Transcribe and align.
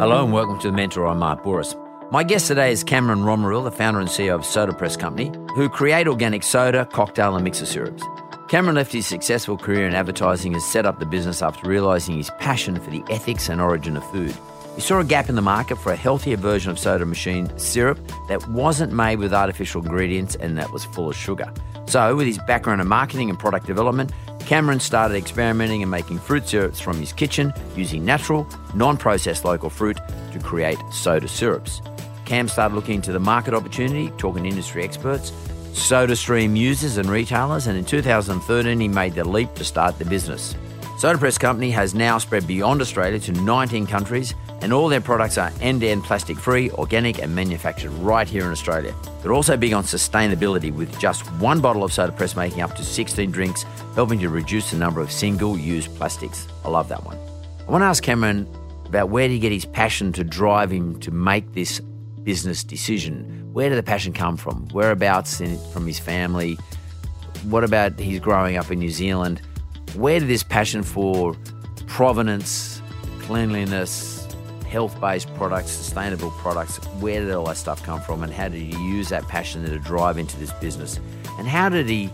Hello 0.00 0.24
and 0.24 0.32
welcome 0.32 0.58
to 0.60 0.68
The 0.68 0.72
Mentor. 0.72 1.06
I'm 1.06 1.18
Mark 1.18 1.42
Bouris. 1.42 1.76
My 2.10 2.24
guest 2.24 2.46
today 2.46 2.72
is 2.72 2.82
Cameron 2.82 3.18
Romeril, 3.18 3.64
the 3.64 3.70
founder 3.70 4.00
and 4.00 4.08
CEO 4.08 4.34
of 4.34 4.46
Soda 4.46 4.72
Press 4.72 4.96
Company, 4.96 5.30
who 5.54 5.68
create 5.68 6.08
organic 6.08 6.42
soda, 6.42 6.86
cocktail, 6.86 7.34
and 7.36 7.44
mixer 7.44 7.66
syrups. 7.66 8.02
Cameron 8.48 8.76
left 8.76 8.94
his 8.94 9.06
successful 9.06 9.58
career 9.58 9.86
in 9.86 9.94
advertising 9.94 10.54
and 10.54 10.62
set 10.62 10.86
up 10.86 11.00
the 11.00 11.04
business 11.04 11.42
after 11.42 11.68
realizing 11.68 12.16
his 12.16 12.30
passion 12.38 12.80
for 12.80 12.88
the 12.88 13.04
ethics 13.10 13.50
and 13.50 13.60
origin 13.60 13.94
of 13.94 14.10
food. 14.10 14.34
He 14.74 14.80
saw 14.80 15.00
a 15.00 15.04
gap 15.04 15.28
in 15.28 15.34
the 15.34 15.42
market 15.42 15.76
for 15.76 15.92
a 15.92 15.96
healthier 15.96 16.38
version 16.38 16.70
of 16.70 16.78
soda 16.78 17.04
machine 17.04 17.52
syrup 17.58 17.98
that 18.28 18.48
wasn't 18.48 18.94
made 18.94 19.18
with 19.18 19.34
artificial 19.34 19.82
ingredients 19.82 20.34
and 20.34 20.56
that 20.56 20.72
was 20.72 20.86
full 20.86 21.10
of 21.10 21.14
sugar. 21.16 21.52
So, 21.88 22.16
with 22.16 22.26
his 22.26 22.38
background 22.46 22.80
in 22.80 22.88
marketing 22.88 23.28
and 23.28 23.38
product 23.38 23.66
development, 23.66 24.12
Cameron 24.50 24.80
started 24.80 25.14
experimenting 25.14 25.80
and 25.80 25.92
making 25.92 26.18
fruit 26.18 26.48
syrups 26.48 26.80
from 26.80 26.98
his 26.98 27.12
kitchen 27.12 27.54
using 27.76 28.04
natural, 28.04 28.48
non 28.74 28.96
processed 28.96 29.44
local 29.44 29.70
fruit 29.70 29.96
to 30.32 30.40
create 30.40 30.76
soda 30.90 31.28
syrups. 31.28 31.80
Cam 32.24 32.48
started 32.48 32.74
looking 32.74 32.96
into 32.96 33.12
the 33.12 33.20
market 33.20 33.54
opportunity, 33.54 34.10
talking 34.18 34.42
to 34.42 34.48
industry 34.48 34.82
experts, 34.82 35.32
soda 35.72 36.16
stream 36.16 36.56
users, 36.56 36.96
and 36.96 37.08
retailers, 37.08 37.68
and 37.68 37.78
in 37.78 37.84
2013 37.84 38.80
he 38.80 38.88
made 38.88 39.14
the 39.14 39.22
leap 39.22 39.54
to 39.54 39.62
start 39.62 39.96
the 40.00 40.04
business. 40.04 40.56
Soda 41.00 41.16
Press 41.18 41.38
Company 41.38 41.70
has 41.70 41.94
now 41.94 42.18
spread 42.18 42.46
beyond 42.46 42.82
Australia 42.82 43.18
to 43.20 43.32
19 43.32 43.86
countries, 43.86 44.34
and 44.60 44.70
all 44.70 44.86
their 44.86 45.00
products 45.00 45.38
are 45.38 45.50
end 45.62 45.80
to 45.80 45.88
end 45.88 46.04
plastic 46.04 46.36
free, 46.36 46.70
organic, 46.72 47.22
and 47.22 47.34
manufactured 47.34 47.88
right 47.92 48.28
here 48.28 48.44
in 48.44 48.50
Australia. 48.50 48.94
They're 49.22 49.32
also 49.32 49.56
big 49.56 49.72
on 49.72 49.84
sustainability, 49.84 50.70
with 50.70 51.00
just 51.00 51.22
one 51.40 51.62
bottle 51.62 51.84
of 51.84 51.90
Soda 51.90 52.12
Press 52.12 52.36
making 52.36 52.60
up 52.60 52.76
to 52.76 52.84
16 52.84 53.30
drinks, 53.30 53.62
helping 53.94 54.18
to 54.18 54.28
reduce 54.28 54.72
the 54.72 54.76
number 54.76 55.00
of 55.00 55.10
single 55.10 55.56
use 55.56 55.88
plastics. 55.88 56.46
I 56.66 56.68
love 56.68 56.90
that 56.90 57.02
one. 57.02 57.16
I 57.66 57.70
want 57.70 57.80
to 57.80 57.86
ask 57.86 58.02
Cameron 58.02 58.46
about 58.84 59.08
where 59.08 59.26
did 59.26 59.32
he 59.32 59.40
get 59.40 59.52
his 59.52 59.64
passion 59.64 60.12
to 60.12 60.22
drive 60.22 60.70
him 60.70 61.00
to 61.00 61.10
make 61.10 61.54
this 61.54 61.80
business 62.24 62.62
decision? 62.62 63.48
Where 63.54 63.70
did 63.70 63.78
the 63.78 63.82
passion 63.82 64.12
come 64.12 64.36
from? 64.36 64.68
Whereabouts 64.68 65.40
in, 65.40 65.58
from 65.72 65.86
his 65.86 65.98
family? 65.98 66.58
What 67.44 67.64
about 67.64 67.98
his 67.98 68.20
growing 68.20 68.58
up 68.58 68.70
in 68.70 68.80
New 68.80 68.90
Zealand? 68.90 69.40
Where 69.94 70.20
did 70.20 70.28
this 70.28 70.42
passion 70.42 70.82
for 70.82 71.36
provenance, 71.86 72.80
cleanliness, 73.20 74.26
health 74.70 74.98
based 75.00 75.32
products, 75.34 75.72
sustainable 75.72 76.30
products, 76.38 76.76
where 77.00 77.20
did 77.20 77.32
all 77.32 77.46
that 77.46 77.56
stuff 77.56 77.82
come 77.82 78.00
from? 78.00 78.22
And 78.22 78.32
how 78.32 78.48
did 78.48 78.62
he 78.62 78.76
use 78.84 79.08
that 79.08 79.26
passion 79.28 79.64
to 79.64 79.78
drive 79.78 80.16
into 80.16 80.38
this 80.38 80.52
business? 80.54 81.00
And 81.38 81.48
how 81.48 81.68
did 81.68 81.88
he 81.88 82.10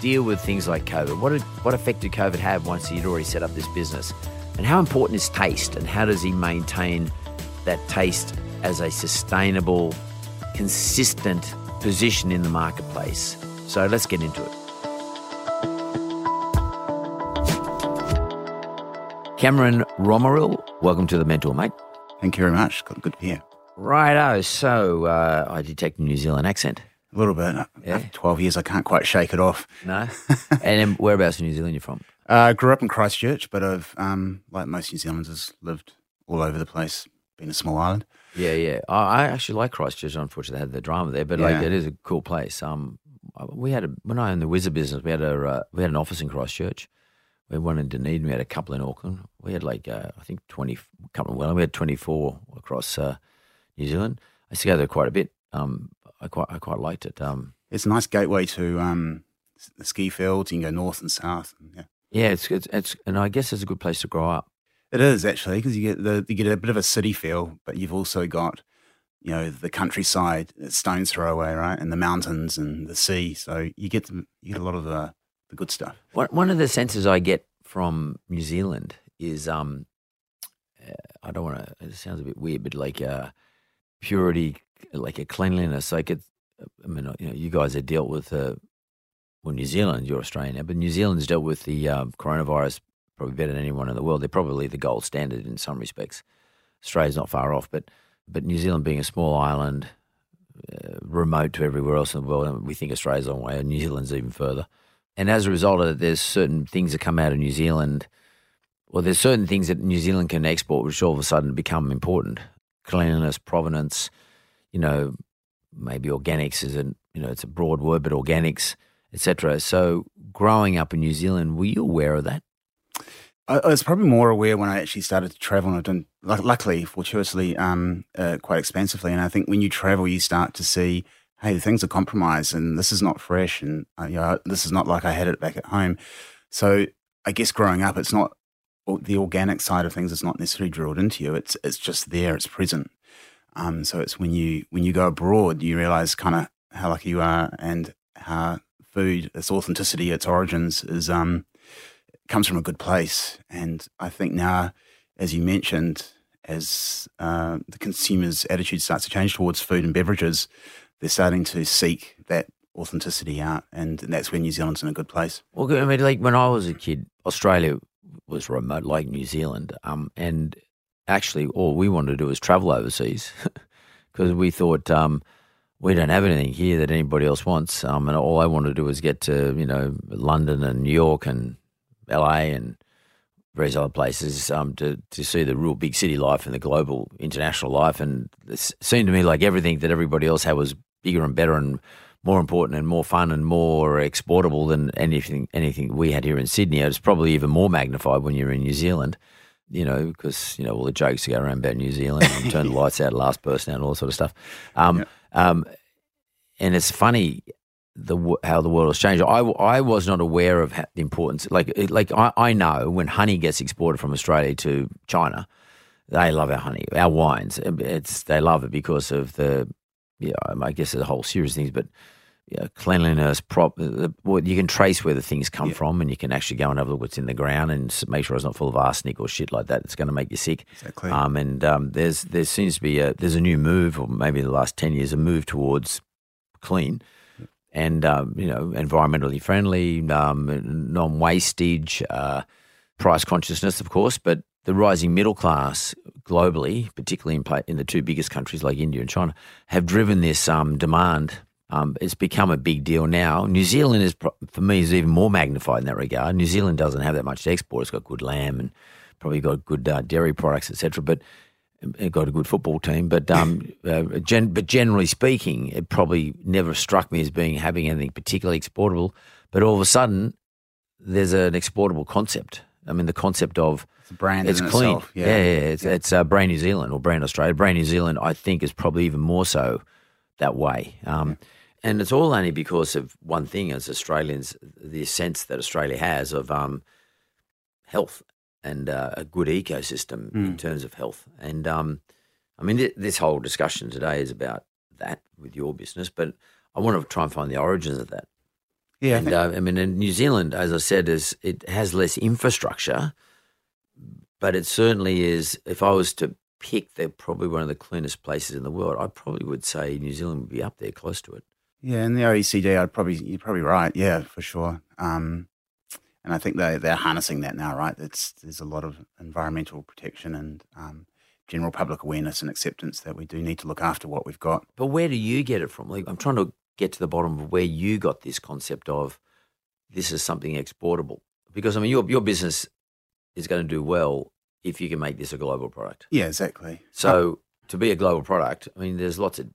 deal 0.00 0.22
with 0.22 0.40
things 0.40 0.66
like 0.66 0.86
COVID? 0.86 1.20
What, 1.20 1.30
did, 1.30 1.42
what 1.62 1.74
effect 1.74 2.00
did 2.00 2.12
COVID 2.12 2.36
have 2.36 2.66
once 2.66 2.88
he'd 2.88 3.04
already 3.04 3.24
set 3.24 3.42
up 3.42 3.54
this 3.54 3.68
business? 3.68 4.12
And 4.56 4.66
how 4.66 4.80
important 4.80 5.16
is 5.16 5.28
taste? 5.28 5.76
And 5.76 5.86
how 5.86 6.06
does 6.06 6.22
he 6.22 6.32
maintain 6.32 7.12
that 7.66 7.86
taste 7.88 8.34
as 8.62 8.80
a 8.80 8.90
sustainable, 8.90 9.94
consistent 10.54 11.54
position 11.80 12.32
in 12.32 12.42
the 12.42 12.48
marketplace? 12.48 13.36
So 13.66 13.86
let's 13.86 14.06
get 14.06 14.22
into 14.22 14.42
it. 14.42 14.59
Cameron 19.40 19.86
Romeril, 19.98 20.62
welcome 20.82 21.06
to 21.06 21.16
the 21.16 21.24
Mentor, 21.24 21.54
mate. 21.54 21.72
Thank 22.20 22.36
you 22.36 22.42
very 22.42 22.52
much. 22.52 22.84
Good, 22.84 23.00
good 23.00 23.14
to 23.14 23.18
be 23.18 23.28
here. 23.28 23.42
Righto. 23.74 24.42
So 24.42 25.06
uh, 25.06 25.46
I 25.48 25.62
detect 25.62 25.98
a 25.98 26.02
New 26.02 26.18
Zealand 26.18 26.46
accent. 26.46 26.82
A 27.14 27.18
little 27.18 27.32
bit. 27.32 27.54
Yeah. 27.82 27.94
After 27.94 28.08
12 28.10 28.40
years, 28.42 28.56
I 28.58 28.62
can't 28.62 28.84
quite 28.84 29.06
shake 29.06 29.32
it 29.32 29.40
off. 29.40 29.66
No. 29.82 30.06
and 30.50 30.60
then 30.60 30.92
whereabouts 30.96 31.40
in 31.40 31.46
New 31.46 31.54
Zealand 31.54 31.72
you 31.72 31.80
from? 31.80 32.02
I 32.26 32.50
uh, 32.50 32.52
grew 32.52 32.70
up 32.70 32.82
in 32.82 32.88
Christchurch, 32.88 33.48
but 33.48 33.64
I've, 33.64 33.94
um, 33.96 34.42
like 34.50 34.66
most 34.66 34.92
New 34.92 34.98
Zealanders, 34.98 35.54
lived 35.62 35.94
all 36.26 36.42
over 36.42 36.58
the 36.58 36.66
place, 36.66 37.08
been 37.38 37.48
a 37.48 37.54
small 37.54 37.78
island. 37.78 38.04
Yeah, 38.36 38.52
yeah. 38.52 38.80
I 38.90 39.22
I 39.22 39.24
actually 39.24 39.54
like 39.54 39.72
Christchurch. 39.72 40.16
Unfortunately, 40.16 40.58
they 40.58 40.66
had 40.66 40.72
the 40.72 40.82
drama 40.82 41.12
there, 41.12 41.24
but 41.24 41.40
like 41.40 41.62
it 41.62 41.72
is 41.72 41.86
a 41.86 41.94
cool 42.02 42.20
place. 42.20 42.62
Um, 42.62 42.98
we 43.54 43.70
had 43.70 43.84
a 43.84 43.88
when 44.02 44.18
I 44.18 44.32
owned 44.32 44.42
the 44.42 44.48
Wizard 44.48 44.74
business, 44.74 45.02
we 45.02 45.10
had 45.10 45.22
a 45.22 45.34
uh, 45.46 45.62
we 45.72 45.80
had 45.80 45.90
an 45.90 45.96
office 45.96 46.20
in 46.20 46.28
Christchurch. 46.28 46.90
We 47.50 47.56
had 47.56 47.64
one 47.64 47.78
in 47.78 47.88
Dunedin. 47.88 48.24
We 48.24 48.30
had 48.30 48.40
a 48.40 48.44
couple 48.44 48.74
in 48.74 48.80
Auckland. 48.80 49.18
We 49.42 49.52
had 49.52 49.64
like 49.64 49.88
uh, 49.88 50.10
I 50.18 50.22
think 50.22 50.46
twenty 50.48 50.78
couple. 51.12 51.34
Well, 51.34 51.54
we 51.54 51.62
had 51.62 51.72
twenty 51.72 51.96
four 51.96 52.38
across 52.56 52.96
uh, 52.96 53.16
New 53.76 53.88
Zealand. 53.88 54.20
I 54.50 54.52
used 54.52 54.62
to 54.62 54.68
go 54.68 54.76
there 54.76 54.86
quite 54.86 55.08
a 55.08 55.12
bit. 55.12 55.32
Um, 55.52 55.90
I 56.20 56.28
quite 56.28 56.46
I 56.48 56.58
quite 56.58 56.78
liked 56.78 57.04
it. 57.04 57.20
Um, 57.20 57.54
It's 57.70 57.86
a 57.86 57.88
nice 57.88 58.06
gateway 58.06 58.46
to 58.46 58.78
um, 58.80 59.24
the 59.76 59.84
ski 59.84 60.10
fields. 60.10 60.52
You 60.52 60.60
can 60.60 60.70
go 60.70 60.70
north 60.70 61.00
and 61.00 61.10
south. 61.10 61.54
And, 61.58 61.72
yeah. 61.76 61.82
yeah, 62.10 62.28
it's, 62.28 62.50
it's 62.50 62.68
it's 62.72 62.96
and 63.04 63.18
I 63.18 63.28
guess 63.28 63.52
it's 63.52 63.62
a 63.64 63.66
good 63.66 63.80
place 63.80 64.00
to 64.02 64.08
grow 64.08 64.30
up. 64.30 64.50
It 64.92 65.00
is 65.00 65.24
actually 65.24 65.58
because 65.58 65.76
you 65.76 65.82
get 65.82 66.02
the 66.02 66.24
you 66.28 66.36
get 66.36 66.46
a 66.46 66.56
bit 66.56 66.70
of 66.70 66.76
a 66.76 66.82
city 66.82 67.12
feel, 67.12 67.58
but 67.66 67.76
you've 67.76 67.92
also 67.92 68.26
got 68.26 68.62
you 69.20 69.32
know 69.32 69.50
the 69.50 69.70
countryside, 69.70 70.52
stone's 70.68 71.10
throw 71.10 71.32
away, 71.32 71.52
right, 71.54 71.78
and 71.78 71.92
the 71.92 71.96
mountains 71.96 72.58
and 72.58 72.86
the 72.86 72.96
sea. 72.96 73.34
So 73.34 73.70
you 73.76 73.88
get 73.88 74.08
you 74.10 74.52
get 74.52 74.60
a 74.60 74.64
lot 74.64 74.76
of 74.76 74.84
the 74.84 75.14
the 75.50 75.56
good 75.56 75.70
stuff. 75.70 75.96
One 76.12 76.50
of 76.50 76.58
the 76.58 76.68
senses 76.68 77.06
I 77.06 77.18
get 77.18 77.46
from 77.64 78.16
New 78.28 78.40
Zealand 78.40 78.96
is 79.18 79.48
um, 79.48 79.86
uh, 80.82 80.92
I 81.22 81.30
don't 81.30 81.44
want 81.44 81.58
to. 81.58 81.74
It 81.86 81.94
sounds 81.94 82.20
a 82.20 82.24
bit 82.24 82.38
weird, 82.38 82.62
but 82.62 82.74
like 82.74 83.02
uh, 83.02 83.30
purity, 84.00 84.56
like 84.92 85.18
a 85.18 85.24
cleanliness. 85.24 85.92
Like 85.92 86.10
it. 86.10 86.20
I 86.84 86.88
mean, 86.88 87.12
you 87.18 87.28
know, 87.28 87.34
you 87.34 87.50
guys 87.50 87.74
have 87.74 87.86
dealt 87.86 88.08
with 88.08 88.32
uh, 88.32 88.54
well, 89.42 89.54
New 89.54 89.66
Zealand. 89.66 90.06
You're 90.06 90.20
Australian, 90.20 90.56
now, 90.56 90.62
but 90.62 90.76
New 90.76 90.90
Zealand's 90.90 91.26
dealt 91.26 91.44
with 91.44 91.64
the 91.64 91.88
um, 91.88 92.12
coronavirus 92.12 92.80
probably 93.16 93.34
better 93.34 93.52
than 93.52 93.60
anyone 93.60 93.88
in 93.88 93.96
the 93.96 94.02
world. 94.02 94.22
They're 94.22 94.28
probably 94.28 94.66
the 94.66 94.78
gold 94.78 95.04
standard 95.04 95.46
in 95.46 95.58
some 95.58 95.78
respects. 95.78 96.22
Australia's 96.82 97.16
not 97.16 97.28
far 97.28 97.52
off, 97.52 97.70
but 97.70 97.90
but 98.26 98.44
New 98.44 98.58
Zealand 98.58 98.84
being 98.84 99.00
a 99.00 99.04
small 99.04 99.36
island, 99.36 99.88
uh, 100.72 100.98
remote 101.02 101.52
to 101.54 101.64
everywhere 101.64 101.96
else 101.96 102.14
in 102.14 102.22
the 102.22 102.28
world, 102.28 102.64
we 102.64 102.74
think 102.74 102.92
Australia's 102.92 103.26
a 103.26 103.32
long 103.32 103.42
way, 103.42 103.58
and 103.58 103.68
New 103.68 103.80
Zealand's 103.80 104.14
even 104.14 104.30
further. 104.30 104.66
And 105.16 105.30
as 105.30 105.46
a 105.46 105.50
result 105.50 105.80
of 105.80 105.88
it, 105.88 105.98
there's 105.98 106.20
certain 106.20 106.66
things 106.66 106.92
that 106.92 107.00
come 107.00 107.18
out 107.18 107.32
of 107.32 107.38
New 107.38 107.50
Zealand. 107.50 108.06
Well, 108.88 109.02
there's 109.02 109.18
certain 109.18 109.46
things 109.46 109.68
that 109.68 109.78
New 109.78 109.98
Zealand 109.98 110.30
can 110.30 110.46
export, 110.46 110.84
which 110.84 111.02
all 111.02 111.12
of 111.12 111.18
a 111.18 111.22
sudden 111.22 111.54
become 111.54 111.90
important. 111.90 112.40
Cleanliness, 112.84 113.38
provenance, 113.38 114.10
you 114.72 114.80
know, 114.80 115.14
maybe 115.76 116.08
organics 116.08 116.64
is 116.64 116.76
a 116.76 116.84
you 117.14 117.22
know 117.22 117.28
it's 117.28 117.44
a 117.44 117.48
broad 117.48 117.80
word, 117.80 118.02
but 118.02 118.12
organics, 118.12 118.76
etc. 119.12 119.60
So, 119.60 120.06
growing 120.32 120.76
up 120.76 120.94
in 120.94 121.00
New 121.00 121.12
Zealand, 121.12 121.56
were 121.56 121.66
you 121.66 121.82
aware 121.82 122.14
of 122.14 122.24
that? 122.24 122.42
I, 123.48 123.58
I 123.58 123.66
was 123.68 123.82
probably 123.82 124.06
more 124.06 124.30
aware 124.30 124.56
when 124.56 124.68
I 124.68 124.80
actually 124.80 125.02
started 125.02 125.32
to 125.32 125.38
travel, 125.38 125.70
and 125.70 125.78
I've 125.78 125.84
done, 125.84 126.06
luckily, 126.22 126.84
fortuitously, 126.84 127.56
um, 127.56 128.04
uh, 128.16 128.38
quite 128.40 128.58
expensively. 128.58 129.12
And 129.12 129.20
I 129.20 129.28
think 129.28 129.48
when 129.48 129.60
you 129.60 129.68
travel, 129.68 130.06
you 130.06 130.20
start 130.20 130.54
to 130.54 130.64
see, 130.64 131.04
hey, 131.42 131.58
things 131.58 131.82
are 131.82 131.88
compromised, 131.88 132.54
and 132.54 132.78
this 132.78 132.92
is 132.92 133.02
not 133.02 133.20
fresh, 133.20 133.62
and 133.62 133.86
uh, 134.00 134.06
you 134.06 134.16
know, 134.16 134.38
this 134.44 134.66
is 134.66 134.72
not 134.72 134.86
like 134.86 135.04
I 135.04 135.12
had 135.12 135.28
it 135.28 135.40
back 135.40 135.56
at 135.56 135.66
home. 135.66 135.98
So 136.50 136.86
I 137.24 137.32
guess 137.32 137.52
growing 137.52 137.82
up, 137.82 137.96
it's 137.96 138.12
not 138.12 138.32
the 139.02 139.16
organic 139.16 139.60
side 139.60 139.86
of 139.86 139.92
things 139.92 140.12
is 140.12 140.22
not 140.22 140.40
necessarily 140.40 140.70
drilled 140.70 140.98
into 140.98 141.24
you. 141.24 141.34
It's 141.34 141.56
it's 141.62 141.78
just 141.78 142.10
there. 142.10 142.34
It's 142.34 142.46
present. 142.46 142.90
Um, 143.56 143.84
so 143.84 144.00
it's 144.00 144.18
when 144.18 144.32
you 144.32 144.64
when 144.70 144.84
you 144.84 144.92
go 144.92 145.06
abroad, 145.06 145.62
you 145.62 145.76
realize 145.76 146.14
kind 146.14 146.34
of 146.34 146.48
how 146.72 146.88
lucky 146.88 147.10
you 147.10 147.20
are 147.20 147.50
and 147.58 147.94
how 148.16 148.60
food, 148.84 149.30
its 149.34 149.50
authenticity, 149.50 150.10
its 150.10 150.26
origins 150.26 150.84
is 150.84 151.08
um, 151.08 151.46
comes 152.28 152.46
from 152.46 152.56
a 152.56 152.62
good 152.62 152.78
place. 152.78 153.38
And 153.48 153.86
I 153.98 154.08
think 154.08 154.32
now, 154.32 154.72
as 155.16 155.34
you 155.34 155.42
mentioned, 155.42 156.06
as 156.44 157.08
uh, 157.18 157.58
the 157.68 157.78
consumer's 157.78 158.44
attitude 158.46 158.82
starts 158.82 159.04
to 159.04 159.10
change 159.10 159.34
towards 159.34 159.60
food 159.60 159.84
and 159.84 159.94
beverages, 159.94 160.48
they're 161.00 161.08
starting 161.08 161.44
to 161.44 161.64
seek 161.64 162.16
that 162.26 162.46
authenticity 162.76 163.40
out, 163.40 163.64
and 163.72 163.98
that's 163.98 164.30
where 164.30 164.40
New 164.40 164.52
Zealand's 164.52 164.82
in 164.82 164.88
a 164.88 164.92
good 164.92 165.08
place. 165.08 165.42
Well, 165.52 165.70
I 165.76 165.84
mean, 165.84 166.00
like 166.00 166.20
when 166.20 166.34
I 166.34 166.48
was 166.48 166.68
a 166.68 166.74
kid, 166.74 167.06
Australia 167.26 167.78
was 168.26 168.48
remote 168.48 168.84
like 168.84 169.06
New 169.06 169.24
Zealand, 169.24 169.72
um, 169.82 170.10
and 170.16 170.56
actually, 171.08 171.46
all 171.48 171.74
we 171.76 171.88
wanted 171.88 172.12
to 172.12 172.16
do 172.16 172.26
was 172.26 172.38
travel 172.38 172.70
overseas 172.70 173.32
because 174.12 174.32
we 174.32 174.50
thought 174.50 174.90
um, 174.90 175.22
we 175.80 175.94
don't 175.94 176.10
have 176.10 176.24
anything 176.24 176.52
here 176.52 176.78
that 176.78 176.90
anybody 176.90 177.26
else 177.26 177.44
wants, 177.44 177.84
um, 177.84 178.08
and 178.08 178.16
all 178.16 178.40
I 178.40 178.46
wanted 178.46 178.68
to 178.68 178.74
do 178.74 178.84
was 178.84 179.00
get 179.00 179.20
to 179.22 179.54
you 179.56 179.66
know 179.66 179.96
London 180.06 180.62
and 180.62 180.82
New 180.82 180.92
York 180.92 181.26
and 181.26 181.56
LA 182.08 182.50
and 182.52 182.76
various 183.54 183.74
other 183.74 183.88
places 183.88 184.50
um, 184.50 184.74
to 184.74 185.00
to 185.10 185.24
see 185.24 185.44
the 185.44 185.56
real 185.56 185.74
big 185.74 185.94
city 185.94 186.16
life 186.16 186.46
and 186.46 186.54
the 186.54 186.58
global 186.58 187.10
international 187.18 187.72
life, 187.72 188.00
and 188.00 188.28
it 188.48 188.72
seemed 188.80 189.06
to 189.06 189.12
me 189.12 189.22
like 189.22 189.42
everything 189.42 189.78
that 189.80 189.90
everybody 189.90 190.26
else 190.26 190.44
had 190.44 190.52
was 190.52 190.74
bigger 191.02 191.24
and 191.24 191.34
better 191.34 191.54
and 191.54 191.80
more 192.22 192.40
important 192.40 192.78
and 192.78 192.86
more 192.86 193.04
fun 193.04 193.30
and 193.30 193.46
more 193.46 193.98
exportable 193.98 194.66
than 194.66 194.90
anything 194.96 195.48
anything 195.54 195.96
we 195.96 196.12
had 196.12 196.24
here 196.24 196.38
in 196.38 196.46
Sydney. 196.46 196.80
It's 196.80 196.98
probably 196.98 197.32
even 197.32 197.50
more 197.50 197.70
magnified 197.70 198.22
when 198.22 198.34
you're 198.34 198.52
in 198.52 198.62
New 198.62 198.74
Zealand, 198.74 199.16
you 199.70 199.84
know, 199.84 200.06
because 200.06 200.58
you 200.58 200.64
know 200.64 200.74
all 200.74 200.84
the 200.84 200.92
jokes 200.92 201.26
go 201.26 201.38
around 201.38 201.58
about 201.58 201.76
New 201.76 201.92
Zealand 201.92 202.28
and 202.30 202.50
turn 202.50 202.68
the 202.68 202.72
lights 202.78 203.00
out, 203.00 203.12
last 203.12 203.42
person 203.42 203.74
out, 203.74 203.80
all 203.80 203.90
that 203.90 203.96
sort 203.96 204.10
of 204.10 204.14
stuff. 204.14 204.34
Um, 204.76 205.04
um, 205.32 205.64
and 206.58 206.74
it's 206.74 206.90
funny 206.90 207.42
the 207.96 208.36
how 208.44 208.60
the 208.60 208.68
world 208.68 208.88
has 208.88 208.98
changed. 208.98 209.22
I, 209.22 209.38
I 209.38 209.80
was 209.80 210.06
not 210.06 210.20
aware 210.20 210.60
of 210.60 210.72
the 210.72 211.00
importance. 211.00 211.50
Like 211.50 211.72
like 211.88 212.12
I, 212.12 212.32
I 212.36 212.52
know 212.52 212.90
when 212.90 213.06
honey 213.06 213.38
gets 213.38 213.60
exported 213.60 213.98
from 213.98 214.12
Australia 214.12 214.54
to 214.56 214.88
China, 215.06 215.48
they 216.08 216.30
love 216.32 216.50
our 216.50 216.58
honey, 216.58 216.84
our 216.94 217.10
wines. 217.10 217.58
It's 217.58 218.24
they 218.24 218.40
love 218.40 218.64
it 218.64 218.70
because 218.70 219.10
of 219.10 219.34
the 219.34 219.68
yeah, 220.20 220.32
I 220.62 220.72
guess 220.72 220.92
there's 220.92 221.02
a 221.02 221.06
whole 221.06 221.22
series 221.22 221.52
of 221.52 221.56
things, 221.56 221.70
but 221.70 221.86
yeah, 222.46 222.66
cleanliness, 222.74 223.40
prop. 223.40 223.78
Well, 224.24 224.42
you 224.42 224.56
can 224.56 224.66
trace 224.66 225.04
where 225.04 225.14
the 225.14 225.22
things 225.22 225.48
come 225.48 225.68
yeah. 225.68 225.74
from, 225.74 226.00
and 226.00 226.10
you 226.10 226.16
can 226.16 226.32
actually 226.32 226.56
go 226.56 226.68
and 226.70 226.78
have 226.78 226.88
a 226.88 226.90
look 226.90 227.00
what's 227.00 227.18
in 227.18 227.26
the 227.26 227.34
ground 227.34 227.70
and 227.70 227.94
make 228.08 228.24
sure 228.24 228.34
it's 228.36 228.44
not 228.44 228.56
full 228.56 228.68
of 228.68 228.76
arsenic 228.76 229.20
or 229.20 229.28
shit 229.28 229.52
like 229.52 229.68
that. 229.68 229.82
It's 229.82 229.94
going 229.94 230.08
to 230.08 230.14
make 230.14 230.30
you 230.30 230.36
sick. 230.36 230.64
Exactly. 230.72 231.10
Um, 231.10 231.36
and 231.36 231.64
um, 231.64 231.90
there's 231.92 232.22
there 232.22 232.44
seems 232.44 232.76
to 232.76 232.80
be 232.80 232.98
a 232.98 233.14
there's 233.14 233.36
a 233.36 233.40
new 233.40 233.56
move, 233.56 234.00
or 234.00 234.08
maybe 234.08 234.40
the 234.40 234.50
last 234.50 234.76
ten 234.76 234.92
years, 234.92 235.12
a 235.12 235.16
move 235.16 235.46
towards 235.46 236.00
clean. 236.60 237.02
And 237.72 238.04
um, 238.04 238.34
you 238.36 238.48
know, 238.48 238.72
environmentally 238.74 239.40
friendly, 239.40 240.08
um, 240.10 240.90
non-wastage, 240.92 242.02
uh, 242.10 242.42
price 242.98 243.24
consciousness, 243.24 243.80
of 243.80 243.90
course, 243.90 244.18
but 244.18 244.42
the 244.64 244.74
rising 244.74 245.14
middle 245.14 245.34
class 245.34 245.94
globally, 246.24 246.94
particularly 246.94 247.36
in, 247.36 247.44
in 247.66 247.76
the 247.76 247.84
two 247.84 248.02
biggest 248.02 248.30
countries 248.30 248.62
like 248.62 248.78
India 248.78 249.00
and 249.00 249.10
China, 249.10 249.34
have 249.66 249.86
driven 249.86 250.20
this 250.20 250.48
um, 250.48 250.78
demand. 250.78 251.38
Um, 251.70 251.96
it's 252.00 252.14
become 252.14 252.50
a 252.50 252.56
big 252.56 252.84
deal 252.84 253.06
now. 253.06 253.46
New 253.46 253.64
Zealand 253.64 254.02
is, 254.02 254.14
for 254.50 254.60
me, 254.60 254.80
is 254.80 254.92
even 254.92 255.10
more 255.10 255.30
magnified 255.30 255.80
in 255.80 255.86
that 255.86 255.96
regard. 255.96 256.34
New 256.34 256.46
Zealand 256.46 256.78
doesn't 256.78 257.00
have 257.00 257.14
that 257.14 257.24
much 257.24 257.44
to 257.44 257.52
export. 257.52 257.82
It's 257.82 257.90
got 257.90 258.04
good 258.04 258.22
lamb 258.22 258.58
and 258.58 258.70
probably 259.20 259.40
got 259.40 259.64
good 259.64 259.88
uh, 259.88 260.02
dairy 260.02 260.32
products, 260.32 260.70
etc. 260.70 261.02
But 261.02 261.20
it 261.98 262.12
got 262.12 262.28
a 262.28 262.32
good 262.32 262.46
football 262.46 262.80
team. 262.80 263.08
But 263.08 263.30
um, 263.30 263.72
uh, 263.84 264.02
gen- 264.20 264.52
but 264.52 264.66
generally 264.66 265.06
speaking, 265.06 265.68
it 265.68 265.88
probably 265.88 266.34
never 266.44 266.74
struck 266.74 267.10
me 267.12 267.20
as 267.20 267.30
being 267.30 267.54
having 267.54 267.88
anything 267.88 268.10
particularly 268.10 268.56
exportable. 268.56 269.14
But 269.50 269.62
all 269.62 269.74
of 269.74 269.80
a 269.80 269.86
sudden, 269.86 270.34
there's 270.98 271.32
an 271.32 271.54
exportable 271.54 272.04
concept. 272.04 272.62
I 272.86 272.92
mean, 272.92 273.06
the 273.06 273.12
concept 273.12 273.58
of 273.58 273.86
it's 274.10 274.18
brand. 274.18 274.48
It's 274.48 274.60
clean. 274.60 274.96
Itself. 274.96 275.12
Yeah, 275.14 275.26
yeah, 275.26 275.36
yeah. 275.36 275.58
It's, 275.60 275.84
yeah. 275.84 275.92
it's 275.92 276.12
uh, 276.12 276.24
Brand 276.24 276.50
New 276.50 276.58
Zealand 276.58 276.92
or 276.92 277.00
Brand 277.00 277.24
Australia. 277.24 277.54
Brand 277.54 277.78
New 277.78 277.84
Zealand, 277.84 278.18
I 278.20 278.32
think, 278.32 278.62
is 278.62 278.72
probably 278.72 279.06
even 279.06 279.20
more 279.20 279.46
so 279.46 279.82
that 280.38 280.56
way. 280.56 280.96
Um, 281.06 281.30
yeah. 281.30 281.36
And 281.82 282.00
it's 282.02 282.12
all 282.12 282.34
only 282.34 282.50
because 282.50 282.94
of 282.94 283.16
one 283.22 283.46
thing 283.46 283.72
as 283.72 283.88
Australians, 283.88 284.54
the 284.62 285.04
sense 285.06 285.44
that 285.44 285.58
Australia 285.58 285.96
has 285.96 286.32
of 286.32 286.50
um, 286.50 286.82
health 287.86 288.22
and 288.62 288.90
uh, 288.90 289.10
a 289.16 289.24
good 289.24 289.48
ecosystem 289.48 290.30
mm. 290.30 290.46
in 290.46 290.56
terms 290.58 290.84
of 290.84 290.94
health. 290.94 291.24
And 291.38 291.66
um, 291.66 292.00
I 292.58 292.64
mean, 292.64 292.76
th- 292.76 292.94
this 292.96 293.18
whole 293.18 293.38
discussion 293.38 293.88
today 293.88 294.20
is 294.20 294.30
about 294.30 294.64
that 294.98 295.22
with 295.38 295.56
your 295.56 295.72
business, 295.72 296.10
but 296.10 296.34
I 296.74 296.80
want 296.80 297.00
to 297.00 297.08
try 297.08 297.22
and 297.22 297.32
find 297.32 297.50
the 297.50 297.56
origins 297.56 297.96
of 297.96 298.08
that. 298.08 298.28
Yeah, 299.00 299.16
and 299.16 299.32
I, 299.32 299.44
uh, 299.46 299.52
I 299.52 299.60
mean, 299.60 299.78
in 299.78 299.98
New 299.98 300.12
Zealand, 300.12 300.54
as 300.54 300.74
I 300.74 300.76
said, 300.76 301.08
is 301.08 301.34
it 301.40 301.66
has 301.68 301.94
less 301.94 302.18
infrastructure 302.18 303.14
but 304.40 304.56
it 304.56 304.66
certainly 304.66 305.22
is. 305.22 305.60
If 305.64 305.82
I 305.82 305.90
was 305.90 306.12
to 306.14 306.34
pick, 306.58 306.94
they're 306.94 307.08
probably 307.08 307.48
one 307.48 307.62
of 307.62 307.68
the 307.68 307.74
cleanest 307.74 308.22
places 308.22 308.56
in 308.56 308.62
the 308.62 308.70
world. 308.70 308.96
I 308.98 309.06
probably 309.06 309.46
would 309.46 309.64
say 309.64 309.98
New 309.98 310.12
Zealand 310.12 310.40
would 310.40 310.50
be 310.50 310.62
up 310.62 310.78
there, 310.78 310.92
close 310.92 311.22
to 311.22 311.32
it. 311.32 311.44
Yeah, 311.82 312.04
in 312.04 312.14
the 312.14 312.22
OECD, 312.22 312.78
I'd 312.78 312.92
probably 312.92 313.14
you're 313.14 313.38
probably 313.38 313.62
right. 313.62 313.92
Yeah, 313.94 314.22
for 314.22 314.42
sure. 314.42 314.82
Um, 314.98 315.48
and 316.24 316.34
I 316.34 316.38
think 316.38 316.56
they 316.56 316.76
they're 316.76 316.96
harnessing 316.96 317.40
that 317.40 317.56
now, 317.56 317.76
right? 317.76 317.94
It's 317.98 318.32
there's 318.32 318.60
a 318.60 318.66
lot 318.66 318.84
of 318.84 319.04
environmental 319.18 319.82
protection 319.82 320.34
and 320.34 320.62
um, 320.76 321.06
general 321.48 321.70
public 321.72 322.02
awareness 322.02 322.42
and 322.42 322.50
acceptance 322.50 323.00
that 323.00 323.16
we 323.16 323.24
do 323.24 323.40
need 323.40 323.58
to 323.60 323.66
look 323.66 323.80
after 323.80 324.08
what 324.08 324.26
we've 324.26 324.38
got. 324.38 324.66
But 324.76 324.86
where 324.86 325.08
do 325.08 325.16
you 325.16 325.42
get 325.42 325.62
it 325.62 325.70
from? 325.70 325.88
Like, 325.88 326.04
I'm 326.06 326.18
trying 326.18 326.36
to 326.36 326.52
get 326.76 326.92
to 326.92 326.98
the 326.98 327.08
bottom 327.08 327.38
of 327.38 327.52
where 327.52 327.62
you 327.62 327.98
got 327.98 328.20
this 328.20 328.38
concept 328.38 328.88
of 328.88 329.18
this 329.88 330.12
is 330.12 330.22
something 330.22 330.56
exportable. 330.56 331.22
Because 331.52 331.76
I 331.76 331.80
mean, 331.80 331.90
your 331.90 332.08
your 332.10 332.20
business 332.20 332.68
is 333.36 333.46
going 333.46 333.62
to 333.62 333.68
do 333.68 333.82
well 333.82 334.32
if 334.64 334.80
you 334.80 334.88
can 334.88 334.98
make 334.98 335.18
this 335.18 335.32
a 335.32 335.38
global 335.38 335.68
product. 335.68 336.06
Yeah, 336.10 336.26
exactly. 336.26 336.80
So 336.92 337.40
to 337.68 337.78
be 337.78 337.90
a 337.90 337.96
global 337.96 338.22
product, 338.22 338.68
I 338.76 338.80
mean, 338.80 338.96
there's 338.96 339.18
lots 339.18 339.38
of 339.38 339.48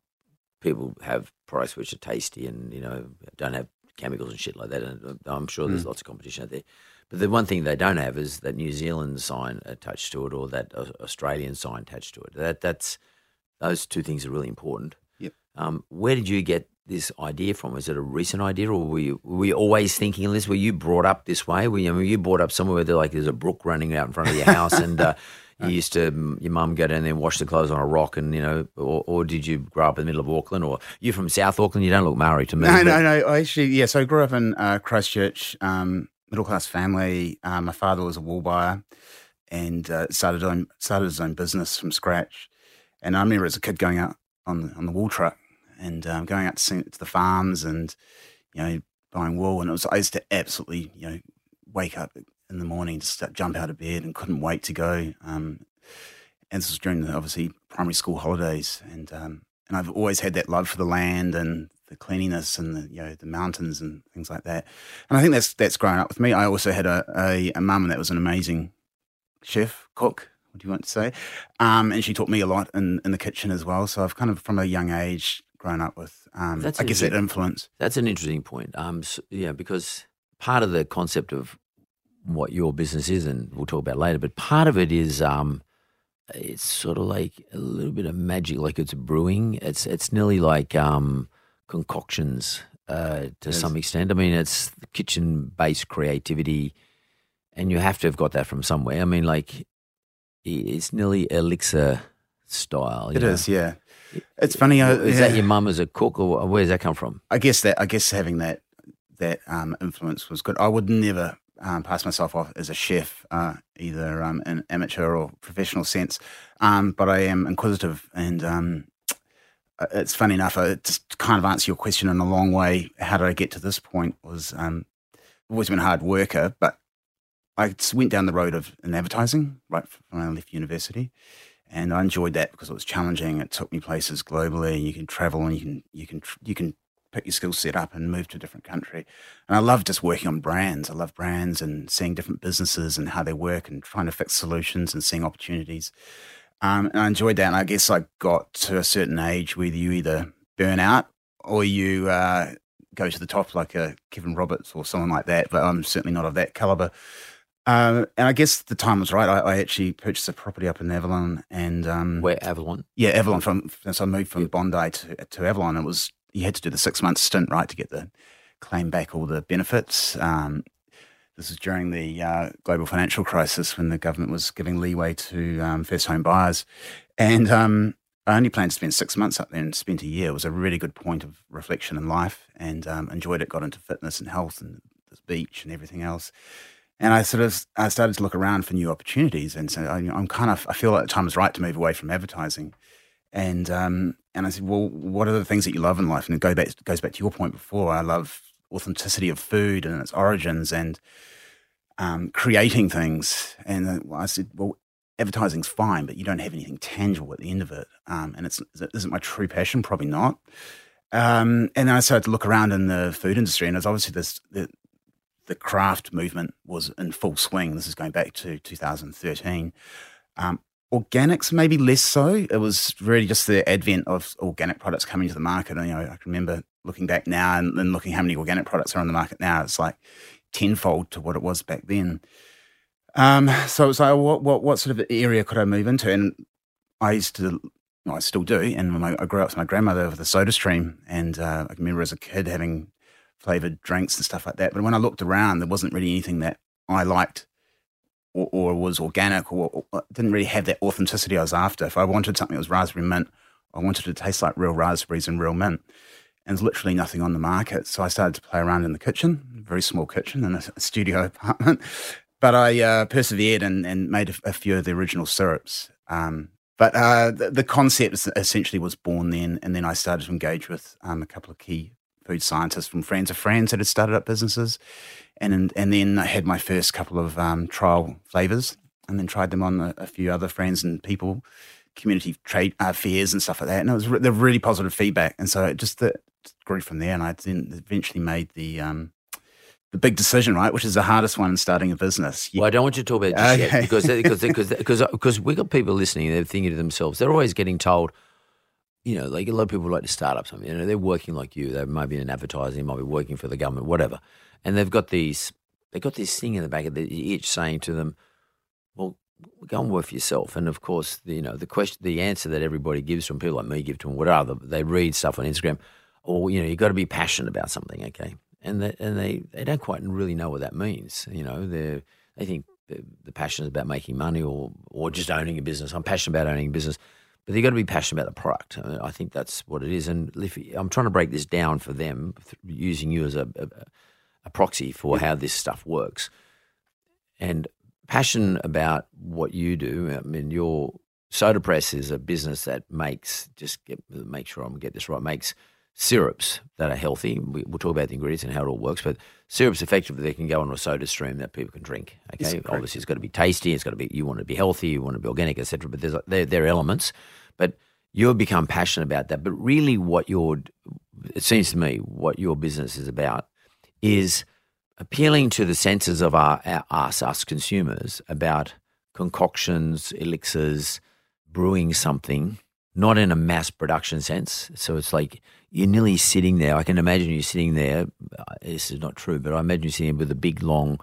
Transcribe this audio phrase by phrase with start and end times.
[0.62, 3.06] people have products which are tasty and you know
[3.38, 3.68] don't have
[3.98, 5.88] chemicals and shit like that, and I'm sure there's mm.
[5.88, 6.64] lots of competition out there.
[7.10, 10.34] But the one thing they don't have is that New Zealand sign attached to it
[10.34, 12.34] or that Australian sign attached to it.
[12.34, 12.98] That that's
[13.60, 14.96] those two things are really important.
[15.20, 15.34] Yep.
[15.56, 17.76] Um, where did you get this idea from?
[17.78, 20.48] Is it a recent idea, or were you, were you always thinking of this?
[20.48, 21.68] Were you brought up this way?
[21.68, 24.08] Were you, I mean, you brought up somewhere where like there's a brook running out
[24.08, 25.16] in front of your house, and uh,
[25.60, 28.18] you used to your mum go down there and wash the clothes on a rock,
[28.18, 30.80] and you know, or, or, did you grow up in the middle of Auckland, or
[31.00, 31.86] you from South Auckland?
[31.86, 32.68] You don't look Maori to me.
[32.68, 33.28] No, no, no.
[33.28, 33.86] I actually, yeah.
[33.86, 37.40] So I grew up in uh, Christchurch, um, middle class family.
[37.44, 38.84] Uh, my father was a wool buyer,
[39.50, 42.50] and uh, started on started his own business from scratch.
[43.02, 44.16] And I remember as a kid going out
[44.48, 45.38] on the, on the wool truck
[45.80, 47.96] and um, going out to, to the farms and
[48.54, 48.80] you know
[49.12, 49.62] buying wool.
[49.62, 51.20] And it was I used to absolutely you know
[51.74, 52.12] wake up
[52.50, 55.14] in the morning to start, jump out of bed and couldn't wait to go.
[55.24, 55.66] Um,
[56.52, 60.34] and this was during the obviously primary school holidays, and um, and I've always had
[60.36, 64.04] that love for the land and the cleanliness and the you know the mountains and
[64.14, 64.66] things like that.
[65.10, 66.34] And I think that's that's grown up with me.
[66.34, 68.72] I also had a a, a mum that was an amazing
[69.44, 70.30] chef cook.
[70.52, 71.12] What do you want to say?
[71.60, 73.88] Um, and she taught me a lot in, in the kitchen as well.
[73.88, 76.28] So I've kind of from a young age grown up with.
[76.36, 77.70] Um, I guess that influence.
[77.80, 78.70] That's an interesting point.
[78.78, 80.06] Um, so, yeah, because
[80.38, 81.58] part of the concept of
[82.24, 85.64] what your business is, and we'll talk about later, but part of it is um,
[86.36, 89.58] it's sort of like a little bit of magic, like it's brewing.
[89.60, 91.30] It's it's nearly like um,
[91.68, 93.60] concoctions uh, to yes.
[93.60, 94.12] some extent.
[94.12, 96.76] I mean, it's kitchen based creativity,
[97.54, 99.02] and you have to have got that from somewhere.
[99.02, 99.66] I mean, like
[100.44, 102.04] it's nearly elixir
[102.46, 103.10] style.
[103.10, 103.30] It know?
[103.30, 103.76] is, yeah.
[104.38, 104.82] It's funny.
[104.82, 105.28] Uh, is yeah.
[105.28, 107.22] that your mum as a cook, or where does that come from?
[107.30, 108.62] I guess that I guess having that
[109.18, 110.58] that um, influence was good.
[110.58, 115.16] I would never um, pass myself off as a chef, uh, either um, in amateur
[115.16, 116.20] or professional sense,
[116.60, 118.44] um, but I am inquisitive and.
[118.44, 118.88] Um,
[119.78, 120.58] uh, it's funny enough.
[120.58, 122.90] Uh, just kind of answer your question in a long way.
[122.98, 124.16] How did I get to this point?
[124.24, 124.86] Was um,
[125.50, 126.80] always been a hard worker, but
[127.58, 131.12] I went down the road of in advertising right when I left university,
[131.76, 133.42] and I enjoyed that because it was challenging.
[133.42, 134.82] It took me places globally.
[134.82, 136.74] You can travel and you can you can you can
[137.12, 139.06] pick your skill set up and move to a different country.
[139.50, 140.90] And I love just working on brands.
[140.90, 144.34] I love brands and seeing different businesses and how they work and trying to fix
[144.34, 145.92] solutions and seeing opportunities.
[146.62, 147.48] Um, and I enjoyed that.
[147.48, 151.08] And I guess I got to a certain age where you either burn out
[151.44, 152.54] or you uh,
[152.96, 155.50] go to the top like a Kevin Roberts or someone like that.
[155.50, 156.92] But I'm certainly not of that caliber.
[157.68, 159.28] Um, and I guess the time was right.
[159.28, 162.86] I, I, actually purchased a property up in Avalon, and um, where Avalon?
[162.96, 163.42] Yeah, Avalon.
[163.42, 164.52] From so I moved from yep.
[164.52, 165.76] Bondi to to Avalon.
[165.76, 168.12] It was you had to do the six month stint right to get the
[168.62, 170.16] claim back all the benefits.
[170.18, 170.64] Um,
[171.38, 175.60] this was during the uh, global financial crisis when the government was giving leeway to
[175.60, 176.66] um, first home buyers,
[177.18, 177.96] and um,
[178.28, 180.30] I only planned to spend six months up there and spent a year.
[180.30, 183.50] It was a really good point of reflection in life, and um, enjoyed it.
[183.50, 186.32] Got into fitness and health and the beach and everything else.
[187.00, 190.00] And I sort of I started to look around for new opportunities, and so I,
[190.00, 192.74] am kind of I feel like the time is right to move away from advertising.
[193.34, 196.28] And um, and I said, well, what are the things that you love in life?
[196.28, 197.92] And it go back, goes back to your point before.
[197.92, 201.00] I love authenticity of food and its origins and
[201.98, 203.56] um, creating things.
[203.66, 204.78] And I said, well,
[205.20, 207.88] advertising's fine, but you don't have anything tangible at the end of it.
[208.08, 208.62] Um, and it's
[208.94, 210.38] isn't my true passion, probably not.
[211.12, 214.12] Um, and then I started to look around in the food industry, and there's obviously
[214.12, 214.42] this
[215.48, 217.76] the craft movement was in full swing.
[217.76, 219.74] This is going back to 2013.
[220.38, 220.60] Um,
[220.94, 222.36] Organics, maybe less so.
[222.36, 225.78] It was really just the advent of organic products coming to the market.
[225.78, 228.66] And, you know, I can remember looking back now and, and looking how many organic
[228.66, 229.64] products are on the market now.
[229.64, 229.98] It's like
[230.54, 232.22] tenfold to what it was back then.
[233.16, 236.12] Um, so it was like, what, what, what sort of area could I move into?
[236.12, 236.34] And
[237.02, 237.60] I used to,
[238.06, 238.62] well, I still do.
[238.62, 241.00] And I grew up with my grandmother with a soda stream.
[241.08, 242.92] And uh, I remember as a kid having
[243.46, 244.74] flavored drinks and stuff like that.
[244.74, 246.58] But when I looked around, there wasn't really anything that
[246.90, 247.46] I liked
[248.34, 251.86] or, or was organic or, or, didn't really have that authenticity I was after.
[251.86, 253.30] If I wanted something that was raspberry mint,
[253.74, 255.82] I wanted it to taste like real raspberries and real mint.
[256.46, 257.86] And there's literally nothing on the market.
[257.86, 261.26] So I started to play around in the kitchen, very small kitchen in a, studio
[261.26, 261.82] apartment.
[262.42, 265.90] But I uh, persevered and, and made a, a, few of the original syrups.
[266.08, 269.60] Um, but uh, the, the, concept essentially was born then.
[269.64, 271.95] And then I started to engage with um, a couple of key
[272.26, 274.80] food scientists from friends of friends that had started up businesses
[275.38, 278.78] and and then I had my first couple of um, trial flavors,
[279.08, 281.44] and then tried them on a, a, few other friends and people,
[281.96, 283.82] community trade uh, fairs and stuff like that.
[283.82, 286.14] And it was re- the really positive feedback, and so it just the,
[286.64, 287.14] grew from there.
[287.14, 289.12] And I then eventually made the um,
[289.92, 292.50] the big decision, right, which is the hardest one in starting a business.
[292.54, 293.80] Well, I don't want you to talk about it just okay.
[293.80, 296.32] yet because because because because because we got people listening.
[296.32, 298.12] They're thinking to themselves, they're always getting told.
[299.06, 300.68] You know, like a lot of people like to start up something.
[300.68, 301.70] You know, they're working like you.
[301.70, 304.20] They might be in advertising, might be working for the government, whatever
[304.66, 305.54] and they've got these
[305.92, 308.18] they've got this thing in the back of the itch saying to them,
[308.96, 309.16] "Well,
[309.68, 312.50] go and work for yourself." And of course, the, you know the question, the answer
[312.50, 315.46] that everybody gives from people like me give to them, whatever they read stuff on
[315.46, 315.78] Instagram,
[316.24, 318.36] or you know, you've got to be passionate about something, okay?
[318.62, 321.28] And they, and they they don't quite really know what that means.
[321.32, 322.02] You know, they
[322.36, 325.94] they think the, the passion is about making money or or just owning a business.
[325.94, 326.98] I'm passionate about owning a business.
[327.46, 328.80] But you've got to be passionate about the product.
[329.02, 330.08] I think that's what it is.
[330.08, 332.34] And if, I'm trying to break this down for them
[332.66, 333.68] using you as a, a
[334.46, 336.30] a proxy for how this stuff works.
[337.40, 337.68] And
[338.08, 340.16] passion about what you do.
[340.16, 340.94] I mean, your
[341.30, 345.22] Soda Press is a business that makes just get, make sure I'm get this right.
[345.22, 345.56] Makes
[345.96, 347.40] syrups that are healthy.
[347.40, 350.34] We, will talk about the ingredients and how it all works, but syrups effectively they
[350.34, 352.20] can go on a soda stream that people can drink.
[352.34, 353.74] Okay, obviously it's got to be tasty.
[353.74, 355.90] It's got to be you want to be healthy, you want to be organic, etc.
[355.90, 357.14] But there's there, there are elements,
[357.58, 357.78] but
[358.14, 359.44] you've become passionate about that.
[359.44, 360.62] But really, what your
[361.34, 363.48] it seems to me what your business is about
[364.02, 364.46] is
[364.98, 368.76] appealing to the senses of our, our, us, us consumers, about
[369.14, 371.02] concoctions, elixirs,
[371.50, 372.58] brewing something,
[372.96, 374.72] not in a mass production sense.
[374.76, 376.76] So it's like you're nearly sitting there.
[376.76, 378.08] I can imagine you sitting there.
[378.38, 381.00] Uh, this is not true, but I imagine you sitting with a big, long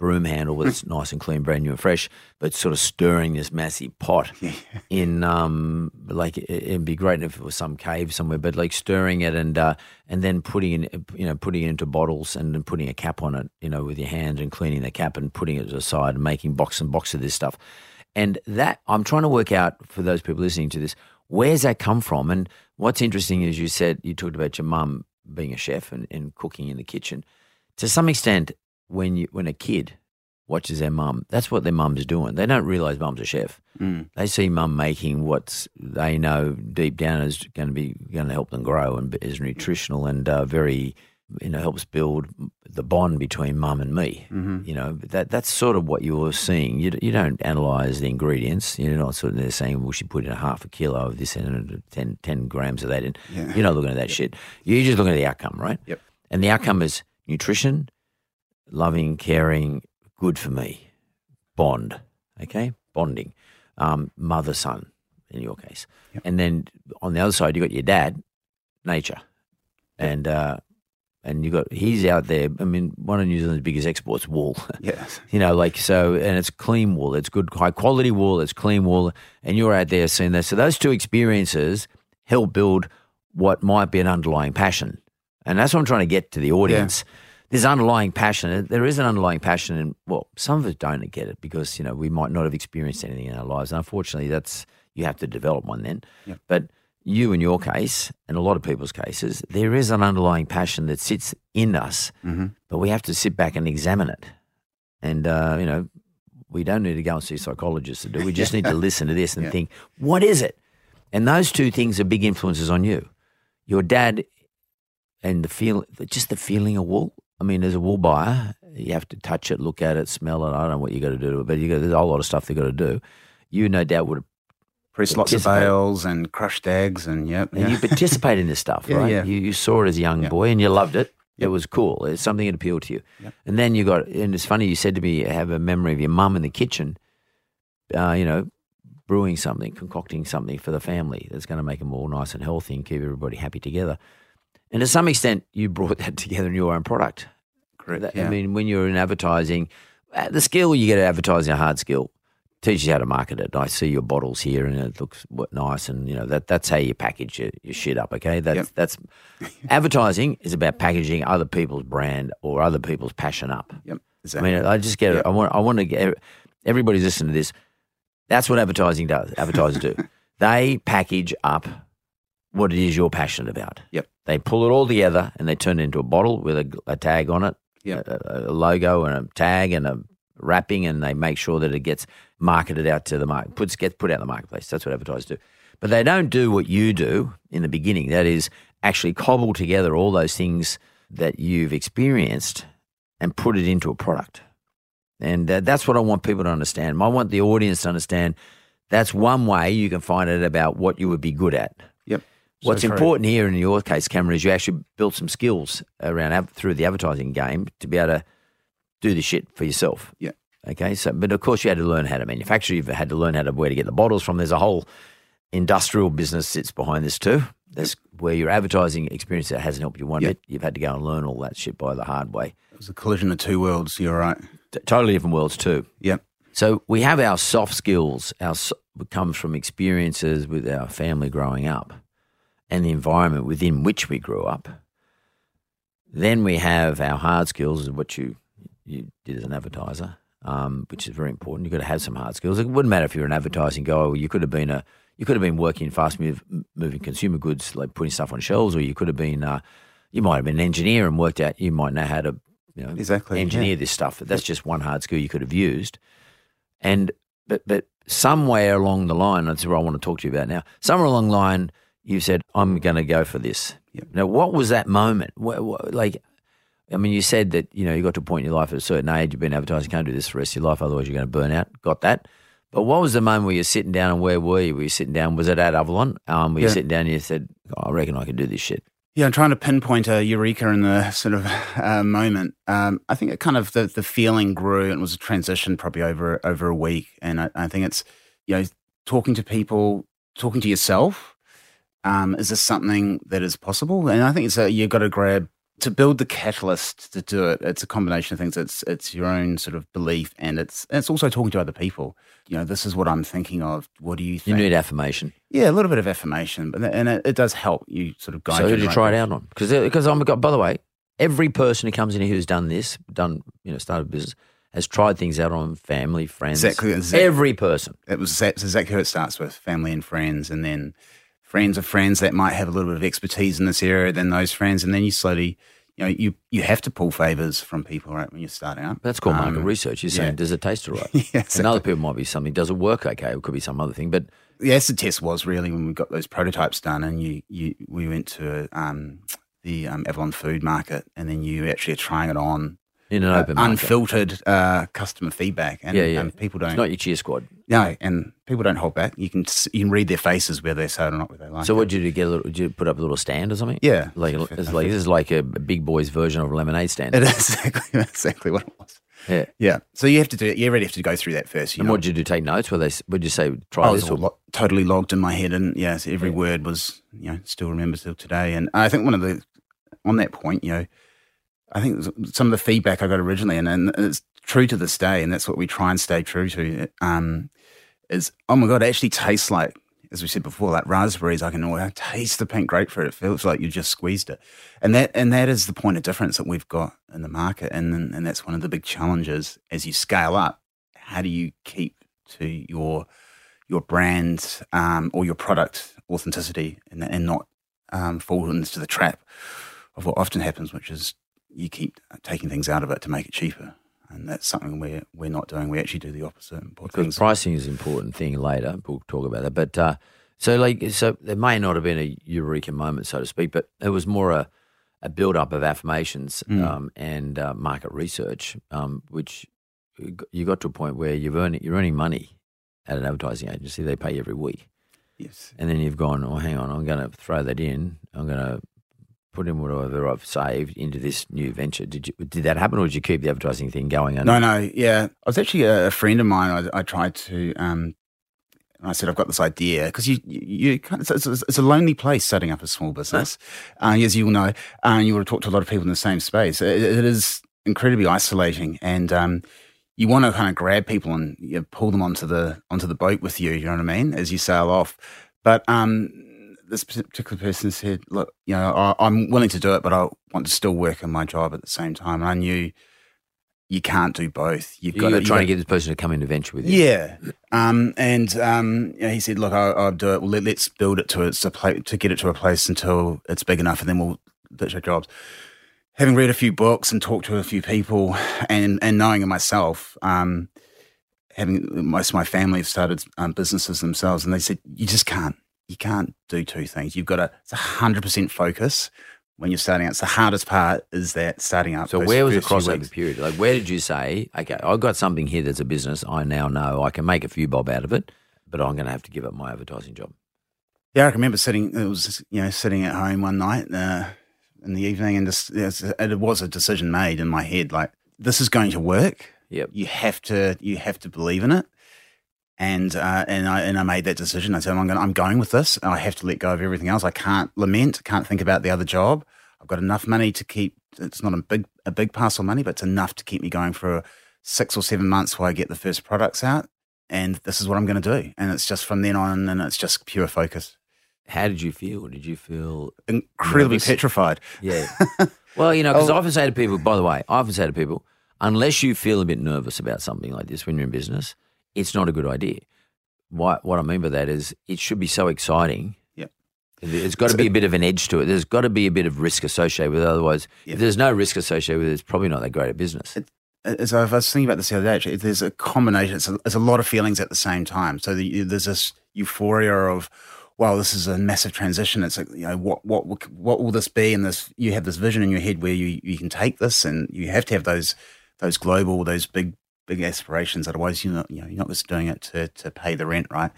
[0.00, 2.08] broom handle that's nice and clean, brand new and fresh,
[2.40, 4.32] but sort of stirring this massive pot
[4.90, 9.20] in um like it'd be great if it was some cave somewhere, but like stirring
[9.20, 9.74] it and uh,
[10.08, 13.22] and then putting it you know putting it into bottles and then putting a cap
[13.22, 16.16] on it, you know, with your hand and cleaning the cap and putting it aside
[16.16, 17.56] and making box and box of this stuff.
[18.16, 20.96] And that I'm trying to work out for those people listening to this,
[21.30, 22.30] where's that come from?
[22.30, 26.06] And what's interesting is you said you talked about your mum being a chef and,
[26.10, 27.24] and cooking in the kitchen
[27.80, 28.52] to some extent,
[28.88, 29.94] when you when a kid
[30.46, 32.34] watches their mum, that's what their mum's doing.
[32.34, 33.58] They don't realise mum's a chef.
[33.80, 34.10] Mm.
[34.16, 38.34] They see mum making what they know deep down is going to be going to
[38.34, 40.94] help them grow and is nutritional and uh, very
[41.40, 42.26] you know helps build
[42.68, 44.26] the bond between mum and me.
[44.30, 44.64] Mm-hmm.
[44.64, 46.80] You know that that's sort of what you're seeing.
[46.80, 48.78] You you don't analyse the ingredients.
[48.78, 51.18] You're not sort of there saying we should put in a half a kilo of
[51.18, 53.14] this and 10, 10 grams of that in.
[53.32, 53.54] Yeah.
[53.54, 54.34] You're not looking at that shit.
[54.64, 55.78] You're just looking at the outcome, right?
[55.86, 56.00] Yep.
[56.30, 57.88] And the outcome is nutrition,
[58.70, 59.82] loving, caring,
[60.18, 60.90] good for me,
[61.56, 62.00] bond.
[62.42, 63.34] Okay, bonding,
[63.76, 64.90] um, mother son
[65.30, 66.22] in your case, Yep.
[66.24, 66.66] and then
[67.02, 68.22] on the other side you have got your dad,
[68.84, 69.20] nature,
[69.98, 70.56] and uh,
[71.22, 72.48] and you got he's out there.
[72.58, 74.56] I mean, one of New Zealand's biggest exports, wool.
[74.80, 75.20] Yes.
[75.30, 77.14] You know, like so, and it's clean wool.
[77.14, 78.40] It's good, high quality wool.
[78.40, 79.12] It's clean wool,
[79.42, 80.44] and you're out there seeing that.
[80.44, 81.86] So those two experiences
[82.24, 82.88] help build
[83.32, 85.00] what might be an underlying passion,
[85.44, 87.04] and that's what I'm trying to get to the audience.
[87.50, 88.66] There's underlying passion.
[88.70, 91.84] There is an underlying passion, and well, some of us don't get it because you
[91.84, 93.70] know we might not have experienced anything in our lives.
[93.72, 96.02] And unfortunately, that's you have to develop one then.
[96.26, 96.38] Yep.
[96.46, 96.70] But
[97.04, 100.86] you, in your case, and a lot of people's cases, there is an underlying passion
[100.86, 102.46] that sits in us, Mm-hmm.
[102.68, 104.24] but we have to sit back and examine it.
[105.02, 105.88] And, uh, you know,
[106.50, 108.24] we don't need to go and see psychologists to do.
[108.24, 109.50] We just need to listen to this and Yeah.
[109.52, 110.58] think, what is it?
[111.12, 113.08] And those two things are big influences on you.
[113.66, 114.24] Your dad
[115.22, 117.14] and the feel, just the feeling of wool.
[117.40, 120.44] I mean, as a wool buyer, you have to touch it, look at it, smell
[120.46, 120.50] it.
[120.52, 121.98] I don't know what you got to do, to it, but you got, there's a
[121.98, 123.00] whole lot of stuff they got to do.
[123.48, 124.22] You no doubt would
[124.92, 127.52] Press lots of bales and crushed eggs and yep.
[127.52, 127.68] and yeah.
[127.68, 129.10] you participate in this stuff, Yeah, right?
[129.10, 129.24] yeah.
[129.24, 131.14] You, you saw it as a young boy and you loved it.
[131.38, 132.04] It was cool.
[132.04, 133.02] It's something that appealed to you.
[133.46, 135.94] And then you got, and it's funny, you said to me, you have a memory
[135.94, 136.98] of your mum in the kitchen,
[137.94, 138.48] uh, you know,
[139.06, 142.42] brewing something, concocting something for the family that's going to make them all nice and
[142.44, 143.96] healthy and keep everybody happy together.
[144.70, 147.26] And to some extent, you brought that together in your own product.
[147.78, 148.02] Correct.
[148.02, 148.18] That-.
[148.18, 149.70] I mean, when you're in advertising,
[150.30, 152.10] the skill you get at advertising, a hard skill,
[152.62, 153.56] teaches you how to market it.
[153.56, 156.76] I see your bottles here, and it looks nice, and you know that that's how
[156.76, 158.12] you package your, your shit up.
[158.12, 158.66] Okay, that's Yep.
[158.74, 158.96] that's
[159.68, 163.72] advertising is about packaging other people's brand or other people's passion up.
[163.84, 163.98] yep.
[164.24, 164.54] exactly.
[164.54, 165.16] I mean, I just get it.
[165.16, 165.26] Yep.
[165.26, 166.14] I want I want to get
[166.64, 167.52] everybody's listening to this.
[168.28, 169.32] That's what advertising does.
[169.36, 169.94] Advertisers do.
[170.38, 171.66] They package up
[172.52, 173.80] what it is you're passionate about.
[173.90, 174.06] Yep.
[174.24, 176.96] They pull it all together and they turn it into a bottle with a, a
[176.96, 178.08] tag on it, Yep.
[178.08, 179.98] a, a logo and a tag and a
[180.42, 182.06] wrapping, and they make sure that it gets
[182.38, 184.68] marketed out to the market, puts gets put out in the marketplace.
[184.68, 185.36] That's what advertisers do.
[185.80, 188.10] But they don't do what you do in the beginning.
[188.10, 188.50] That is
[188.82, 190.78] actually cobble together all those things
[191.10, 192.66] that you've experienced
[193.20, 194.42] and put it into a product.
[195.20, 197.02] And uh, that's what I want people to understand.
[197.02, 198.34] I want the audience to understand
[198.88, 201.74] that's one way you can find out about what you would be good at.
[202.06, 202.22] Yep.
[202.62, 206.50] What's So important here in your case, Cameron, is you actually built some skills around
[206.50, 208.24] through the advertising game to be able to
[209.00, 210.14] do the shit for yourself.
[210.18, 210.32] Yeah.
[210.68, 210.94] Okay.
[210.94, 212.74] So, but of course, you had to learn how to manufacture.
[212.74, 214.36] You've had to learn how to where to get the bottles from.
[214.36, 214.86] There's a whole
[215.52, 217.42] industrial business sits behind this too.
[217.72, 220.28] That's where your advertising experience that hasn't helped you one Yep.
[220.30, 220.40] bit.
[220.48, 222.54] You've had to go and learn all that shit by the hard way.
[222.72, 223.98] It was a collision of two worlds.
[224.00, 224.36] You're right.
[224.72, 225.86] T- totally different worlds too.
[226.00, 226.24] Yep.
[226.52, 228.32] So we have our soft skills.
[228.40, 228.76] Our so-
[229.08, 231.94] comes from experiences with our family growing up,
[232.68, 234.68] and the environment within which we grew up.
[236.12, 238.36] Then we have our hard skills, is what you
[238.90, 241.66] you did as an advertiser, um, which is very important.
[241.66, 242.58] You've got to have some hard skills.
[242.58, 244.84] It wouldn't matter if you're an advertising guy, or you could have been a
[245.16, 246.42] you could have been working in fast move,
[246.74, 249.60] moving consumer goods, like putting stuff on shelves, or you could have been uh,
[250.12, 251.60] you might have been an engineer and worked out.
[251.60, 252.40] You might know how to
[252.74, 253.76] you know Exactly, engineer yeah.
[253.76, 254.18] this stuff.
[254.18, 255.98] That's just one hard skill you could have used.
[256.80, 257.12] And
[257.46, 260.48] but but somewhere along the line, that's what I want to talk to you about
[260.48, 260.62] now.
[260.80, 261.70] Somewhere along the line,
[262.02, 264.08] you said, "I'm going to go for this." Yep.
[264.14, 265.32] Now, what was that moment?
[265.36, 266.22] What, what, like,
[266.92, 268.72] I mean, you said that you know you got to a point in your life
[268.72, 270.62] at a certain age, you've been advertising, you can't do this for the rest of
[270.62, 271.68] your life, otherwise you're going to burn out.
[271.82, 272.26] Got that?
[272.72, 274.74] But what was the moment where you're sitting down, and where were you?
[274.76, 275.36] Were you sitting down?
[275.36, 276.16] Was it at Avalon?
[276.28, 276.72] Um, were you Yeah.
[276.72, 278.84] sitting down and you said, oh, "I reckon I can do this shit."
[279.16, 281.44] Yeah, I'm trying to pinpoint a eureka in the sort of
[281.76, 282.54] uh, moment.
[282.68, 286.02] Um, I think it kind of the, the feeling grew and was a transition probably
[286.02, 287.08] over over a week.
[287.20, 288.04] And I, I think it's
[288.46, 288.64] you know
[289.06, 290.06] talking to people,
[290.38, 291.34] talking to yourself.
[292.04, 294.08] Um, is this something that is possible?
[294.08, 295.48] And I think it's a, you've got to grab
[295.80, 297.60] to build the catalyst to do it.
[297.62, 298.56] It's a combination of things.
[298.56, 302.16] It's it's your own sort of belief, and it's it's also talking to other people.
[302.48, 303.88] You know, this is what I'm thinking of.
[304.00, 304.56] What do you think?
[304.56, 305.32] You need affirmation.
[305.50, 308.44] yeah, a little bit of affirmation, but and it, it does help you sort of
[308.44, 308.58] guide.
[308.58, 309.46] So you who did you try it out on?
[309.48, 310.40] Because because uh, I'm got.
[310.40, 310.78] By the way,
[311.18, 314.34] every person who comes in here who's done this, done you know, started a business,
[314.72, 316.64] has tried things out on family, friends.
[316.64, 317.26] Exactly, exactly.
[317.26, 317.96] Every person.
[318.08, 320.94] it was that's exactly who it starts with family and friends and then
[321.50, 324.30] friends of friends that might have a little bit of expertise in this area than
[324.30, 325.58] those friends and then you slowly
[325.96, 329.02] you know, you you have to pull favors from people, right, when you're starting out.
[329.02, 330.02] That's called market Um, research.
[330.02, 330.36] You're saying, yeah.
[330.36, 331.10] does it taste all right?
[331.34, 333.32] Yeah, And other people might be something, does it work okay?
[333.32, 334.08] It could be some other thing.
[334.10, 334.24] But
[334.58, 338.08] the acid test was really when we got those prototypes done, and you, you we
[338.08, 339.18] went to um,
[339.62, 342.78] the um, Avalon Food Market, and then you actually are trying it on
[343.10, 343.70] in an uh, open market.
[343.70, 346.20] unfiltered uh, customer feedback, and, Yeah, yeah.
[346.20, 346.70] and people don't.
[346.70, 347.46] It's not your cheer squad.
[347.68, 349.14] no, and people don't hold back.
[349.16, 351.50] You can you can read their faces whether they say it or not, whether they
[351.50, 351.66] like.
[351.66, 351.78] So it.
[351.78, 352.12] what did you do?
[352.12, 352.44] Get a little?
[352.44, 353.78] Did you put up a little stand or something?
[353.82, 354.10] Yeah.
[354.14, 357.14] like it's like this is like a big boy's version of a lemonade stand.
[357.14, 357.30] It is
[357.64, 359.00] exactly exactly what it was.
[359.28, 359.44] Yeah.
[359.58, 359.78] Yeah.
[359.92, 360.56] So you have to do it.
[360.56, 361.76] You really have to go through that first.
[361.76, 362.24] You And know, what did you do?
[362.24, 362.70] Take notes?
[362.70, 362.90] Where they?
[363.08, 364.10] Would you say try I was this?
[364.10, 367.40] all Or, lo- totally logged in my head, and yes, every word was you know
[367.44, 368.54] still remembered till today.
[368.54, 369.42] And I think one of the
[370.06, 370.86] on that point, you know,
[371.72, 372.04] I think
[372.34, 375.32] some of the feedback I got originally, and, and it's true to this day, and
[375.32, 376.88] that's what we try and stay true to.
[377.00, 377.50] Um,
[378.08, 379.76] is oh my god, it actually tastes like
[380.12, 381.42] as we said before, like raspberries.
[381.42, 383.08] I can oh, I taste the pink grapefruit.
[383.08, 384.40] It feels like you just squeezed it,
[384.82, 387.70] and that and that is the point of difference that we've got in the market,
[387.72, 390.60] and and that's one of the big challenges as you scale up.
[390.96, 393.06] How do you keep to your
[393.68, 397.46] your brand um, or your product authenticity and, and not
[397.92, 399.20] um, fall into the trap
[399.94, 401.14] of what often happens, which is
[401.54, 403.74] you keep taking things out of it to make it cheaper.
[404.08, 405.68] And that's something we're, we're not doing.
[405.68, 406.74] We actually do the opposite.
[406.74, 408.76] because things- pricing is an important thing later.
[408.86, 409.54] We'll talk about that.
[409.54, 409.96] But uh,
[410.36, 413.68] so like so there may not have been a eureka moment, so to speak, but
[413.80, 414.48] it was more a
[415.02, 416.62] a build up of affirmations Mm.
[416.66, 419.46] um, and uh, market research, um, which
[420.32, 422.36] you got to a point where you've earning you're earning money
[422.86, 423.82] at an advertising agency.
[423.82, 424.68] They pay you every week.
[425.18, 425.54] yes.
[425.58, 427.98] And then you've gone, oh, hang on, I'm going to throw that in.
[428.12, 428.60] I'm going to
[429.32, 431.86] put in whatever I've saved into this new venture.
[431.86, 434.16] Did you did that happen, or did you keep the advertising thing going?
[434.16, 435.08] No, no, yeah.
[435.24, 436.68] I was actually a, a friend of mine.
[436.72, 437.94] I, I tried to, um,
[438.80, 440.40] and I said, I've got this idea because you, you,
[440.72, 443.38] you kind of, it's, it's, it's a lonely place setting up a small business,
[443.80, 444.52] uh, as you will know.
[444.82, 446.60] Uh, you have talked to a lot of people in the same space.
[446.60, 449.42] It, it is incredibly isolating, and um,
[449.96, 452.86] you want to kind of grab people and you know, pull them onto the onto
[452.86, 453.52] the boat with you.
[453.52, 454.14] You know what I mean?
[454.14, 454.96] As you sail off,
[455.44, 456.10] but um,
[456.70, 460.08] this particular person said, "Look, you know, I, I'm willing to do it, but I
[460.32, 462.72] want to still work in my job at the same time." And I knew
[463.68, 464.76] you can't do both.
[464.80, 466.56] You've You got to trying you to get this person to come in to venture
[466.56, 466.84] with you.
[466.84, 467.16] yeah,
[467.52, 470.22] um, and um, you know, he said, "Look, I'll, I'll do it.
[470.22, 472.68] Well, let, us build it to its a pla- to get it to a place
[472.68, 474.20] until it's big enough, and then we'll
[474.54, 475.08] ditch our jobs."
[475.94, 478.16] Having read a few books and talked to a few people,
[478.48, 480.48] and and knowing it myself, um,
[481.36, 485.06] having most of my family have started um, businesses themselves, and they said, "You just
[485.06, 485.36] can't.
[485.70, 486.96] You can't do two things.
[486.96, 487.30] You've got to.
[487.42, 488.90] It's hundred percent focus."
[489.36, 491.88] When you're starting out, it's the hardest part is that starting out.
[491.88, 493.16] So those where was the crossover period?
[493.16, 496.04] Like where did you say, okay, I've got something here that's a business.
[496.06, 498.12] I now know I can make a few bob out of it,
[498.46, 500.12] but I'm going to have to give up my advertising job.
[500.94, 501.72] Yeah, I can remember sitting.
[501.72, 504.10] It was you know sitting at home one night uh,
[504.62, 507.72] in the evening, and just it was a decision made in my head.
[507.72, 509.32] Like this is going to work.
[509.48, 509.70] Yep.
[509.72, 511.66] You have to you have to believe in it.
[512.60, 514.54] And uh, and I and I made that decision.
[514.54, 515.78] I said I'm going I'm going with this.
[515.82, 517.02] I have to let go of everything else.
[517.04, 518.04] I can't lament.
[518.04, 519.24] Can't think about the other job.
[519.60, 520.76] I've got enough money to keep.
[520.98, 523.48] It's not a big a big parcel of money, but it's enough to keep me
[523.48, 524.02] going for
[524.42, 526.68] six or seven months while I get the first products out.
[527.08, 528.32] And this is what I'm going to do.
[528.38, 530.76] And it's just from then on, and it's just pure focus
[531.28, 532.08] How did you feel?
[532.08, 533.86] Did you feel incredibly Nervous?
[533.88, 534.38] petrified.
[534.60, 534.86] Yeah.
[535.56, 536.14] well, you know, because Oh.
[536.14, 538.04] I often say to people, by the way, I often say to people,
[538.40, 541.34] unless you feel a bit nervous about something like this when you're in business,
[541.74, 542.60] it's not a good idea.
[543.30, 545.94] What, what I mean by that is it should be so exciting.
[546.16, 546.32] Yep.
[546.82, 548.26] There's got to be a bit of an edge to it.
[548.26, 550.08] There's got to be a bit of risk associated with it.
[550.08, 550.74] Otherwise, Yep.
[550.74, 553.16] if there's no risk associated with it, it's probably not that great a business.
[553.64, 556.16] As I was thinking about this the other day, actually, there's a combination.
[556.16, 557.98] It's a, it's a lot of feelings at the same time.
[557.98, 560.08] So the, there's this euphoria of,
[560.56, 562.02] wow, this is a massive transition.
[562.02, 564.14] It's like, you know, what what will- what will this be?
[564.14, 566.84] And this, you have this vision in your head where you, you can take this,
[566.86, 567.94] and you have to have those
[568.38, 569.52] those global, those big
[569.90, 570.68] big aspirations.
[570.68, 573.26] Otherwise, you're not you know you're not just doing it to to pay the rent,
[573.30, 573.50] right?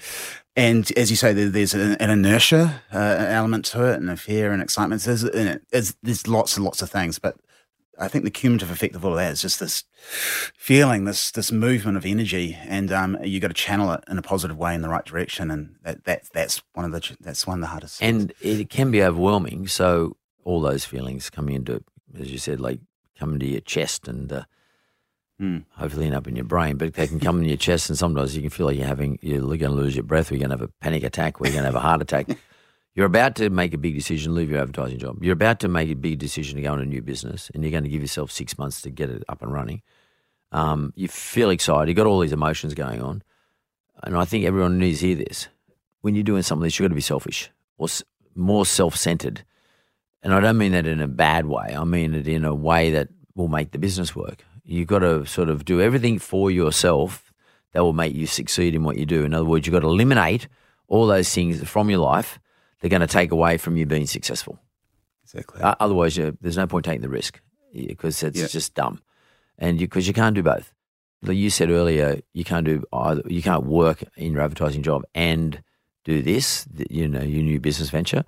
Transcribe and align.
And 0.56 0.90
as 0.96 1.10
you 1.10 1.16
say, 1.16 1.32
there's 1.32 1.74
an, 1.74 2.10
inertia 2.10 2.82
uh, 2.92 3.26
element 3.28 3.64
to 3.66 3.84
it, 3.84 3.96
and 4.00 4.10
a 4.10 4.16
fear 4.16 4.52
and 4.52 4.60
excitement. 4.62 5.02
There's, 5.02 5.22
there's 5.22 5.94
there's 6.02 6.26
lots 6.26 6.56
and 6.56 6.64
lots 6.64 6.82
of 6.82 6.90
things, 6.90 7.18
but 7.18 7.36
I 7.98 8.08
think 8.08 8.24
the 8.24 8.30
cumulative 8.30 8.70
effect 8.70 8.94
of 8.94 9.04
all 9.04 9.12
of 9.12 9.18
that 9.18 9.32
is 9.32 9.42
just 9.42 9.60
this 9.60 9.84
feeling, 10.56 11.04
this 11.04 11.30
this 11.30 11.52
movement 11.52 11.98
of 11.98 12.06
energy, 12.06 12.58
and 12.66 12.90
um, 12.90 13.18
you 13.22 13.38
got 13.38 13.48
to 13.48 13.54
channel 13.54 13.92
it 13.92 14.02
in 14.08 14.16
a 14.16 14.22
positive 14.22 14.56
way 14.56 14.74
in 14.74 14.80
the 14.80 14.88
right 14.88 15.04
direction, 15.04 15.50
and 15.50 15.76
that, 15.82 16.04
that 16.04 16.24
that's 16.32 16.62
one 16.72 16.86
of 16.86 16.92
the 16.92 17.16
that's 17.20 17.46
one 17.46 17.58
of 17.58 17.60
the 17.60 17.68
hardest. 17.68 17.98
things. 17.98 18.22
And 18.22 18.32
it 18.40 18.70
can 18.70 18.90
be 18.90 19.02
overwhelming. 19.02 19.68
So 19.68 20.16
all 20.44 20.60
those 20.62 20.86
feelings 20.86 21.28
coming 21.28 21.54
into, 21.54 21.84
as 22.18 22.32
you 22.32 22.38
said, 22.38 22.58
like 22.58 22.80
come 23.18 23.34
into 23.34 23.46
your 23.46 23.60
chest 23.60 24.08
and 24.08 24.32
uh, 24.32 24.44
Mm. 25.42 25.64
hopefully 25.76 26.07
end 26.07 26.14
up 26.14 26.28
in 26.28 26.37
your 26.37 26.44
brain. 26.44 26.76
But 26.76 26.94
they 26.94 27.09
can 27.09 27.18
come 27.18 27.38
in 27.42 27.48
your 27.48 27.57
chest, 27.57 27.88
and 27.90 27.98
sometimes 27.98 28.37
you 28.37 28.42
can 28.42 28.50
feel 28.50 28.66
like 28.66 28.76
you're 28.76 28.87
having 28.87 29.18
you're 29.22 29.40
going 29.40 29.59
to 29.59 29.68
lose 29.70 29.96
your 29.96 30.05
breath, 30.05 30.31
or 30.31 30.35
you're 30.35 30.46
going 30.46 30.57
to 30.57 30.62
have 30.62 30.68
a 30.68 30.72
panic 30.81 31.02
attack, 31.02 31.40
or 31.40 31.46
you're 31.46 31.52
going 31.55 31.62
to 31.64 31.68
have 31.68 31.74
a 31.74 31.81
heart 31.81 32.00
attack. 32.00 32.28
You're 32.94 33.07
about 33.07 33.37
to 33.37 33.48
make 33.48 33.72
a 33.72 33.78
big 33.78 33.94
decision, 33.94 34.35
leave 34.35 34.50
your 34.50 34.61
advertising 34.61 34.98
job. 34.98 35.24
You're 35.24 35.33
about 35.33 35.61
to 35.61 35.68
make 35.68 35.88
a 35.88 35.94
big 35.94 36.18
decision 36.18 36.57
to 36.57 36.62
go 36.62 36.74
into 36.74 36.83
a 36.83 36.87
new 36.87 37.00
business, 37.00 37.50
and 37.55 37.62
you're 37.64 37.70
going 37.70 37.85
to 37.85 37.88
give 37.88 38.02
yourself 38.02 38.31
six 38.31 38.59
months 38.59 38.83
to 38.83 38.90
get 38.90 39.09
it 39.09 39.24
up 39.31 39.40
and 39.40 39.50
running. 39.50 39.81
Um, 40.52 40.92
you 40.94 41.09
feel 41.09 41.48
excited. 41.48 41.88
You've 41.88 41.96
got 41.96 42.07
all 42.07 42.20
these 42.20 42.35
emotions 42.35 42.74
going 42.74 43.00
on. 43.00 43.22
And 44.02 44.14
I 44.14 44.26
think 44.26 44.44
everyone 44.44 44.78
needs 44.78 45.00
to 45.00 45.07
hear 45.07 45.16
this. 45.16 45.48
When 46.02 46.14
you're 46.14 46.22
doing 46.22 46.42
something 46.42 46.61
like 46.64 46.66
this, 46.66 46.78
you've 46.78 46.85
got 46.85 46.90
to 46.90 46.94
be 46.96 47.00
selfish 47.00 47.50
or 47.78 47.87
s- 47.87 48.02
more 48.35 48.66
self 48.66 48.94
centered. 48.94 49.42
and 50.22 50.35
I 50.35 50.40
don't 50.40 50.59
mean 50.59 50.72
that 50.72 50.87
in 50.87 51.00
a 51.00 51.09
bad 51.09 51.46
way. 51.46 51.74
I 51.74 51.85
mean 51.85 52.14
it 52.14 52.28
in 52.28 52.44
a 52.44 52.55
way 52.55 52.90
that 52.90 53.09
will 53.35 53.48
make 53.48 53.70
the 53.70 53.78
business 53.78 54.14
work. 54.14 54.44
You've 54.64 54.87
got 54.88 55.01
to 55.01 55.27
sort 55.27 55.48
of 55.48 55.64
do 55.64 55.81
everything 55.81 56.18
for 56.18 56.51
yourself 56.51 57.33
that 57.72 57.83
will 57.83 57.92
make 57.92 58.14
you 58.14 58.27
succeed 58.27 58.75
in 58.75 58.85
what 58.85 58.96
you 58.96 59.07
do. 59.07 59.25
In 59.25 59.35
other 59.35 59.44
words, 59.44 59.66
you've 59.66 59.72
got 59.72 59.81
to 59.81 59.88
eliminate 59.88 60.46
all 60.88 61.07
those 61.07 61.33
things 61.33 61.62
from 61.68 61.88
your 61.90 61.98
life 62.01 62.38
they're 62.81 62.90
going 62.90 63.01
to 63.01 63.07
take 63.07 63.31
away 63.31 63.57
from 63.57 63.77
you 63.77 63.87
being 63.87 64.07
successful. 64.07 64.59
Exactly. 65.22 65.62
Uh, 65.62 65.75
otherwise, 65.79 66.16
you, 66.16 66.37
there's 66.40 66.57
no 66.57 66.66
point 66.66 66.85
taking 66.85 67.01
the 67.01 67.09
risk 67.09 67.40
because 67.72 68.22
it's 68.25 68.38
Yeah. 68.40 68.48
just 68.48 68.75
dumb, 68.75 69.01
and 69.57 69.79
because 69.79 70.07
you, 70.09 70.12
can't 70.12 70.35
do 70.35 70.42
both. 70.42 70.72
Like 71.22 71.37
you 71.37 71.48
said 71.48 71.70
earlier, 71.70 72.20
you 72.33 72.42
can't 72.44 72.66
do 72.66 72.83
either. 72.92 73.22
You 73.27 73.40
can't 73.40 73.64
work 73.66 74.03
in 74.16 74.33
your 74.33 74.42
advertising 74.42 74.83
job 74.83 75.05
and 75.14 75.62
do 76.05 76.20
this. 76.22 76.66
You 76.90 77.07
know, 77.07 77.22
your 77.22 77.44
new 77.44 77.61
business 77.61 77.88
venture. 77.88 78.25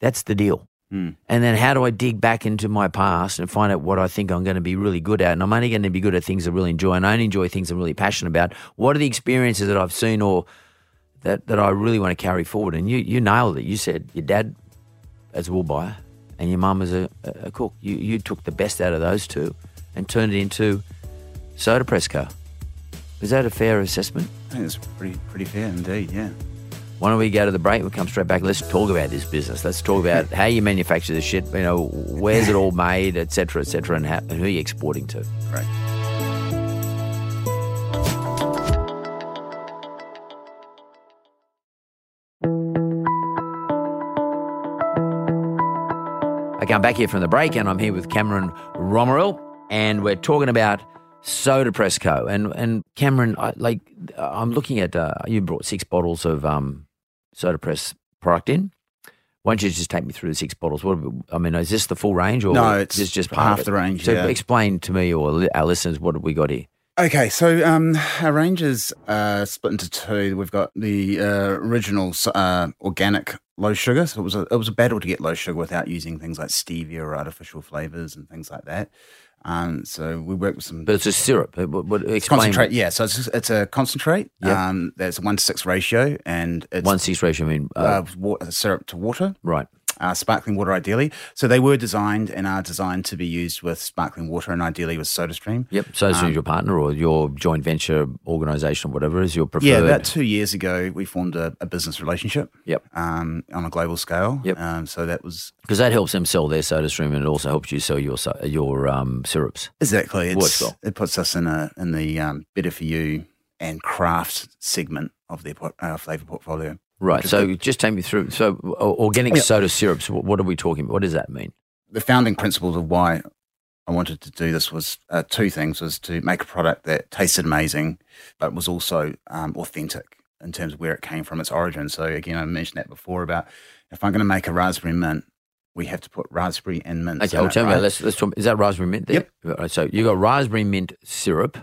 That's 0.00 0.22
the 0.24 0.34
deal. 0.34 0.68
Mm. 0.94 1.16
And 1.28 1.42
then 1.42 1.56
how 1.56 1.74
do 1.74 1.84
I 1.84 1.90
dig 1.90 2.20
back 2.20 2.46
into 2.46 2.68
my 2.68 2.86
past 2.86 3.40
and 3.40 3.50
find 3.50 3.72
out 3.72 3.80
what 3.80 3.98
I 3.98 4.06
think 4.06 4.30
I'm 4.30 4.44
going 4.44 4.54
to 4.54 4.60
be 4.60 4.76
really 4.76 5.00
good 5.00 5.20
at? 5.20 5.32
And 5.32 5.42
I'm 5.42 5.52
only 5.52 5.68
going 5.68 5.82
to 5.82 5.90
be 5.90 5.98
good 5.98 6.14
at 6.14 6.22
things 6.22 6.46
I 6.46 6.52
really 6.52 6.70
enjoy, 6.70 6.92
and 6.92 7.04
I 7.04 7.14
only 7.14 7.24
enjoy 7.24 7.48
things 7.48 7.70
I'm 7.72 7.78
really 7.78 7.94
passionate 7.94 8.28
about. 8.28 8.54
What 8.76 8.94
are 8.94 9.00
the 9.00 9.06
experiences 9.06 9.66
that 9.66 9.76
I've 9.76 9.92
seen 9.92 10.22
or 10.22 10.46
that, 11.22 11.48
that 11.48 11.58
I 11.58 11.70
really 11.70 11.98
want 11.98 12.16
to 12.16 12.22
carry 12.22 12.44
forward? 12.44 12.76
And 12.76 12.88
you 12.88 12.98
you 12.98 13.20
nailed 13.20 13.58
it. 13.58 13.64
You 13.64 13.76
said 13.76 14.08
your 14.14 14.24
dad 14.24 14.54
as 15.32 15.48
a 15.48 15.52
wool 15.52 15.64
buyer 15.64 15.96
and 16.38 16.48
your 16.48 16.60
mum 16.60 16.80
as 16.80 16.92
a, 16.92 17.10
a 17.24 17.50
cook. 17.50 17.74
You 17.80 17.96
you 17.96 18.20
took 18.20 18.44
the 18.44 18.52
best 18.52 18.80
out 18.80 18.92
of 18.92 19.00
those 19.00 19.26
two 19.26 19.52
and 19.96 20.08
turned 20.08 20.32
it 20.32 20.38
into 20.38 20.80
Soda 21.56 21.84
Press 21.84 22.06
car. 22.06 22.28
Is 23.20 23.30
that 23.30 23.44
a 23.44 23.50
fair 23.50 23.80
assessment? 23.80 24.28
I 24.50 24.52
think 24.52 24.64
it's 24.66 24.76
pretty 24.76 25.18
pretty 25.28 25.46
fair 25.46 25.66
indeed. 25.66 26.12
Yeah. 26.12 26.30
Why 27.00 27.10
don't 27.10 27.18
we 27.18 27.28
go 27.28 27.44
to 27.44 27.50
the 27.50 27.58
break? 27.58 27.82
We'll 27.82 27.90
come 27.90 28.08
straight 28.08 28.28
back. 28.28 28.42
Let's 28.42 28.66
talk 28.68 28.88
about 28.88 29.10
this 29.10 29.24
business. 29.24 29.64
Let's 29.64 29.82
talk 29.82 30.00
about 30.00 30.26
how 30.26 30.46
you 30.46 30.62
manufacture 30.62 31.12
this 31.12 31.24
shit. 31.24 31.44
You 31.46 31.60
know, 31.60 31.88
where's 31.88 32.48
it 32.48 32.54
all 32.54 32.70
made, 32.70 33.16
etc., 33.16 33.34
cetera, 33.34 33.62
et 33.62 33.68
cetera, 33.68 33.96
and, 33.96 34.06
how, 34.06 34.18
and 34.18 34.32
who 34.32 34.44
are 34.44 34.48
you 34.48 34.60
exporting 34.60 35.06
to? 35.08 35.26
Right. 35.52 35.66
Okay, 46.62 46.72
I'm 46.72 46.80
back 46.80 46.96
here 46.96 47.08
from 47.08 47.20
the 47.20 47.28
break, 47.28 47.56
and 47.56 47.68
I'm 47.68 47.78
here 47.78 47.92
with 47.92 48.08
Cameron 48.08 48.50
Romeril, 48.76 49.38
and 49.68 50.02
we're 50.02 50.16
talking 50.16 50.48
about 50.48 50.80
Soda 51.24 51.72
Press 51.72 51.98
Co. 51.98 52.26
And 52.26 52.52
and 52.54 52.84
Cameron, 52.94 53.34
I, 53.38 53.54
like, 53.56 53.80
I'm 54.16 54.52
looking 54.52 54.78
at 54.78 54.94
uh, 54.94 55.14
you 55.26 55.40
brought 55.40 55.64
six 55.64 55.82
bottles 55.82 56.24
of 56.24 56.44
um, 56.44 56.86
Soda 57.32 57.58
Press 57.58 57.94
product 58.20 58.48
in. 58.48 58.70
Why 59.42 59.52
don't 59.52 59.62
you 59.62 59.70
just 59.70 59.90
take 59.90 60.04
me 60.04 60.12
through 60.12 60.30
the 60.30 60.34
six 60.34 60.54
bottles? 60.54 60.84
What 60.84 60.98
I 61.30 61.38
mean, 61.38 61.54
is 61.54 61.70
this 61.70 61.86
the 61.86 61.96
full 61.96 62.14
range, 62.14 62.44
or 62.44 62.54
No, 62.54 62.78
it's 62.78 62.96
this 62.96 63.10
just 63.10 63.30
half 63.30 63.64
the 63.64 63.72
range, 63.72 64.04
So 64.04 64.12
yeah. 64.12 64.26
explain 64.26 64.80
to 64.80 64.92
me 64.92 65.12
or 65.12 65.48
our 65.54 65.66
listeners 65.66 65.98
what 65.98 66.14
have 66.14 66.22
we 66.22 66.34
got 66.34 66.50
here. 66.50 66.66
Okay, 66.98 67.28
so 67.28 67.66
um, 67.66 67.96
our 68.22 68.32
range 68.32 68.62
is 68.62 68.94
uh, 69.08 69.44
split 69.44 69.72
into 69.72 69.90
two. 69.90 70.36
We've 70.36 70.50
got 70.50 70.70
the 70.76 71.20
uh, 71.20 71.48
original 71.50 72.14
uh, 72.34 72.68
organic 72.80 73.34
low 73.56 73.74
sugar. 73.74 74.06
So 74.06 74.20
it 74.20 74.24
was 74.24 74.34
a 74.34 74.46
it 74.50 74.56
was 74.56 74.68
a 74.68 74.72
battle 74.72 75.00
to 75.00 75.06
get 75.06 75.20
low 75.20 75.34
sugar 75.34 75.58
without 75.58 75.88
using 75.88 76.18
things 76.18 76.38
like 76.38 76.48
stevia 76.48 77.00
or 77.00 77.16
artificial 77.16 77.62
flavors 77.62 78.16
and 78.16 78.28
things 78.28 78.50
like 78.50 78.64
that. 78.64 78.90
Um, 79.46 79.84
so 79.84 80.20
we 80.20 80.34
work 80.34 80.56
with 80.56 80.64
some 80.64 80.84
But 80.84 80.94
it's 80.94 81.06
a 81.06 81.12
syrup. 81.12 81.58
Uh, 81.58 81.66
What, 81.66 81.86
what, 81.86 82.02
explain 82.08 82.38
concentrate. 82.38 82.72
Yeah, 82.72 82.88
so 82.88 83.04
it's 83.04 83.28
it's 83.28 83.50
a 83.50 83.66
concentrate. 83.66 84.30
Yeah. 84.42 84.68
Um, 84.68 84.92
there's 84.96 85.18
a 85.18 85.22
one 85.22 85.36
to 85.36 85.44
six 85.44 85.66
ratio, 85.66 86.16
and 86.24 86.66
it's 86.72 86.86
one 86.86 86.98
six 86.98 87.22
ratio. 87.22 87.46
I 87.46 87.50
mean, 87.50 87.68
uh, 87.76 87.80
uh, 87.80 88.04
wa- 88.16 88.38
syrup 88.50 88.86
to 88.86 88.96
water. 88.96 89.34
right. 89.42 89.66
Uh, 90.00 90.14
sparkling 90.14 90.56
water 90.56 90.72
ideally. 90.72 91.12
So 91.34 91.46
they 91.48 91.60
were 91.60 91.76
designed 91.76 92.30
and 92.30 92.46
are 92.46 92.62
designed 92.62 93.04
to 93.06 93.16
be 93.16 93.26
used 93.26 93.62
with 93.62 93.78
sparkling 93.78 94.28
water 94.28 94.52
and 94.52 94.62
ideally 94.62 94.98
with 94.98 95.06
SodaStream. 95.06 95.66
Yep. 95.70 95.86
So, 95.94 96.08
as 96.08 96.22
Um, 96.22 96.32
your 96.32 96.42
partner 96.42 96.78
or 96.78 96.92
your 96.92 97.28
joint 97.30 97.62
venture 97.64 98.06
organization, 98.26 98.90
or 98.90 98.94
whatever 98.94 99.22
is 99.22 99.34
your 99.36 99.46
preferred. 99.46 99.66
Yeah, 99.66 99.78
about 99.78 100.04
two 100.04 100.22
years 100.22 100.54
ago, 100.54 100.90
we 100.94 101.04
formed 101.04 101.36
a, 101.36 101.54
a 101.60 101.66
business 101.66 102.00
relationship 102.00 102.54
Yep. 102.64 102.82
um, 102.94 103.44
on 103.52 103.64
a 103.64 103.70
global 103.70 103.96
scale. 103.96 104.40
Yep. 104.44 104.58
Um, 104.58 104.86
so 104.86 105.06
that 105.06 105.22
was 105.24 105.52
Because 105.62 105.78
that 105.78 105.92
helps 105.92 106.12
them 106.12 106.24
sell 106.24 106.48
their 106.48 106.62
soda 106.62 106.88
stream 106.88 107.12
and 107.12 107.22
it 107.22 107.28
also 107.28 107.48
helps 107.48 107.70
you 107.72 107.80
sell 107.80 107.98
your 107.98 108.16
your 108.44 108.88
um, 108.88 109.24
syrups. 109.24 109.70
exactly 109.80 110.30
it's, 110.30 110.60
well. 110.60 110.76
it 110.82 110.94
puts 110.94 111.18
us 111.18 111.34
in 111.34 111.46
a 111.46 111.70
in 111.76 111.92
the 111.92 112.18
um, 112.20 112.44
better 112.54 112.70
for 112.70 112.84
you 112.84 113.24
and 113.60 113.82
craft 113.82 114.48
segment 114.58 115.12
of 115.28 115.42
their 115.42 115.54
uh, 115.80 115.96
flavor 115.96 116.24
portfolio. 116.24 116.78
Right. 117.04 117.24
So 117.24 117.46
the- 117.46 117.56
just 117.56 117.80
take 117.80 117.94
me 117.94 118.02
through. 118.02 118.30
So 118.30 118.56
organic 118.80 119.34
Yeah. 119.36 119.42
soda 119.42 119.68
syrups. 119.68 120.06
wh- 120.06 120.24
What 120.24 120.40
are 120.40 120.44
we 120.44 120.56
talking? 120.56 120.84
about? 120.84 120.92
What 120.94 121.02
does 121.02 121.12
that 121.12 121.28
mean? 121.30 121.52
the 121.90 122.00
founding 122.00 122.34
principles 122.34 122.74
of 122.76 122.90
why 122.90 123.22
I 123.86 123.92
wanted 123.92 124.20
to 124.22 124.30
do 124.32 124.50
this 124.50 124.72
was 124.72 124.98
uh, 125.10 125.22
two 125.28 125.48
things: 125.50 125.80
was 125.80 125.98
to 126.00 126.20
make 126.22 126.42
a 126.42 126.44
product 126.46 126.84
that 126.84 127.10
tasted 127.12 127.44
amazing, 127.44 127.98
but 128.40 128.52
was 128.52 128.66
also 128.66 129.14
um, 129.30 129.54
authentic 129.56 130.16
in 130.42 130.50
terms 130.50 130.72
of 130.74 130.80
where 130.80 130.92
it 130.94 131.02
came 131.02 131.22
from, 131.22 131.40
its 131.40 131.52
origin. 131.52 131.88
So 131.88 132.04
again, 132.04 132.36
I 132.36 132.44
mentioned 132.46 132.78
that 132.78 132.88
before 132.88 133.22
about 133.22 133.46
if 133.92 134.02
I'm 134.02 134.10
going 134.10 134.18
to 134.18 134.24
make 134.24 134.48
a 134.48 134.52
raspberry 134.52 134.92
mint, 134.94 135.24
we 135.76 135.86
have 135.86 136.00
to 136.00 136.10
put 136.10 136.26
raspberry 136.30 136.82
and 136.84 137.04
mint. 137.04 137.22
Okay. 137.22 137.38
Well, 137.38 137.48
tell 137.50 137.66
me. 137.66 137.76
Let's 137.76 138.00
let's 138.00 138.16
talk. 138.16 138.32
Is 138.36 138.44
that 138.46 138.58
raspberry 138.58 138.88
mint? 138.88 139.06
There? 139.06 139.26
Yep. 139.44 139.58
Right, 139.60 139.70
so 139.70 139.88
you 139.92 140.02
got 140.04 140.16
raspberry 140.18 140.64
mint 140.64 140.94
syrup. 141.04 141.58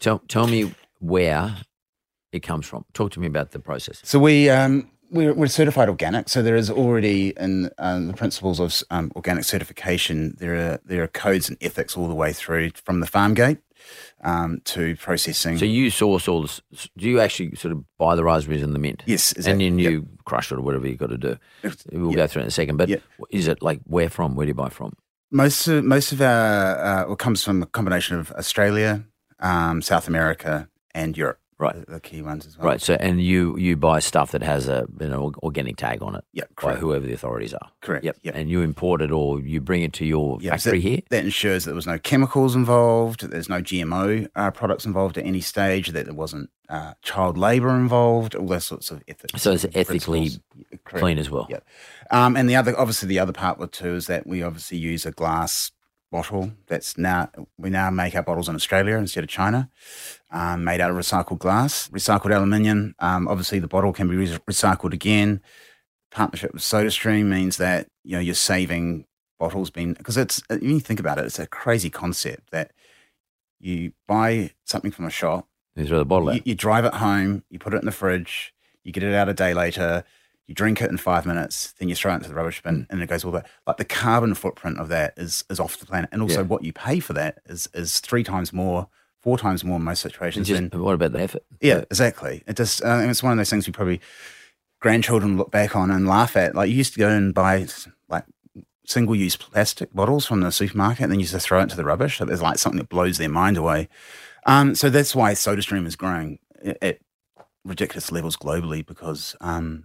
Tell 0.00 0.18
tell 0.26 0.46
me 0.48 0.74
where 0.98 1.54
it 2.34 2.40
comes 2.40 2.66
from. 2.66 2.84
Talk 2.92 3.12
to 3.12 3.20
me 3.20 3.26
about 3.26 3.52
the 3.52 3.58
process. 3.60 4.00
So 4.04 4.18
we 4.18 4.50
um, 4.50 4.90
we're, 5.10 5.32
we're 5.34 5.46
certified 5.46 5.88
organic. 5.88 6.28
So 6.28 6.42
there 6.42 6.56
is 6.56 6.70
already 6.70 7.32
in 7.38 7.70
um, 7.78 8.08
the 8.08 8.14
principles 8.14 8.58
of 8.60 8.82
um, 8.90 9.12
organic 9.14 9.44
certification. 9.44 10.36
There 10.40 10.54
are 10.56 10.80
there 10.84 11.02
are 11.04 11.08
codes 11.08 11.48
and 11.48 11.56
ethics 11.60 11.96
all 11.96 12.08
the 12.08 12.14
way 12.14 12.32
through 12.32 12.70
from 12.84 13.00
the 13.00 13.06
farm 13.06 13.34
gate 13.34 13.58
um, 14.22 14.60
to 14.64 14.96
processing. 14.96 15.58
So 15.58 15.64
you 15.64 15.90
source 15.90 16.26
all 16.26 16.42
this. 16.42 16.60
Do 16.96 17.08
you 17.08 17.20
actually 17.20 17.54
sort 17.54 17.72
of 17.72 17.84
buy 17.98 18.16
the 18.16 18.24
raspberries 18.24 18.62
and 18.62 18.74
the 18.74 18.78
mint? 18.80 19.02
Yes, 19.06 19.32
exactly. 19.32 19.52
And 19.52 19.60
then 19.60 19.78
Yep. 19.78 19.92
you 19.92 20.08
crush 20.24 20.50
it 20.50 20.58
or 20.58 20.62
whatever 20.62 20.88
you 20.88 20.96
got 20.96 21.10
to 21.10 21.18
do. 21.18 21.36
We'll 21.92 22.10
Yep. 22.10 22.16
go 22.16 22.26
through 22.26 22.40
it 22.42 22.44
in 22.44 22.48
a 22.48 22.58
second. 22.62 22.76
But 22.78 22.88
Yep. 22.88 23.02
is 23.30 23.46
it 23.46 23.62
like 23.62 23.80
where 23.84 24.10
from? 24.10 24.34
Where 24.34 24.46
do 24.46 24.50
you 24.50 24.54
buy 24.54 24.70
from? 24.70 24.92
most 25.30 25.66
of 25.68 25.82
most 25.84 26.12
of 26.12 26.20
our 26.20 27.10
uh, 27.10 27.14
comes 27.16 27.42
from 27.42 27.62
a 27.62 27.66
combination 27.66 28.18
of 28.18 28.30
Australia, 28.32 29.04
um, 29.40 29.82
South 29.82 30.06
America, 30.08 30.68
and 30.94 31.16
Europe. 31.16 31.38
Right. 31.58 31.74
the, 31.86 31.92
the 31.92 32.00
key 32.00 32.20
ones 32.22 32.46
as 32.46 32.58
well. 32.58 32.66
Right. 32.66 32.80
So 32.80 32.94
and 32.94 33.22
you 33.22 33.56
you 33.56 33.76
buy 33.76 34.00
stuff 34.00 34.32
that 34.32 34.42
has 34.42 34.68
a 34.68 34.86
you 35.00 35.08
know 35.08 35.32
organic 35.42 35.76
tag 35.76 36.02
on 36.02 36.14
it. 36.16 36.24
Yep, 36.32 36.48
By 36.56 36.62
correct. 36.62 36.80
whoever 36.80 37.06
the 37.06 37.12
authorities 37.12 37.54
are. 37.54 37.70
Correct, 37.80 38.04
Yep. 38.04 38.16
yep. 38.22 38.34
And 38.34 38.50
you 38.50 38.62
import 38.62 39.02
it 39.02 39.10
or 39.10 39.40
you 39.40 39.60
bring 39.60 39.82
it 39.82 39.92
to 39.94 40.04
your 40.04 40.38
Yeah, 40.40 40.56
so 40.56 40.70
factory 40.70 40.80
that, 40.80 40.88
here. 40.88 41.00
That 41.10 41.24
ensures 41.24 41.64
that 41.64 41.70
there 41.70 41.76
was 41.76 41.86
no 41.86 41.98
chemicals 41.98 42.56
involved. 42.56 43.28
There's 43.30 43.48
no 43.48 43.60
GMO 43.62 44.28
uh, 44.34 44.50
products 44.50 44.84
involved 44.84 45.16
at 45.18 45.24
any 45.26 45.40
stage. 45.40 45.88
That 45.88 46.06
there 46.06 46.14
wasn't 46.14 46.50
uh, 46.68 46.94
child 47.02 47.36
labour 47.38 47.70
involved. 47.70 48.34
All 48.34 48.46
those 48.46 48.64
sorts 48.64 48.90
of 48.90 49.02
ethics. 49.06 49.42
So 49.42 49.52
it's 49.52 49.66
ethically 49.74 50.30
clean 50.84 51.18
as 51.18 51.30
well. 51.30 51.46
Yeah. 51.50 51.58
Um, 52.10 52.36
and 52.36 52.48
the 52.48 52.56
other, 52.56 52.78
obviously, 52.78 53.08
the 53.08 53.18
other 53.18 53.32
part 53.32 53.58
with 53.58 53.70
too 53.70 53.94
is 53.94 54.06
that 54.06 54.26
we 54.26 54.42
obviously 54.42 54.78
use 54.78 55.06
a 55.06 55.12
glass 55.12 55.70
bottle. 56.14 56.52
That's 56.68 56.96
now 56.96 57.28
we 57.58 57.70
now 57.70 57.90
make 57.90 58.14
our 58.14 58.22
bottles 58.22 58.48
in 58.48 58.54
Australia 58.54 58.96
instead 58.98 59.24
of 59.24 59.30
China, 59.30 59.68
um, 60.30 60.62
made 60.62 60.80
out 60.80 60.90
of 60.92 60.96
recycled 60.96 61.40
glass, 61.40 61.88
recycled 61.88 62.32
aluminium. 62.32 62.94
Um, 63.00 63.26
obviously, 63.26 63.58
the 63.58 63.66
bottle 63.66 63.92
can 63.92 64.08
be 64.08 64.16
re- 64.16 64.38
recycled 64.48 64.92
again. 64.92 65.40
Partnership 66.12 66.52
with 66.54 66.62
SodaStream 66.62 67.24
means 67.24 67.56
that 67.56 67.88
you 68.04 68.12
know 68.12 68.20
you're 68.20 68.36
saving 68.52 69.06
bottles 69.40 69.70
being 69.70 69.94
because 69.94 70.16
it's 70.16 70.40
when 70.48 70.62
you 70.62 70.78
think 70.78 71.00
about 71.00 71.18
it, 71.18 71.24
it's 71.24 71.40
a 71.40 71.48
crazy 71.48 71.90
concept 71.90 72.52
that 72.52 72.70
you 73.58 73.92
buy 74.06 74.52
something 74.64 74.92
from 74.92 75.06
a 75.06 75.10
shop 75.10 75.48
You 75.74 75.86
throw 75.86 75.98
the 75.98 76.04
bottle 76.04 76.32
you, 76.32 76.42
you 76.44 76.54
drive 76.54 76.84
it 76.84 76.94
home, 76.94 77.42
you 77.50 77.58
put 77.58 77.74
it 77.74 77.78
in 77.78 77.86
the 77.86 77.92
fridge, 77.92 78.54
you 78.84 78.92
get 78.92 79.02
it 79.02 79.14
out 79.14 79.28
a 79.28 79.34
day 79.34 79.52
later, 79.52 80.04
you 80.46 80.54
drink 80.54 80.80
it 80.82 80.90
in 80.90 80.96
five 80.98 81.24
minutes, 81.26 81.72
then 81.78 81.88
you 81.88 81.94
throw 81.94 82.12
it 82.12 82.16
into 82.16 82.28
the 82.28 82.34
rubbish 82.34 82.62
bin, 82.62 82.86
and 82.90 83.02
it 83.02 83.08
goes 83.08 83.24
all 83.24 83.32
that. 83.32 83.46
Like 83.66 83.78
the 83.78 83.84
carbon 83.84 84.34
footprint 84.34 84.78
of 84.78 84.88
that 84.88 85.14
is 85.16 85.44
is 85.50 85.58
off 85.60 85.78
the 85.78 85.86
planet, 85.86 86.10
and 86.12 86.20
also 86.22 86.40
Yeah. 86.40 86.46
what 86.46 86.64
you 86.64 86.72
pay 86.72 87.00
for 87.00 87.12
that 87.14 87.38
is 87.46 87.68
is 87.74 88.00
three 88.00 88.22
times 88.24 88.52
more, 88.52 88.88
four 89.22 89.38
times 89.38 89.64
more 89.64 89.76
in 89.76 89.82
most 89.84 90.02
situations. 90.02 90.46
just, 90.48 90.70
than, 90.70 90.82
what 90.82 90.94
about 90.94 91.12
the 91.12 91.20
effort? 91.22 91.44
yeah, 91.60 91.78
exactly. 91.90 92.42
It 92.46 92.56
just 92.56 92.84
uh, 92.84 92.98
it's 93.02 93.22
one 93.22 93.32
of 93.32 93.38
those 93.38 93.50
things 93.50 93.66
we 93.66 93.72
probably 93.72 94.00
grandchildren 94.80 95.36
look 95.36 95.50
back 95.50 95.74
on 95.76 95.90
and 95.90 96.06
laugh 96.06 96.36
at. 96.36 96.54
Like 96.54 96.68
you 96.68 96.76
used 96.76 96.92
to 96.94 96.98
go 96.98 97.08
and 97.08 97.32
buy 97.32 97.66
like 98.08 98.24
single 98.86 99.14
use 99.16 99.34
plastic 99.36 99.92
bottles 99.94 100.26
from 100.26 100.40
the 100.40 100.52
supermarket 100.52 101.04
and 101.04 101.12
then 101.12 101.20
you 101.20 101.26
just 101.26 101.46
throw 101.46 101.60
it 101.60 101.62
into 101.62 101.76
the 101.76 101.84
rubbish. 101.84 102.18
So 102.18 102.26
there's 102.26 102.42
like 102.42 102.58
something 102.58 102.78
that 102.78 102.90
blows 102.90 103.16
their 103.16 103.30
mind 103.30 103.56
away. 103.56 103.88
Um, 104.46 104.74
so 104.74 104.90
that's 104.90 105.14
why 105.14 105.32
SodaStream 105.32 105.86
is 105.86 105.96
growing 105.96 106.38
at, 106.62 106.76
at 106.82 106.98
ridiculous 107.64 108.12
levels 108.12 108.36
globally 108.36 108.84
because 108.84 109.34
um, 109.40 109.84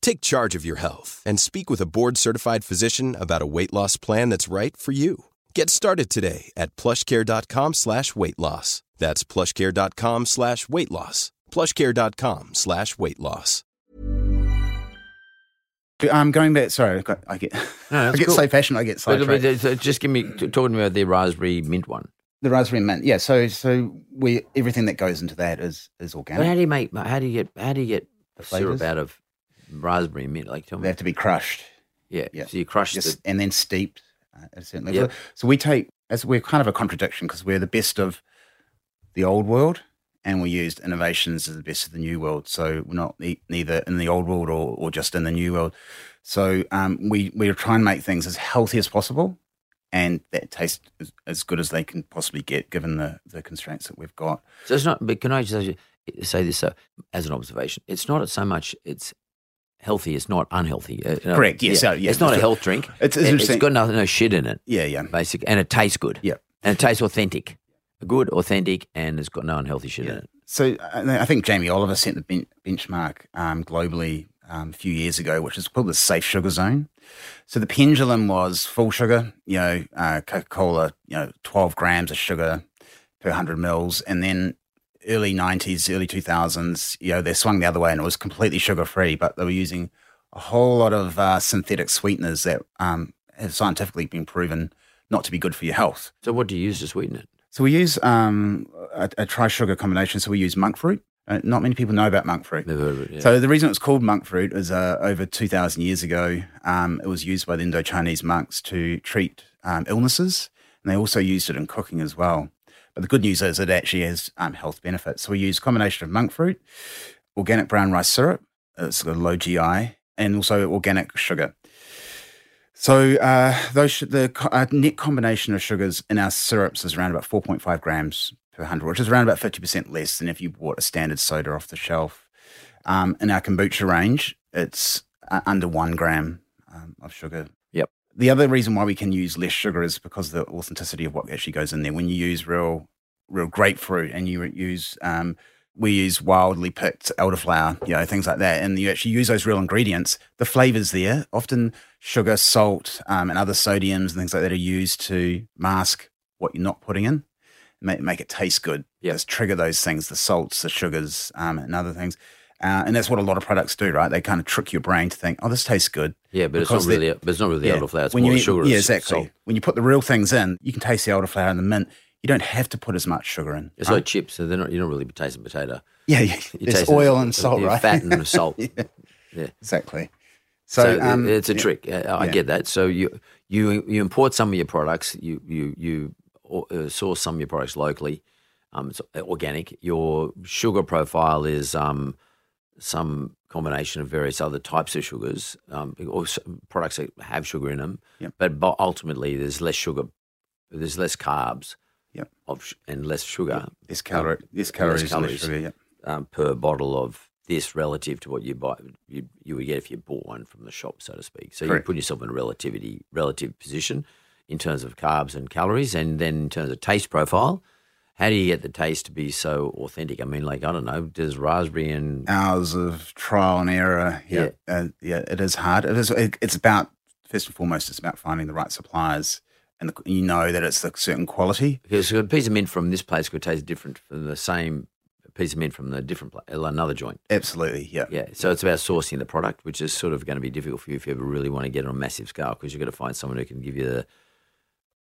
Take 0.00 0.20
charge 0.20 0.54
of 0.54 0.64
your 0.64 0.76
health 0.76 1.22
and 1.26 1.38
speak 1.38 1.68
with 1.68 1.80
a 1.80 1.86
board-certified 1.86 2.64
physician 2.64 3.14
about 3.18 3.42
a 3.42 3.46
weight 3.46 3.72
loss 3.74 3.96
plan 3.96 4.28
that's 4.30 4.48
right 4.48 4.76
for 4.76 4.92
you. 4.92 5.26
Get 5.54 5.68
started 5.70 6.08
today 6.08 6.50
at 6.56 6.74
plushcare.com 6.76 7.74
slash 7.74 8.14
weight 8.16 8.38
loss. 8.38 8.82
That's 8.98 9.22
plushcare.com 9.24 10.26
slash 10.26 10.68
weight 10.68 10.90
loss. 10.90 11.30
plushcare.com 11.52 12.50
slash 12.54 12.96
weight 12.98 13.20
loss. 13.20 13.64
I'm 16.12 16.30
going 16.30 16.52
back. 16.52 16.70
Sorry, 16.70 16.98
I, 16.98 17.02
got, 17.02 17.24
I 17.26 17.38
get 17.38 17.52
No, 17.90 18.10
I 18.10 18.16
get 18.16 18.26
cool. 18.26 18.36
so 18.36 18.46
passionate. 18.46 18.78
I 18.80 18.84
get 18.84 19.02
But- 19.04 19.26
but- 19.26 19.42
sidetracked. 19.42 19.82
just 19.82 20.00
give 20.00 20.10
me 20.12 20.22
talking 20.22 20.74
about 20.76 20.94
the 20.94 21.04
raspberry 21.04 21.60
mint 21.62 21.88
one. 21.88 22.08
The 22.40 22.50
raspberry 22.50 22.80
mint, 22.82 23.04
yeah. 23.04 23.16
So 23.16 23.48
so 23.48 23.96
we 24.14 24.42
everything 24.54 24.84
that 24.84 24.94
goes 24.96 25.20
into 25.22 25.34
that 25.36 25.58
is 25.58 25.90
is 25.98 26.12
But 26.12 26.18
organic. 26.18 26.46
how 26.46 26.54
do 26.54 26.60
you 26.60 26.68
make? 26.68 26.96
How 26.96 27.18
do 27.18 27.26
you 27.26 27.32
get? 27.32 27.48
How 27.60 27.72
do 27.72 27.80
you 27.80 27.86
get 27.88 28.06
The 28.36 28.44
syrup 28.44 28.80
out 28.80 28.96
of 28.96 29.18
raspberry 29.72 30.26
mint? 30.26 30.48
Like 30.48 30.66
tell 30.66 30.78
me, 30.78 30.82
They 30.82 30.88
have 30.88 30.96
to 30.98 31.04
be 31.04 31.12
crushed. 31.12 31.62
Yeah. 32.10 32.28
yeah. 32.32 32.46
So 32.46 32.56
you 32.56 32.64
crush 32.64 32.92
just, 32.92 33.22
the. 33.22 33.28
and 33.30 33.38
then 33.38 33.50
steeped 33.50 34.02
uh, 34.36 34.46
at 34.52 34.62
a 34.62 34.64
certain 34.64 34.86
level. 34.86 35.02
Yep. 35.02 35.12
So 35.34 35.48
we 35.48 35.56
take 35.56 35.88
as 36.10 36.24
we're 36.24 36.40
kind 36.40 36.60
of 36.60 36.66
a 36.66 36.72
contradiction 36.72 37.26
because 37.26 37.44
we're 37.44 37.58
the 37.58 37.66
best 37.66 37.98
of 37.98 38.22
the 39.14 39.24
old 39.24 39.46
world, 39.46 39.82
and 40.24 40.40
we 40.42 40.50
used 40.50 40.80
innovations 40.80 41.48
as 41.48 41.56
the 41.56 41.62
best 41.62 41.86
of 41.86 41.92
the 41.92 41.98
new 41.98 42.20
world. 42.20 42.48
So 42.48 42.82
we're 42.86 42.94
not 42.94 43.18
ne- 43.18 43.40
neither 43.48 43.82
in 43.86 43.98
the 43.98 44.08
old 44.08 44.26
world 44.26 44.48
or, 44.48 44.74
or 44.76 44.90
just 44.90 45.14
in 45.14 45.24
the 45.24 45.30
new 45.30 45.52
world. 45.52 45.74
So 46.22 46.64
um, 46.70 47.08
we 47.08 47.30
we 47.34 47.50
try 47.52 47.74
and 47.74 47.84
make 47.84 48.02
things 48.02 48.26
as 48.26 48.36
healthy 48.36 48.78
as 48.78 48.88
possible, 48.88 49.38
and 49.92 50.20
that 50.32 50.50
taste 50.50 50.90
as, 51.00 51.12
as 51.26 51.42
good 51.42 51.60
as 51.60 51.70
they 51.70 51.84
can 51.84 52.02
possibly 52.04 52.42
get 52.42 52.70
given 52.70 52.96
the 52.96 53.20
the 53.26 53.42
constraints 53.42 53.88
that 53.88 53.98
we've 53.98 54.16
got. 54.16 54.42
So 54.66 54.74
it's 54.74 54.84
not. 54.84 54.98
But 55.06 55.20
can 55.20 55.32
I 55.32 55.42
just 55.42 55.76
say 56.22 56.42
this 56.42 56.62
uh, 56.62 56.72
as 57.12 57.26
an 57.26 57.32
observation? 57.32 57.82
It's 57.86 58.08
not 58.08 58.28
so 58.28 58.44
much. 58.44 58.74
It's 58.84 59.12
healthy. 59.80 60.14
It's 60.14 60.28
not 60.28 60.46
unhealthy. 60.50 61.04
Uh, 61.04 61.16
no, 61.24 61.34
Correct, 61.36 61.62
yes, 61.62 61.80
so, 61.80 61.92
yeah, 61.92 62.10
it's 62.10 62.20
not 62.20 62.34
a 62.34 62.38
health 62.40 62.60
drink. 62.60 62.88
It's- 63.00 63.16
it's 63.16 63.48
it's 63.48 63.56
got 63.60 63.72
no, 63.72 63.86
no 63.90 64.04
shit 64.04 64.32
in 64.32 64.46
it. 64.46 64.60
Yeah, 64.66 64.84
yeah, 64.84 65.02
Basic, 65.02 65.44
and 65.46 65.58
it 65.60 65.70
tastes 65.70 65.96
good. 65.96 66.18
yeah. 66.22 66.34
and 66.62 66.76
it 66.76 66.80
tastes 66.80 67.02
authentic, 67.02 67.56
good, 68.06 68.28
authentic, 68.30 68.88
and 68.94 69.18
it's 69.18 69.28
got 69.28 69.44
no 69.44 69.58
unhealthy 69.58 69.88
shit 69.88 70.06
in 70.06 70.16
it. 70.18 70.30
So 70.46 70.76
I 70.92 71.18
I 71.20 71.24
think 71.24 71.44
Jamie 71.44 71.68
Oliver 71.68 71.94
set 71.94 72.14
the 72.14 72.22
ben- 72.22 72.46
benchmark 72.64 73.26
um, 73.34 73.64
globally 73.64 74.26
um, 74.48 74.70
a 74.70 74.72
few 74.72 74.92
years 74.92 75.18
ago, 75.18 75.42
which 75.42 75.58
is 75.58 75.68
called 75.68 75.88
the 75.88 75.94
safe 75.94 76.24
sugar 76.24 76.50
zone. 76.50 76.88
So 77.46 77.60
the 77.60 77.66
pendulum 77.66 78.28
was 78.28 78.64
full 78.66 78.90
sugar, 78.90 79.32
you 79.46 79.58
know, 79.58 79.84
uh, 79.96 80.20
Coca 80.26 80.46
Cola, 80.48 80.92
you 81.06 81.16
know, 81.16 81.30
12 81.42 81.74
grams 81.76 82.10
of 82.10 82.16
sugar 82.18 82.62
per 83.20 83.30
100 83.30 83.58
mils. 83.58 84.00
And 84.02 84.22
then 84.22 84.54
early 85.08 85.34
90s, 85.34 85.92
early 85.94 86.06
2000s, 86.06 86.96
you 87.00 87.12
know, 87.12 87.22
they 87.22 87.32
swung 87.32 87.58
the 87.58 87.66
other 87.66 87.80
way 87.80 87.92
and 87.92 88.00
it 88.00 88.04
was 88.04 88.16
completely 88.16 88.58
sugar 88.58 88.84
free, 88.84 89.14
but 89.14 89.36
they 89.36 89.44
were 89.44 89.50
using 89.50 89.90
a 90.32 90.38
whole 90.38 90.78
lot 90.78 90.92
of 90.92 91.18
uh, 91.18 91.40
synthetic 91.40 91.90
sweeteners 91.90 92.42
that 92.42 92.62
um, 92.78 93.12
have 93.36 93.54
scientifically 93.54 94.06
been 94.06 94.26
proven 94.26 94.72
not 95.10 95.24
to 95.24 95.30
be 95.30 95.38
good 95.38 95.54
for 95.54 95.64
your 95.64 95.74
health. 95.74 96.12
So 96.22 96.32
what 96.32 96.46
do 96.46 96.56
you 96.56 96.62
use 96.62 96.80
to 96.80 96.86
sweeten 96.86 97.16
it? 97.16 97.28
So 97.50 97.64
we 97.64 97.72
use 97.72 97.98
um, 98.02 98.68
a, 98.92 99.10
a 99.18 99.26
tri 99.26 99.48
sugar 99.48 99.74
combination. 99.74 100.20
So 100.20 100.30
we 100.30 100.38
use 100.38 100.56
monk 100.56 100.76
fruit. 100.76 101.02
Uh, 101.26 101.40
not 101.42 101.62
many 101.62 101.74
people 101.74 101.94
know 101.94 102.06
about 102.06 102.24
monk 102.24 102.44
fruit. 102.44 102.66
Never 102.66 102.80
heard 102.80 102.90
of 102.90 103.00
it. 103.02 103.10
Yeah. 103.10 103.20
So 103.20 103.40
the 103.40 103.48
reason 103.48 103.68
it's 103.68 103.78
called 103.78 104.02
monk 104.02 104.24
fruit 104.24 104.52
is 104.52 104.70
uh, 104.70 104.98
over 105.00 105.26
2,000 105.26 105.82
years 105.82 106.02
ago, 106.02 106.42
um, 106.64 107.00
it 107.02 107.06
was 107.06 107.24
used 107.24 107.46
by 107.46 107.56
the 107.56 107.62
Indo-Chinese 107.62 108.22
monks 108.22 108.62
to 108.62 108.98
treat 109.00 109.44
um, 109.62 109.84
illnesses, 109.88 110.48
and 110.82 110.90
they 110.90 110.96
also 110.96 111.20
used 111.20 111.50
it 111.50 111.56
in 111.56 111.66
cooking 111.66 112.00
as 112.00 112.16
well. 112.16 112.50
The 112.98 113.06
good 113.06 113.22
news 113.22 113.42
is 113.42 113.60
it 113.60 113.70
actually 113.70 114.02
has 114.02 114.30
um, 114.36 114.54
health 114.54 114.82
benefits. 114.82 115.22
So 115.22 115.32
we 115.32 115.38
use 115.38 115.60
combination 115.60 116.04
of 116.04 116.10
monk 116.10 116.32
fruit, 116.32 116.60
organic 117.36 117.68
brown 117.68 117.92
rice 117.92 118.08
syrup, 118.08 118.42
it's 118.76 119.02
got 119.02 119.16
a 119.16 119.18
low 119.18 119.36
GI, 119.36 119.96
and 120.16 120.36
also 120.36 120.70
organic 120.70 121.16
sugar. 121.16 121.54
So 122.74 123.14
uh, 123.16 123.56
those 123.72 123.90
sh- 123.90 124.04
the 124.08 124.28
co- 124.28 124.48
uh, 124.50 124.66
net 124.70 124.96
combination 124.96 125.54
of 125.54 125.62
sugars 125.62 126.02
in 126.08 126.18
our 126.18 126.30
syrups 126.30 126.84
is 126.84 126.96
around 126.96 127.10
about 127.10 127.24
4.5 127.28 127.80
grams 127.80 128.34
per 128.52 128.64
hundred, 128.64 128.86
which 128.86 129.00
is 129.00 129.08
around 129.08 129.28
about 129.28 129.38
50% 129.38 129.90
less 129.90 130.18
than 130.18 130.28
if 130.28 130.40
you 130.40 130.50
bought 130.50 130.78
a 130.78 130.82
standard 130.82 131.18
soda 131.18 131.52
off 131.52 131.66
the 131.66 131.76
shelf. 131.76 132.28
Um, 132.84 133.16
in 133.20 133.30
our 133.30 133.40
kombucha 133.40 133.88
range, 133.88 134.36
it's 134.52 135.02
uh, 135.30 135.40
under 135.46 135.68
one 135.68 135.96
gram 135.96 136.40
um, 136.72 136.94
of 137.02 137.12
sugar. 137.12 137.48
The 138.18 138.30
other 138.30 138.48
reason 138.48 138.74
why 138.74 138.84
we 138.84 138.96
can 138.96 139.12
use 139.12 139.38
less 139.38 139.52
sugar 139.52 139.80
is 139.80 140.00
because 140.00 140.34
of 140.34 140.44
the 140.44 140.52
authenticity 140.52 141.04
of 141.04 141.14
what 141.14 141.30
actually 141.30 141.52
goes 141.52 141.72
in 141.72 141.82
there. 141.82 141.92
When 141.92 142.08
you 142.08 142.16
use 142.16 142.48
real, 142.48 142.88
real 143.28 143.46
grapefruit 143.46 144.10
and 144.10 144.28
you 144.28 144.42
use, 144.42 144.98
um, 145.02 145.36
we 145.76 145.92
use 145.92 146.20
wildly 146.20 146.70
picked 146.70 147.12
elderflower, 147.16 147.78
you 147.86 147.94
know, 147.94 148.04
things 148.04 148.26
like 148.26 148.38
that, 148.38 148.60
and 148.60 148.76
you 148.76 148.90
actually 148.90 149.12
use 149.12 149.28
those 149.28 149.46
real 149.46 149.58
ingredients, 149.58 150.18
the 150.38 150.44
flavors 150.44 150.90
there, 150.90 151.26
often 151.32 151.72
sugar, 152.00 152.36
salt, 152.36 153.00
um, 153.06 153.30
and 153.30 153.38
other 153.38 153.52
sodiums 153.52 154.08
and 154.08 154.16
things 154.16 154.34
like 154.34 154.42
that 154.42 154.50
are 154.50 154.56
used 154.56 155.00
to 155.02 155.46
mask 155.56 156.10
what 156.38 156.52
you're 156.56 156.64
not 156.64 156.80
putting 156.80 157.04
in, 157.04 157.22
make, 157.80 158.00
make 158.00 158.20
it 158.20 158.28
taste 158.28 158.64
good. 158.64 158.84
Just 159.00 159.28
trigger 159.28 159.54
those 159.54 159.80
things, 159.80 160.08
the 160.08 160.16
salts, 160.16 160.62
the 160.62 160.68
sugars, 160.68 161.30
um, 161.36 161.56
and 161.56 161.72
other 161.72 161.92
things. 161.92 162.16
Uh, 162.60 162.82
and 162.86 162.96
that's 162.96 163.08
what 163.08 163.20
a 163.20 163.22
lot 163.22 163.36
of 163.36 163.44
products 163.44 163.76
do, 163.76 163.90
right? 163.92 164.08
They 164.08 164.20
kind 164.20 164.40
of 164.40 164.46
trick 164.46 164.72
your 164.72 164.80
brain 164.80 165.08
to 165.10 165.16
think, 165.16 165.38
oh, 165.42 165.48
this 165.48 165.62
tastes 165.62 165.88
good. 165.88 166.14
yeah, 166.32 166.48
but 166.48 166.60
it's 166.62 166.70
not 166.70 166.84
really. 166.84 167.08
but 167.12 167.28
it's 167.28 167.38
not 167.38 167.50
really 167.50 167.68
elderflower. 167.68 168.06
It's 168.06 168.14
when 168.14 168.24
more 168.24 168.32
you 168.32 168.38
sugar. 168.38 168.64
Yeah, 168.66 168.78
exactly. 168.78 169.16
salt. 169.20 169.28
When 169.44 169.54
you 169.54 169.62
put 169.62 169.76
the 169.76 169.82
real 169.82 170.00
things 170.02 170.32
in, 170.32 170.58
you 170.60 170.72
can 170.72 170.80
taste 170.80 171.04
the 171.06 171.12
elderflower 171.12 171.50
and 171.50 171.58
the 171.58 171.62
mint. 171.62 171.88
You 172.22 172.26
don't 172.26 172.42
have 172.42 172.68
to 172.70 172.78
put 172.78 172.96
as 172.96 173.06
much 173.06 173.26
sugar 173.26 173.54
in. 173.54 173.70
It's 173.76 173.88
right? 173.88 173.96
like 173.96 174.06
chips. 174.06 174.34
So 174.34 174.46
they're 174.48 174.58
not. 174.58 174.72
You 174.72 174.78
don't 174.80 174.88
really 174.90 175.04
taste 175.04 175.36
a 175.36 175.40
potato. 175.40 175.80
yeah, 176.08 176.20
yeah. 176.20 176.34
You 176.58 176.66
It's 176.66 176.80
taste 176.80 176.90
oil 176.90 177.16
and 177.20 177.32
salt, 177.32 177.62
right? 177.62 177.80
Fat 177.80 178.02
and 178.02 178.26
salt. 178.36 178.56
Yeah. 178.58 178.66
Yeah. 179.32 179.46
Exactly. 179.62 180.10
So, 180.66 180.98
So, 180.98 181.00
um, 181.00 181.28
it's 181.28 181.48
a 181.48 181.54
yeah. 181.54 181.60
trick. 181.60 181.88
I 181.88 182.24
Yeah. 182.24 182.30
get 182.32 182.46
that. 182.48 182.66
So 182.66 182.86
you 182.88 183.20
you 183.48 183.84
you 183.86 184.00
import 184.02 184.34
some 184.34 184.48
of 184.48 184.54
your 184.54 184.66
products. 184.66 185.16
You 185.20 185.40
you 185.46 185.74
you 185.78 186.14
uh, 186.72 186.88
source 186.88 187.20
some 187.20 187.36
of 187.36 187.40
your 187.40 187.46
products 187.46 187.76
locally. 187.76 188.20
Um, 188.72 188.90
it's 188.90 189.00
organic. 189.16 189.78
Your 189.80 190.32
sugar 190.42 190.82
profile 190.82 191.44
is 191.44 191.74
um, 191.74 192.16
some 192.78 193.36
combination 193.48 194.02
of 194.02 194.08
various 194.08 194.40
other 194.40 194.58
types 194.58 194.94
of 194.96 195.04
sugars, 195.04 195.56
um, 195.70 195.94
or 196.06 196.24
products 196.68 196.96
that 196.96 197.10
have 197.20 197.46
sugar 197.46 197.70
in 197.70 197.78
them. 197.78 197.98
Yep. 198.20 198.34
But 198.38 198.60
bu- 198.60 198.74
ultimately, 198.78 199.36
there's 199.36 199.60
less 199.60 199.74
sugar. 199.74 200.04
There's 200.70 200.98
less 200.98 201.16
carbs. 201.16 201.76
Yep. 202.12 202.30
Of, 202.46 202.64
sh- 202.64 202.74
and 202.86 203.06
less 203.06 203.22
sugar. 203.22 203.68
This 203.86 204.02
calorie, 204.02 204.36
um, 204.36 204.48
less 204.52 204.70
calories, 204.70 205.12
less 205.12 205.40
sugar. 205.40 205.58
Yeah. 205.58 205.70
um, 206.04 206.26
per 206.30 206.54
bottle 206.54 206.96
of 207.02 207.28
this 207.46 207.74
relative 207.74 208.20
to 208.20 208.30
what 208.30 208.42
you 208.42 208.54
buy 208.54 208.74
you, 209.08 209.26
you 209.42 209.56
would 209.56 209.66
get 209.66 209.78
if 209.78 209.90
you 209.90 209.96
bought 209.96 210.26
one 210.26 210.44
from 210.44 210.64
the 210.64 210.70
shop, 210.70 210.96
so 211.00 211.14
to 211.14 211.22
speak. 211.22 211.54
So 211.54 211.64
you 211.64 211.80
put 211.80 211.96
yourself 211.96 212.22
in 212.22 212.28
a 212.28 212.32
relativity 212.32 213.02
relative 213.12 213.58
position 213.58 214.04
in 214.48 214.58
terms 214.58 214.84
of 214.84 214.96
carbs 214.96 215.34
and 215.34 215.48
calories, 215.50 215.94
and 215.94 216.18
then 216.18 216.34
in 216.42 216.50
terms 216.50 216.70
of 216.70 216.80
taste 216.80 217.10
profile. 217.10 217.62
How 218.18 218.28
do 218.28 218.34
you 218.34 218.46
get 218.46 218.62
the 218.62 218.68
taste 218.68 219.06
to 219.06 219.12
be 219.12 219.30
so 219.30 219.72
authentic? 219.78 220.20
I 220.20 220.24
mean, 220.24 220.42
like 220.42 220.64
I 220.64 220.72
don't 220.72 220.84
know, 220.84 221.02
does 221.02 221.38
raspberry 221.38 221.90
and 221.90 222.28
Hours 222.28 222.74
of 222.74 223.14
trial 223.14 223.60
and 223.60 223.70
error. 223.70 224.24
Yeah. 224.28 224.50
Uh, 224.66 224.88
yeah. 225.00 225.22
It 225.28 225.40
is 225.40 225.54
hard. 225.54 225.84
It 225.84 225.96
is. 225.96 226.10
It, 226.10 226.36
it's 226.40 226.56
about 226.56 226.90
first 227.28 227.46
and 227.46 227.54
foremost. 227.54 227.88
It's 227.88 227.98
about 228.00 228.18
finding 228.18 228.48
the 228.48 228.52
right 228.52 228.72
suppliers, 228.72 229.40
and 229.80 229.90
the, 229.90 230.10
you 230.10 230.22
know 230.22 230.50
that 230.50 230.64
it's 230.64 230.82
a 230.82 230.90
certain 230.96 231.26
quality. 231.26 231.78
because 231.82 232.10
a 232.12 232.24
piece 232.24 232.48
of 232.48 232.52
mint 232.52 232.68
from 232.68 232.90
this 232.90 233.02
place 233.02 233.28
could 233.28 233.42
taste 233.42 233.66
different 233.66 233.98
from 233.98 234.24
the 234.24 234.36
same 234.36 234.88
piece 235.34 235.52
of 235.52 235.58
mint 235.60 235.72
from 235.72 235.90
the 235.90 236.02
different 236.02 236.32
pla- 236.32 236.66
another 236.66 236.94
joint. 236.94 237.20
Absolutely. 237.30 237.88
Yeah. 237.92 238.06
Yeah, 238.10 238.26
so 238.32 238.50
it's 238.50 238.64
about 238.64 238.78
sourcing 238.78 239.20
the 239.20 239.24
product, 239.26 239.64
which 239.64 239.80
is 239.80 239.92
sort 239.92 240.12
of 240.12 240.26
going 240.26 240.34
to 240.36 240.40
be 240.40 240.50
difficult 240.50 240.80
for 240.80 240.90
you 240.90 240.96
if 240.96 241.06
you 241.06 241.12
ever 241.12 241.24
really 241.24 241.48
want 241.48 241.64
to 241.64 241.70
get 241.70 241.84
it 241.84 241.88
on 241.88 241.94
a 241.94 241.98
massive 241.98 242.28
scale 242.28 242.50
because 242.50 242.72
you've 242.72 242.80
got 242.80 242.86
to 242.86 242.92
find 242.92 243.14
someone 243.14 243.38
who 243.38 243.44
can 243.44 243.60
give 243.60 243.76
you 243.76 243.84
the 243.84 244.06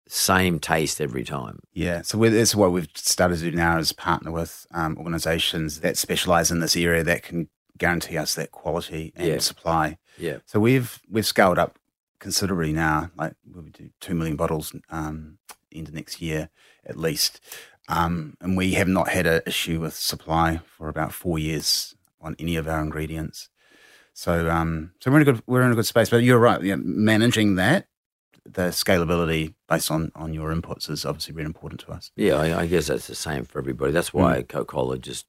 same 0.08 0.58
taste 0.60 1.00
every 1.00 1.24
time. 1.24 1.60
Yeah, 1.72 2.02
so 2.02 2.18
that's 2.18 2.54
what 2.54 2.72
we've 2.72 2.88
started 2.94 3.38
to 3.38 3.50
do 3.50 3.56
now 3.56 3.78
is 3.78 3.92
partner 3.92 4.30
with 4.30 4.66
um, 4.72 4.96
organisations 4.98 5.80
that 5.80 5.96
specialise 5.96 6.50
in 6.50 6.60
this 6.60 6.76
area 6.76 7.02
that 7.04 7.22
can 7.22 7.48
guarantee 7.78 8.16
us 8.16 8.34
that 8.36 8.52
quality 8.52 9.12
and 9.16 9.26
Yeah. 9.28 9.38
supply. 9.38 9.98
Yeah. 10.18 10.38
So 10.46 10.60
we've 10.60 11.00
we've 11.10 11.26
scaled 11.26 11.58
up 11.58 11.78
considerably 12.20 12.72
now. 12.72 13.10
Like 13.18 13.34
we'll 13.52 13.64
do 13.64 13.90
two 14.00 14.14
million 14.14 14.36
bottles 14.36 14.74
um, 14.90 15.38
into 15.70 15.92
next 15.92 16.22
year 16.22 16.48
at 16.86 16.96
least. 16.96 17.40
Um, 17.88 18.36
and 18.40 18.56
we 18.56 18.72
have 18.72 18.88
not 18.88 19.08
had 19.10 19.26
an 19.26 19.42
issue 19.46 19.80
with 19.80 19.94
supply 19.94 20.60
for 20.64 20.88
about 20.88 21.12
four 21.12 21.38
years 21.38 21.94
on 22.20 22.34
any 22.38 22.56
of 22.56 22.66
our 22.66 22.80
ingredients. 22.80 23.48
So, 24.12 24.50
um, 24.50 24.92
so 25.00 25.10
we're 25.10 25.18
in 25.20 25.28
a 25.28 25.32
good 25.32 25.42
we're 25.46 25.62
in 25.62 25.72
a 25.72 25.74
good 25.74 25.86
space. 25.86 26.08
But 26.10 26.22
you're 26.22 26.38
right. 26.38 26.62
Yeah, 26.62 26.76
managing 26.78 27.56
that, 27.56 27.86
the 28.52 28.68
scalability 28.68 29.54
based 29.68 29.90
on 29.90 30.12
on 30.14 30.32
your 30.34 30.54
inputs 30.54 30.88
is 30.90 31.04
obviously 31.04 31.34
really 31.34 31.46
important 31.46 31.80
to 31.80 31.92
us. 31.92 32.10
Yeah, 32.16 32.34
I, 32.34 32.60
I 32.62 32.66
guess 32.66 32.86
that's 32.86 33.06
the 33.06 33.14
same 33.14 33.44
for 33.44 33.58
everybody. 33.58 33.92
That's 33.92 34.14
why 34.14 34.42
Coca 34.42 34.64
Cola 34.64 34.98
just 34.98 35.26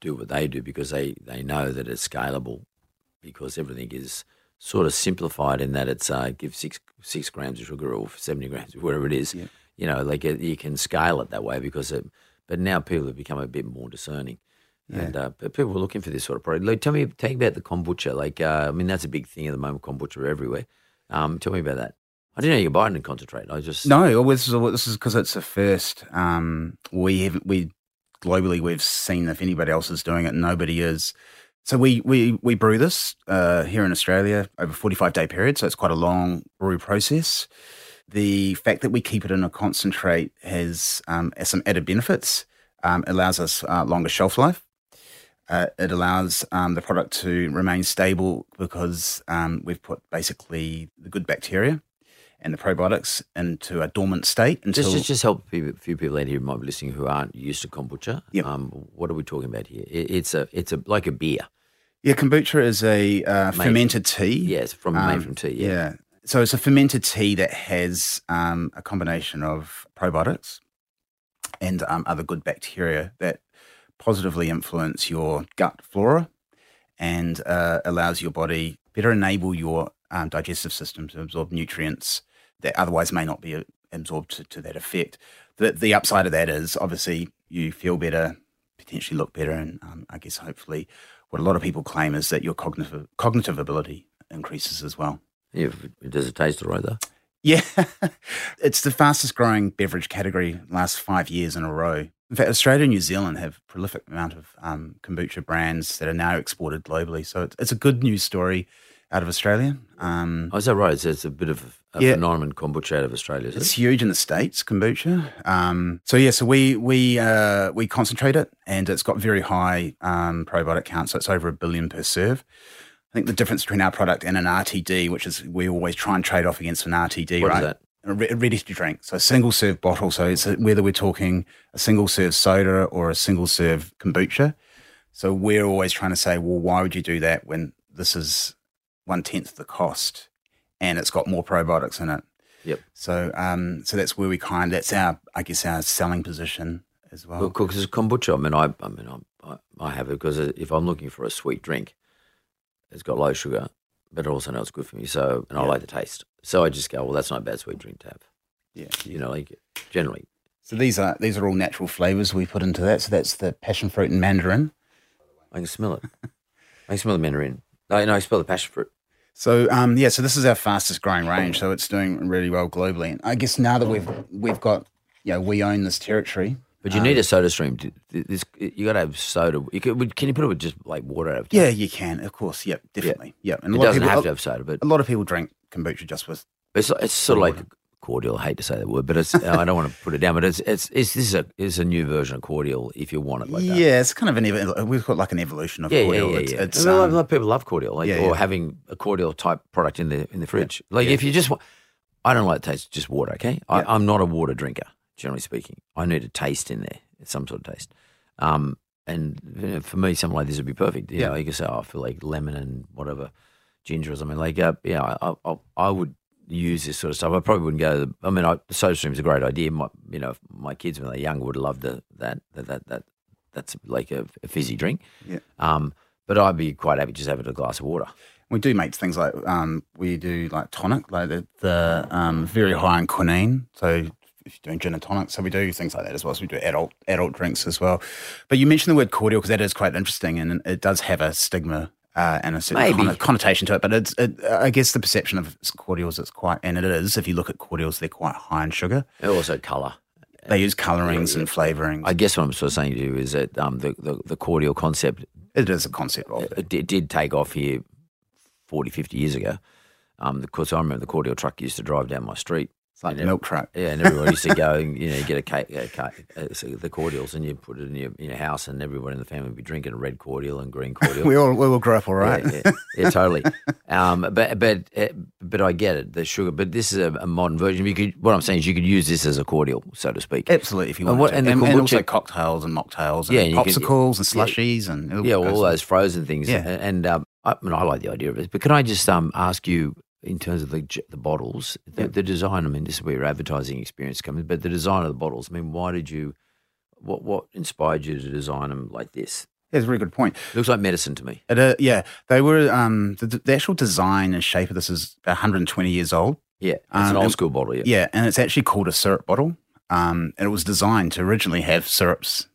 do 0.00 0.14
what 0.14 0.28
they 0.28 0.48
do 0.48 0.62
because 0.62 0.90
they, 0.90 1.14
they 1.20 1.42
know 1.42 1.72
that 1.72 1.88
it's 1.88 2.06
scalable 2.06 2.64
because 3.20 3.58
everything 3.58 3.90
is 3.92 4.24
sort 4.58 4.86
of 4.86 4.94
simplified 4.94 5.60
in 5.60 5.72
that 5.72 5.88
it's 5.88 6.10
uh, 6.10 6.32
give 6.36 6.54
six 6.54 6.80
six 7.02 7.30
grams 7.30 7.60
of 7.60 7.66
sugar 7.66 7.92
or 7.92 8.08
seventy 8.16 8.48
grams, 8.48 8.76
whatever 8.76 9.06
it 9.06 9.12
is. 9.12 9.34
Yeah. 9.34 9.46
You 9.76 9.86
know, 9.86 10.02
like 10.02 10.24
it, 10.24 10.40
you 10.40 10.56
can 10.56 10.76
scale 10.76 11.20
it 11.20 11.30
that 11.30 11.44
way 11.44 11.58
because 11.58 11.92
it. 11.92 12.06
But 12.46 12.58
now 12.58 12.80
people 12.80 13.06
have 13.06 13.16
become 13.16 13.38
a 13.38 13.46
bit 13.46 13.64
more 13.64 13.88
discerning, 13.88 14.38
and 14.92 15.16
uh, 15.16 15.30
but 15.38 15.52
people 15.52 15.70
are 15.70 15.80
looking 15.80 16.00
for 16.00 16.10
this 16.10 16.24
sort 16.24 16.36
of 16.36 16.42
product. 16.42 16.66
Like, 16.66 16.80
tell 16.80 16.92
me, 16.92 17.06
tell 17.06 17.30
me 17.30 17.36
about 17.36 17.54
the 17.54 17.60
kombucha. 17.60 18.14
Like, 18.14 18.40
uh, 18.40 18.66
I 18.68 18.72
mean, 18.72 18.88
that's 18.88 19.04
a 19.04 19.08
big 19.08 19.28
thing 19.28 19.46
at 19.46 19.52
the 19.52 19.58
moment. 19.58 19.82
Kombucha 19.82 20.26
everywhere. 20.28 20.66
Um, 21.10 21.38
tell 21.38 21.52
me 21.52 21.60
about 21.60 21.76
that. 21.76 21.94
I 22.36 22.40
didn't 22.40 22.54
know 22.54 22.58
you 22.58 22.66
could 22.66 22.72
buy 22.72 22.86
it 22.86 22.96
in 22.96 23.02
concentrate. 23.02 23.50
I 23.50 23.60
just 23.60 23.86
No, 23.86 24.22
this 24.24 24.46
is 24.46 24.52
this 24.54 24.86
is 24.86 24.96
because 24.96 25.14
it's 25.14 25.34
the 25.34 25.42
first. 25.42 26.04
Um, 26.12 26.78
we 26.92 27.22
have 27.24 27.40
we 27.44 27.70
globally 28.22 28.60
we've 28.60 28.82
seen 28.82 29.28
if 29.28 29.42
anybody 29.42 29.72
else 29.72 29.90
is 29.90 30.02
doing 30.02 30.26
it, 30.26 30.34
nobody 30.34 30.80
is. 30.80 31.12
So 31.64 31.76
we 31.76 32.00
we 32.04 32.38
we 32.42 32.54
brew 32.54 32.78
this 32.78 33.16
uh, 33.26 33.64
here 33.64 33.84
in 33.84 33.92
Australia 33.92 34.48
over 34.58 34.72
forty 34.72 34.96
five 34.96 35.12
day 35.12 35.26
period. 35.26 35.58
So 35.58 35.66
it's 35.66 35.74
quite 35.74 35.90
a 35.90 35.96
long 35.96 36.42
brew 36.58 36.78
process. 36.78 37.48
The 38.08 38.54
fact 38.54 38.82
that 38.82 38.90
we 38.90 39.00
keep 39.00 39.24
it 39.24 39.30
in 39.30 39.44
a 39.44 39.50
concentrate 39.50 40.32
has 40.42 41.02
um, 41.08 41.32
has 41.36 41.48
some 41.48 41.62
added 41.66 41.84
benefits. 41.84 42.46
Um, 42.82 43.04
it 43.06 43.10
allows 43.10 43.38
us 43.38 43.64
uh, 43.64 43.84
longer 43.84 44.08
shelf 44.08 44.38
life. 44.38 44.64
Uh, 45.48 45.66
it 45.78 45.90
allows 45.90 46.44
um, 46.52 46.74
the 46.74 46.80
product 46.80 47.12
to 47.12 47.50
remain 47.50 47.82
stable 47.82 48.46
because 48.56 49.20
um, 49.26 49.60
we've 49.64 49.82
put 49.82 50.00
basically 50.10 50.88
the 50.96 51.08
good 51.08 51.26
bacteria 51.26 51.82
and 52.42 52.54
the 52.54 52.58
probiotics 52.58 53.22
into 53.36 53.82
a 53.82 53.88
dormant 53.88 54.26
state 54.26 54.60
until 54.64 54.84
just 54.84 54.96
just, 54.96 55.06
just 55.06 55.22
help 55.22 55.44
a 55.46 55.48
few, 55.50 55.72
people 55.72 56.18
out 56.18 56.26
here 56.26 56.38
who 56.38 56.44
might 56.44 56.60
be 56.60 56.66
listening 56.66 56.92
who 56.92 57.06
aren't 57.06 57.34
used 57.34 57.62
to 57.62 57.68
kombucha. 57.68 58.22
Yep. 58.32 58.46
Um, 58.46 58.68
what 58.94 59.10
are 59.10 59.14
we 59.14 59.22
talking 59.22 59.48
about 59.48 59.66
here? 59.66 59.84
It, 59.86 60.10
it's 60.10 60.34
a 60.34 60.48
it's 60.52 60.72
a 60.72 60.82
like 60.86 61.06
a 61.06 61.12
beer. 61.12 61.48
yeah, 62.02 62.14
kombucha 62.14 62.62
is 62.62 62.82
a 62.82 63.22
uh, 63.24 63.50
fermented 63.52 64.06
tea. 64.06 64.38
Yes, 64.38 64.72
from 64.72 64.96
Um, 64.96 65.06
made 65.06 65.22
from 65.22 65.34
tea. 65.34 65.54
Yeah. 65.54 65.94
So 66.24 66.42
it's 66.42 66.54
a 66.54 66.58
fermented 66.58 67.02
tea 67.04 67.34
that 67.36 67.52
has 67.52 68.22
um, 68.28 68.70
a 68.74 68.82
combination 68.82 69.42
of 69.42 69.86
probiotics 69.96 70.60
and 71.60 71.82
um, 71.88 72.04
other 72.06 72.22
good 72.22 72.44
bacteria 72.44 73.12
that 73.18 73.40
positively 73.98 74.48
influence 74.48 75.10
your 75.10 75.46
gut 75.56 75.80
flora 75.82 76.28
and 76.98 77.42
uh, 77.46 77.80
allows 77.84 78.22
your 78.22 78.30
body 78.30 78.78
better 78.94 79.10
enable 79.12 79.54
your 79.54 79.90
um, 80.10 80.28
digestive 80.28 80.72
system 80.72 81.08
to 81.08 81.20
absorb 81.20 81.52
nutrients 81.52 82.22
that 82.62 82.78
otherwise 82.78 83.12
may 83.12 83.24
not 83.24 83.40
be 83.40 83.54
uh, 83.54 83.62
absorbed 83.92 84.30
to, 84.36 84.44
to 84.44 84.62
that 84.62 84.76
effect. 84.76 85.18
The, 85.56 85.72
the 85.72 85.94
upside 85.94 86.26
of 86.26 86.32
that 86.32 86.48
is 86.48 86.76
obviously 86.76 87.28
you 87.48 87.72
feel 87.72 87.96
better, 87.96 88.36
potentially 88.78 89.18
look 89.18 89.32
better, 89.32 89.52
and 89.52 89.78
um, 89.82 90.06
I 90.08 90.18
guess 90.18 90.38
hopefully 90.38 90.88
what 91.30 91.40
a 91.40 91.44
lot 91.44 91.56
of 91.56 91.62
people 91.62 91.82
claim 91.82 92.14
is 92.14 92.28
that 92.30 92.44
your 92.44 92.54
cognitive 92.54 93.06
cognitive 93.16 93.58
ability 93.58 94.06
increases 94.30 94.82
as 94.82 94.96
well. 94.98 95.20
Yeah, 95.52 95.70
Does 96.08 96.28
it 96.28 96.34
taste 96.34 96.62
all 96.64 96.70
right 96.70 96.82
though? 96.82 96.98
Yeah, 97.42 97.62
it's 98.62 98.82
the 98.82 98.90
fastest 98.90 99.34
growing 99.34 99.70
beverage 99.70 100.08
category 100.08 100.60
last 100.68 101.00
five 101.00 101.30
years 101.30 101.56
in 101.56 101.64
a 101.64 101.72
row. 101.72 102.08
In 102.28 102.36
fact, 102.36 102.48
Australia 102.48 102.84
and 102.84 102.92
New 102.92 103.00
Zealand 103.00 103.38
have 103.38 103.60
prolific 103.66 104.02
amount 104.06 104.34
of 104.34 104.54
um, 104.62 104.96
kombucha 105.02 105.44
brands 105.44 105.98
that 105.98 106.08
are 106.08 106.14
now 106.14 106.36
exported 106.36 106.84
globally. 106.84 107.26
So 107.26 107.42
it's, 107.42 107.56
it's 107.58 107.72
a 107.72 107.76
good 107.76 108.04
news 108.04 108.22
story 108.22 108.68
out 109.12 109.22
of 109.22 109.28
Australia. 109.28 109.76
Um, 109.98 110.50
Oh, 110.52 110.58
is 110.58 110.64
that 110.66 110.74
right? 110.76 110.92
It's, 110.92 111.04
it's 111.04 111.24
a 111.24 111.30
bit 111.30 111.48
of 111.48 111.78
a 111.94 112.02
Yeah. 112.02 112.12
phenomenon 112.14 112.52
kombucha 112.52 112.98
out 112.98 113.04
of 113.04 113.12
Australia. 113.12 113.48
It's 113.48 113.72
it? 113.72 113.80
huge 113.80 114.02
in 114.02 114.08
the 114.08 114.14
states, 114.14 114.62
kombucha. 114.62 115.30
Um, 115.46 116.00
so 116.04 116.16
yeah, 116.16 116.30
so 116.30 116.46
we 116.46 116.76
we 116.76 117.18
uh, 117.18 117.72
we 117.72 117.86
concentrate 117.86 118.36
it, 118.36 118.50
and 118.66 118.88
it's 118.88 119.02
got 119.02 119.16
very 119.18 119.40
high 119.40 119.94
um, 120.00 120.44
probiotic 120.46 120.84
count. 120.84 121.10
So 121.10 121.16
it's 121.18 121.28
over 121.28 121.48
a 121.48 121.52
billion 121.52 121.88
per 121.88 122.02
serve. 122.02 122.44
I 123.12 123.12
think 123.14 123.26
the 123.26 123.32
difference 123.32 123.64
between 123.64 123.80
our 123.80 123.90
product 123.90 124.22
and 124.24 124.36
an 124.36 124.44
RTD, 124.44 125.10
which 125.10 125.26
is 125.26 125.42
we 125.44 125.68
always 125.68 125.96
try 125.96 126.14
and 126.14 126.24
trade 126.24 126.46
off 126.46 126.60
against 126.60 126.86
an 126.86 126.92
RTD, 126.92 127.40
What 127.42 127.48
is 127.48 127.54
right? 127.54 127.62
that? 127.62 127.80
A 128.04 128.14
re- 128.14 128.32
ready 128.34 128.56
to 128.58 128.72
drink. 128.72 129.00
So 129.02 129.16
a 129.16 129.20
single 129.20 129.50
serve 129.50 129.80
bottle. 129.80 130.12
So 130.12 130.28
it's 130.28 130.46
a, 130.46 130.54
whether 130.54 130.82
we're 130.82 130.92
talking 130.92 131.44
a 131.74 131.78
single 131.78 132.06
serve 132.06 132.34
soda 132.36 132.84
or 132.84 133.10
a 133.10 133.14
single 133.16 133.48
serve 133.48 133.92
kombucha. 133.98 134.54
So 135.12 135.34
we're 135.34 135.64
always 135.64 135.92
trying 135.92 136.12
to 136.12 136.16
say, 136.16 136.38
well, 136.38 136.60
why 136.60 136.82
would 136.82 136.94
you 136.94 137.02
do 137.02 137.18
that 137.20 137.46
when 137.48 137.72
this 137.92 138.14
is 138.14 138.54
one 139.04 139.22
tenth 139.22 139.56
the 139.56 139.64
cost 139.64 140.28
and 140.80 140.98
it's 140.98 141.10
got 141.10 141.26
more 141.26 141.44
probiotics 141.44 142.00
in 142.00 142.10
it? 142.10 142.22
Yep. 142.64 142.80
So, 142.92 143.30
um, 143.34 143.82
so 143.84 143.96
that's 143.96 144.18
where 144.18 144.28
we 144.28 144.38
kind. 144.38 144.72
That's 144.72 144.92
our, 144.92 145.20
I 145.34 145.42
guess, 145.42 145.64
our 145.64 145.82
selling 145.82 146.22
position 146.22 146.84
as 147.10 147.26
well. 147.26 147.40
Well, 147.40 147.48
because 147.48 147.76
it's 147.76 147.86
kombucha. 147.86 148.34
I 148.34 148.36
mean, 148.36 148.54
I, 148.54 148.74
I 148.84 148.88
mean, 148.88 149.08
I, 149.42 149.56
I, 149.78 149.90
have 149.90 150.08
it 150.08 150.14
because 150.14 150.38
if 150.38 150.70
I'm 150.70 150.86
looking 150.86 151.10
for 151.10 151.24
a 151.24 151.30
sweet 151.30 151.62
drink, 151.62 151.96
it's 152.90 153.02
got 153.02 153.18
low 153.18 153.32
sugar, 153.32 153.68
but 154.12 154.26
also 154.26 154.50
know 154.50 154.60
it's 154.60 154.70
good 154.70 154.86
for 154.86 154.96
me. 154.96 155.06
So, 155.06 155.46
and 155.48 155.58
I 155.58 155.62
like 155.62 155.80
the 155.80 155.86
taste. 155.86 156.24
So 156.42 156.64
I 156.64 156.68
just 156.68 156.90
go, 156.90 157.04
well, 157.04 157.12
that's 157.12 157.30
not 157.30 157.40
a 157.40 157.44
bad 157.44 157.60
sweet 157.60 157.78
drink 157.78 158.00
to 158.00 158.08
have. 158.08 158.22
Yeah. 158.74 158.88
You 159.04 159.18
know, 159.18 159.30
like 159.30 159.58
generally. 159.90 160.26
So 160.62 160.76
these 160.76 160.98
are 160.98 161.16
these 161.18 161.36
are 161.36 161.46
all 161.46 161.54
natural 161.54 161.88
flavors 161.88 162.32
we 162.32 162.46
put 162.46 162.62
into 162.62 162.82
that. 162.82 163.02
So 163.02 163.10
that's 163.10 163.34
the 163.34 163.52
passion 163.54 163.88
fruit 163.88 164.10
and 164.10 164.20
mandarin. 164.20 164.72
I 165.52 165.56
can 165.56 165.66
smell 165.66 165.94
it. 165.94 166.04
I 166.24 166.28
can 166.90 166.98
smell 166.98 167.16
the 167.16 167.22
mandarin. 167.22 167.62
No, 167.90 168.04
no, 168.04 168.14
I 168.14 168.20
smell 168.20 168.38
the 168.38 168.44
passion 168.44 168.72
fruit. 168.72 168.90
So 169.34 169.68
um, 169.70 169.96
yeah, 169.96 170.08
so 170.08 170.22
this 170.22 170.36
is 170.36 170.44
our 170.44 170.54
fastest 170.54 171.02
growing 171.02 171.26
range. 171.26 171.58
So 171.58 171.70
it's 171.70 171.88
doing 171.88 172.28
really 172.28 172.50
well 172.50 172.68
globally. 172.68 173.12
And 173.12 173.20
I 173.24 173.34
guess 173.34 173.58
now 173.58 173.78
that 173.78 173.88
we've 173.88 174.08
we've 174.30 174.60
got, 174.60 174.86
you 175.24 175.32
know, 175.32 175.40
we 175.40 175.62
own 175.62 175.84
this 175.84 175.98
territory. 175.98 176.56
But 176.82 176.94
you 176.94 177.00
need 177.02 177.18
a 177.18 177.22
soda 177.22 177.50
stream. 177.50 177.76
This, 178.08 178.42
you 178.58 178.86
got 178.86 178.94
to 178.94 179.00
have 179.00 179.18
soda. 179.18 179.62
You 179.70 179.80
could, 179.80 180.16
can 180.16 180.28
you 180.28 180.34
put 180.34 180.44
it 180.44 180.48
with 180.48 180.58
just 180.58 180.76
like 180.86 181.02
water 181.02 181.30
out 181.30 181.40
of 181.40 181.48
Yeah, 181.50 181.68
you 181.68 181.90
can, 181.90 182.20
of 182.20 182.32
course. 182.32 182.64
Yep, 182.64 182.80
definitely. 182.94 183.34
Yeah, 183.42 183.56
and 183.62 183.74
It 183.74 183.76
a 183.76 183.80
lot 183.80 183.84
doesn't 183.84 184.00
people, 184.00 184.14
have 184.14 184.22
to 184.22 184.28
have 184.30 184.40
soda, 184.40 184.64
but 184.64 184.78
a 184.80 184.86
lot 184.86 184.98
of 184.98 185.06
people 185.06 185.24
drink 185.24 185.52
kombucha 185.70 186.06
just 186.06 186.26
with. 186.26 186.46
It's 186.74 186.90
it's 187.02 187.12
sort 187.12 187.36
of 187.38 187.42
like 187.42 187.66
cordial. 188.00 188.36
I 188.38 188.44
hate 188.44 188.56
to 188.56 188.62
say 188.62 188.76
that 188.78 188.88
word, 188.88 189.06
but 189.06 189.16
it's 189.16 189.34
I 189.34 189.64
don't 189.64 189.76
want 189.76 189.90
to 189.92 189.98
put 190.02 190.14
it 190.14 190.18
down. 190.18 190.34
But 190.34 190.44
it's 190.44 190.60
it's, 190.60 190.88
it's 190.90 191.14
this 191.14 191.26
is 191.28 191.34
a 191.34 191.46
is 191.58 191.78
a 191.78 191.84
new 191.84 192.06
version 192.06 192.36
of 192.36 192.42
cordial 192.42 192.90
if 192.94 193.12
you 193.12 193.20
want 193.20 193.44
it 193.44 193.50
like 193.50 193.64
that. 193.66 193.76
yeah, 193.76 194.00
it's 194.00 194.14
kind 194.14 194.28
of 194.30 194.36
an 194.36 194.44
evo- 194.44 194.86
we've 194.86 195.04
got 195.04 195.16
like 195.16 195.32
an 195.32 195.38
evolution 195.38 195.84
of 195.84 195.92
Yeah, 195.92 196.00
yeah, 196.00 196.04
cordial. 196.06 196.30
yeah, 196.32 196.38
it's, 196.38 196.52
yeah. 196.52 196.62
it's, 196.62 196.84
a 196.84 196.92
lot- 196.92 197.04
um, 197.04 197.10
a 197.10 197.14
lot 197.16 197.20
of 197.20 197.28
people 197.28 197.46
love 197.46 197.64
cordial, 197.64 197.94
like, 197.96 198.08
yeah, 198.08 198.18
or 198.18 198.28
yeah. 198.30 198.34
having 198.36 198.78
a 198.88 198.96
cordial 198.96 199.32
type 199.32 199.60
product 199.72 200.00
in 200.00 200.08
the 200.08 200.28
in 200.32 200.40
the 200.40 200.46
fridge. 200.46 200.82
Like 200.90 201.08
if 201.08 201.22
you 201.22 201.32
just 201.32 201.50
want, 201.50 201.62
I 202.24 202.34
don't 202.34 202.46
like 202.46 202.62
the 202.62 202.70
taste 202.72 202.86
of 202.86 202.90
just 202.92 203.08
water. 203.08 203.32
Okay, 203.34 203.60
I, 203.68 203.82
I'm 203.82 204.06
not 204.06 204.20
a 204.20 204.24
water 204.26 204.54
drinker, 204.54 204.86
generally 205.16 205.40
speaking. 205.40 205.80
I 205.96 206.04
need 206.06 206.24
a 206.24 206.28
taste 206.28 206.70
in 206.70 206.80
there, 206.80 206.98
some 207.24 207.46
sort 207.46 207.66
of 207.66 207.72
taste. 207.74 207.92
Um, 208.38 208.76
and 209.06 209.40
you 209.56 209.66
know, 209.68 209.80
for 209.80 209.96
me, 209.96 210.14
something 210.14 210.36
like 210.36 210.46
this 210.46 210.56
would 210.56 210.66
be 210.66 210.74
perfect. 210.74 211.10
You 211.10 211.20
Yeah. 211.20 211.28
know, 211.28 211.34
you 211.34 211.44
can 211.44 211.52
say, 211.52 211.66
oh, 211.68 211.80
I 211.80 211.82
feel 211.82 212.00
like 212.00 212.22
lemon 212.22 212.54
and 212.54 212.84
whatever, 212.94 213.30
ginger 213.84 214.12
or 214.12 214.16
something. 214.16 214.36
Like, 214.38 214.58
uh, 214.58 214.74
yeah, 214.84 215.02
I, 215.20 215.34
I, 215.44 215.56
I 215.76 215.90
would 215.90 216.14
use 216.50 216.84
this 216.84 216.98
sort 216.98 217.10
of 217.10 217.16
stuff. 217.16 217.32
I 217.32 217.40
probably 217.40 217.64
wouldn't 217.64 217.80
go. 217.80 218.00
To 218.00 218.06
the, 218.06 218.14
I 218.22 218.30
mean, 218.30 218.44
I, 218.44 218.58
the 218.66 218.74
soda 218.74 218.96
stream's 218.96 219.18
a 219.18 219.22
great 219.22 219.42
idea. 219.42 219.70
My, 219.70 219.88
you 220.10 220.18
know, 220.18 220.34
my 220.48 220.74
kids 220.74 221.00
when 221.00 221.10
they're 221.10 221.18
younger 221.18 221.44
would 221.44 221.56
love 221.56 221.80
the, 221.80 222.02
that 222.18 222.40
that 222.54 222.66
that 222.66 222.86
that 222.88 223.04
that's 223.52 223.76
like 223.84 224.10
a, 224.10 224.26
a 224.42 224.48
fizzy 224.48 224.76
drink. 224.76 225.02
Yeah. 225.26 225.38
Um, 225.58 225.94
but 226.26 226.38
I'd 226.38 226.56
be 226.56 226.72
quite 226.74 226.98
happy 226.98 227.12
just 227.12 227.28
having 227.28 227.46
a 227.46 227.52
glass 227.52 227.80
of 227.80 227.86
water. 227.86 228.06
We 228.50 228.58
do 228.58 228.74
make 228.74 228.94
things 228.94 229.16
like 229.16 229.34
um, 229.46 229.84
we 229.96 230.16
do 230.16 230.48
like 230.50 230.68
tonic, 230.70 231.10
like 231.12 231.28
the, 231.28 231.46
the 231.60 232.06
um, 232.10 232.46
very 232.46 232.72
high 232.72 232.98
in 232.98 233.06
quinine. 233.06 233.66
So 233.74 233.88
if 234.44 234.54
you're 234.54 234.60
doing 234.62 234.78
gin 234.80 234.94
and 234.94 235.02
tonic, 235.02 235.30
so 235.30 235.42
we 235.42 235.50
do 235.50 235.72
things 235.72 235.94
like 235.94 236.04
that 236.04 236.14
as 236.14 236.24
well. 236.24 236.34
So 236.34 236.42
we 236.42 236.48
do 236.48 236.56
adult 236.56 236.92
adult 237.06 237.32
drinks 237.32 237.66
as 237.66 237.80
well. 237.80 238.02
But 238.48 238.58
you 238.58 238.66
mentioned 238.66 238.92
the 238.92 238.96
word 238.96 239.12
cordial 239.12 239.40
because 239.40 239.50
that 239.50 239.60
is 239.60 239.72
quite 239.72 239.94
interesting, 239.94 240.38
and 240.40 240.62
it 240.64 240.80
does 240.80 241.02
have 241.02 241.20
a 241.20 241.32
stigma 241.32 241.92
uh, 242.16 242.40
and 242.42 242.56
a 242.56 242.60
certain 242.60 242.96
Maybe. 242.96 243.16
connotation 243.16 243.66
to 243.66 243.74
it. 243.74 243.82
But 243.82 243.92
it's, 243.92 244.14
it, 244.18 244.42
I 244.44 244.70
guess, 244.70 244.92
the 244.92 245.00
perception 245.00 245.38
of 245.38 245.56
cordials 245.76 246.18
is 246.18 246.30
quite, 246.30 246.58
and 246.62 246.76
it 246.76 246.84
is. 246.84 247.16
If 247.16 247.28
you 247.28 247.34
look 247.34 247.50
at 247.50 247.58
cordials, 247.58 247.98
they're 247.98 248.08
quite 248.08 248.34
high 248.34 248.64
in 248.64 248.70
sugar. 248.70 249.04
And 249.20 249.30
also 249.30 249.58
colour. 249.58 249.94
They 250.48 250.58
use 250.58 250.74
colorings 250.74 251.34
and 251.34 251.46
flavorings. 251.46 252.02
I 252.04 252.14
guess 252.14 252.36
what 252.36 252.44
I'm 252.44 252.52
sort 252.52 252.68
of 252.68 252.74
saying 252.74 252.94
to 252.94 252.98
you 252.98 253.14
is 253.14 253.32
that 253.32 253.56
um, 253.58 253.78
the, 253.78 253.94
the, 253.98 254.18
the 254.24 254.36
cordial 254.36 254.74
concept 254.74 255.24
it 255.54 255.68
is 255.68 255.84
a 255.84 255.90
concept 255.90 256.30
of 256.30 256.44
it. 256.44 256.52
it 256.56 256.68
did, 256.68 256.86
did 256.86 257.10
take 257.10 257.34
off 257.34 257.52
here 257.52 257.82
40, 258.66 258.90
50 258.90 259.18
years 259.18 259.34
ago. 259.34 259.58
Um, 260.18 260.42
of 260.42 260.52
course, 260.52 260.72
I 260.72 260.78
remember 260.78 261.00
the 261.00 261.06
cordial 261.06 261.34
truck 261.34 261.60
used 261.60 261.76
to 261.76 261.82
drive 261.82 262.08
down 262.08 262.24
my 262.24 262.34
street 262.34 262.70
It's 263.00 263.04
like 263.04 263.16
And 263.16 263.24
milk 263.28 263.42
truck. 263.42 263.70
Yeah, 263.74 263.92
and 263.92 264.02
everyone 264.02 264.28
used 264.28 264.42
to 264.42 264.54
go, 264.54 264.74
and, 264.80 264.94
you 265.00 265.08
know, 265.08 265.16
you 265.16 265.24
get 265.24 265.38
a 265.38 265.42
cake, 265.42 265.70
a 265.70 265.88
cake 265.88 266.26
uh, 266.36 266.42
the 266.76 266.90
cordials, 266.90 267.34
and 267.34 267.42
you 267.46 267.54
put 267.54 267.78
it 267.78 267.84
in 267.88 267.94
your, 267.94 268.12
in 268.18 268.26
your 268.28 268.36
house, 268.36 268.68
and 268.68 268.82
everyone 268.82 269.14
in 269.14 269.18
the 269.18 269.24
family 269.24 269.46
would 269.48 269.56
be 269.56 269.62
drinking 269.62 269.94
a 269.94 269.96
red 269.96 270.18
cordial 270.18 270.60
and 270.60 270.70
green 270.70 270.92
cordial. 270.92 271.26
We 271.30 271.34
all 271.34 271.54
we 271.54 271.66
all 271.66 271.78
grew 271.78 271.94
up 271.96 272.06
all 272.08 272.14
right. 272.14 272.44
Yeah, 272.44 272.60
yeah, 272.66 272.72
yeah, 272.98 273.10
totally. 273.10 273.42
Um, 273.88 274.20
but 274.32 274.58
but 274.58 274.84
uh, 274.96 275.08
but 275.40 275.60
I 275.62 275.72
get 275.72 275.96
it, 275.96 276.12
the 276.12 276.24
sugar. 276.24 276.50
But 276.52 276.70
this 276.72 276.92
is 276.92 276.98
a, 276.98 277.12
a 277.20 277.26
modern 277.26 277.56
version. 277.58 277.84
You 277.86 277.94
could, 277.94 278.22
what 278.22 278.34
I'm 278.34 278.40
saying 278.42 278.60
is, 278.60 278.66
you 278.66 278.74
could 278.74 278.84
use 278.84 279.08
this 279.08 279.24
as 279.26 279.36
a 279.38 279.44
cordial, 279.44 279.82
so 279.94 280.12
to 280.12 280.20
speak. 280.20 280.48
Absolutely, 280.50 280.90
if 280.90 281.00
you 281.00 281.08
And 281.08 281.18
want 281.18 281.20
what- 281.20 281.30
to. 281.30 281.36
and 281.38 281.48
And, 281.48 281.62
and 281.62 281.80
also 281.80 282.02
cocktails 282.02 282.64
and 282.66 282.76
mocktails 282.76 283.28
and 283.28 283.34
Yeah, 283.36 283.42
and 283.44 283.54
popsicles 283.56 284.18
and 284.18 284.28
yeah. 284.34 284.44
slushies 284.44 284.88
and 284.90 285.24
Yeah, 285.26 285.36
all 285.36 285.62
those 285.62 285.80
frozen 285.82 286.26
things. 286.26 286.48
Yeah. 286.50 286.68
And 286.68 287.04
um, 287.06 287.24
I, 287.44 287.56
mean, 287.62 287.72
I 287.72 287.82
like 287.82 288.02
the 288.02 288.10
idea 288.10 288.28
of 288.30 288.38
it. 288.38 288.50
But 288.52 288.60
can 288.60 288.70
I 288.70 288.82
just 288.82 289.08
um, 289.08 289.32
ask 289.34 289.66
you, 289.66 289.96
in 290.22 290.38
terms 290.38 290.62
of 290.62 290.70
the 290.70 290.86
the 291.08 291.16
bottles, 291.16 291.76
the, 291.86 292.08
the 292.08 292.22
design? 292.22 292.66
I 292.66 292.68
mean, 292.68 292.84
this 292.84 292.96
is 292.96 293.02
where 293.02 293.14
your 293.14 293.24
advertising 293.24 293.78
experience 293.80 294.20
comes. 294.20 294.40
in, 294.40 294.46
But 294.46 294.62
the 294.62 294.68
design 294.68 295.02
of 295.02 295.08
the 295.08 295.14
bottles. 295.14 295.48
I 295.50 295.54
mean, 295.54 295.72
why 295.72 295.92
did 295.92 296.10
you? 296.10 296.34
What 296.98 297.22
what 297.24 297.44
inspired 297.52 298.04
you 298.04 298.18
to 298.20 298.28
design 298.30 298.68
them 298.70 298.88
like 298.92 299.12
this? 299.12 299.46
That's 299.70 299.84
a 299.84 299.86
very 299.86 299.98
good 299.98 300.12
point. 300.12 300.36
It 300.52 300.56
looks 300.56 300.68
like 300.68 300.80
medicine 300.80 301.14
to 301.14 301.24
me. 301.24 301.42
It, 301.48 301.58
uh, 301.58 301.76
yeah, 301.78 302.02
they 302.28 302.40
were 302.40 302.70
um, 302.72 303.14
the, 303.20 303.26
the 303.44 303.54
actual 303.54 303.74
design 303.74 304.34
and 304.34 304.42
shape 304.42 304.68
of 304.68 304.74
this 304.74 304.90
is 304.90 305.16
120 305.24 305.88
years 305.90 306.12
old. 306.12 306.36
Yeah, 306.58 306.74
it's 306.74 306.82
Um, 306.90 307.10
an 307.16 307.22
old 307.22 307.32
school 307.32 307.50
bottle. 307.50 307.76
Yeah. 307.76 307.84
Yeah, 307.86 308.08
and 308.12 308.26
it's 308.26 308.38
actually 308.38 308.64
called 308.64 308.88
a 308.88 308.92
syrup 308.92 309.26
bottle. 309.26 309.56
Um, 309.88 310.34
and 310.36 310.46
it 310.46 310.50
was 310.50 310.62
designed 310.64 311.12
to 311.12 311.22
originally 311.22 311.62
have 311.62 311.86
syrups. 311.88 312.48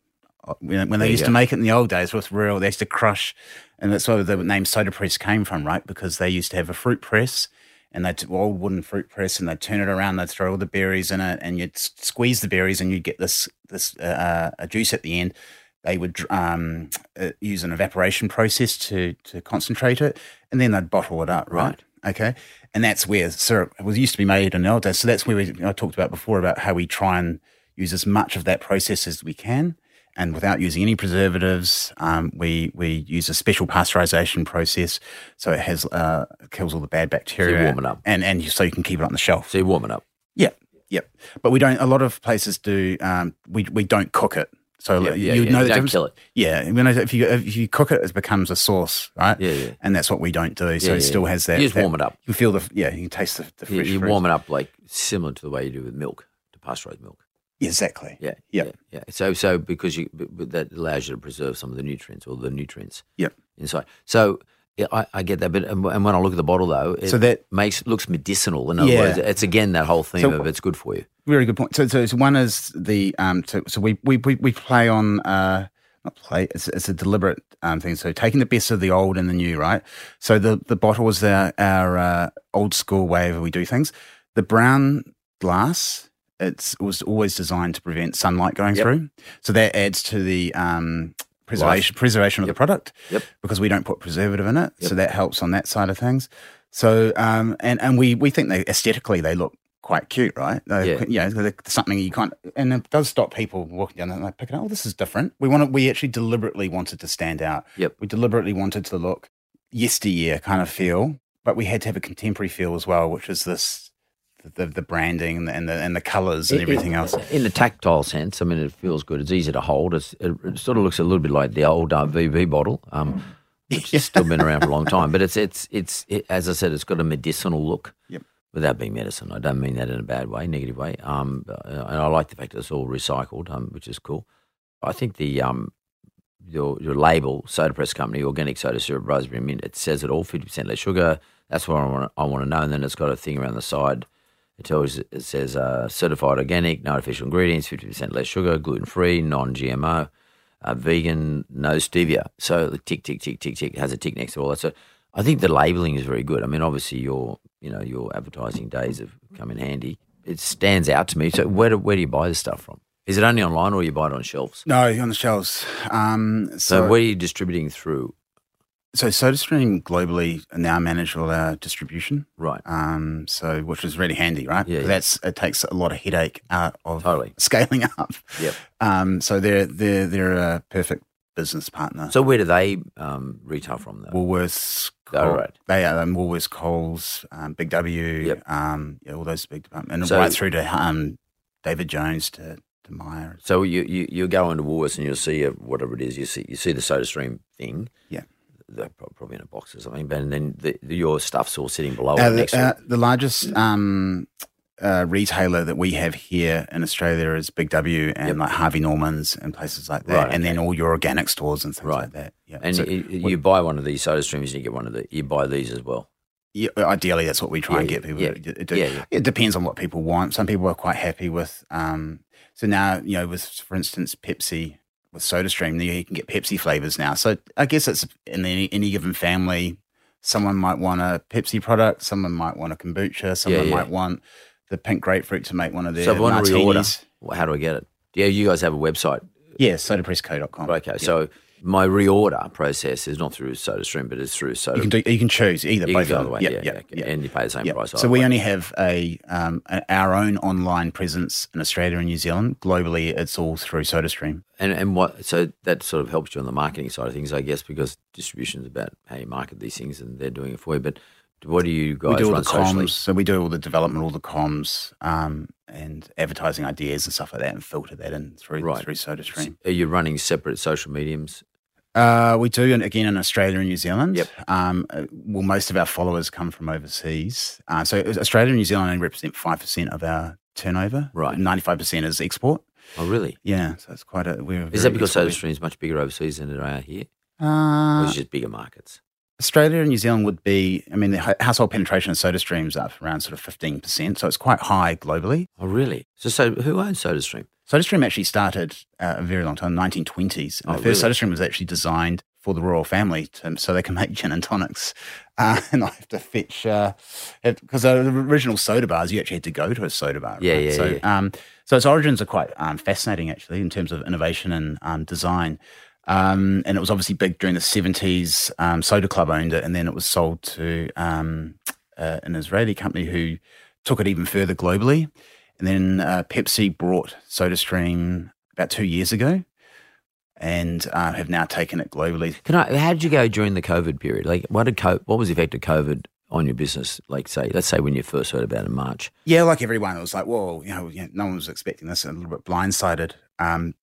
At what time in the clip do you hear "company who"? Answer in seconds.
322.76-323.38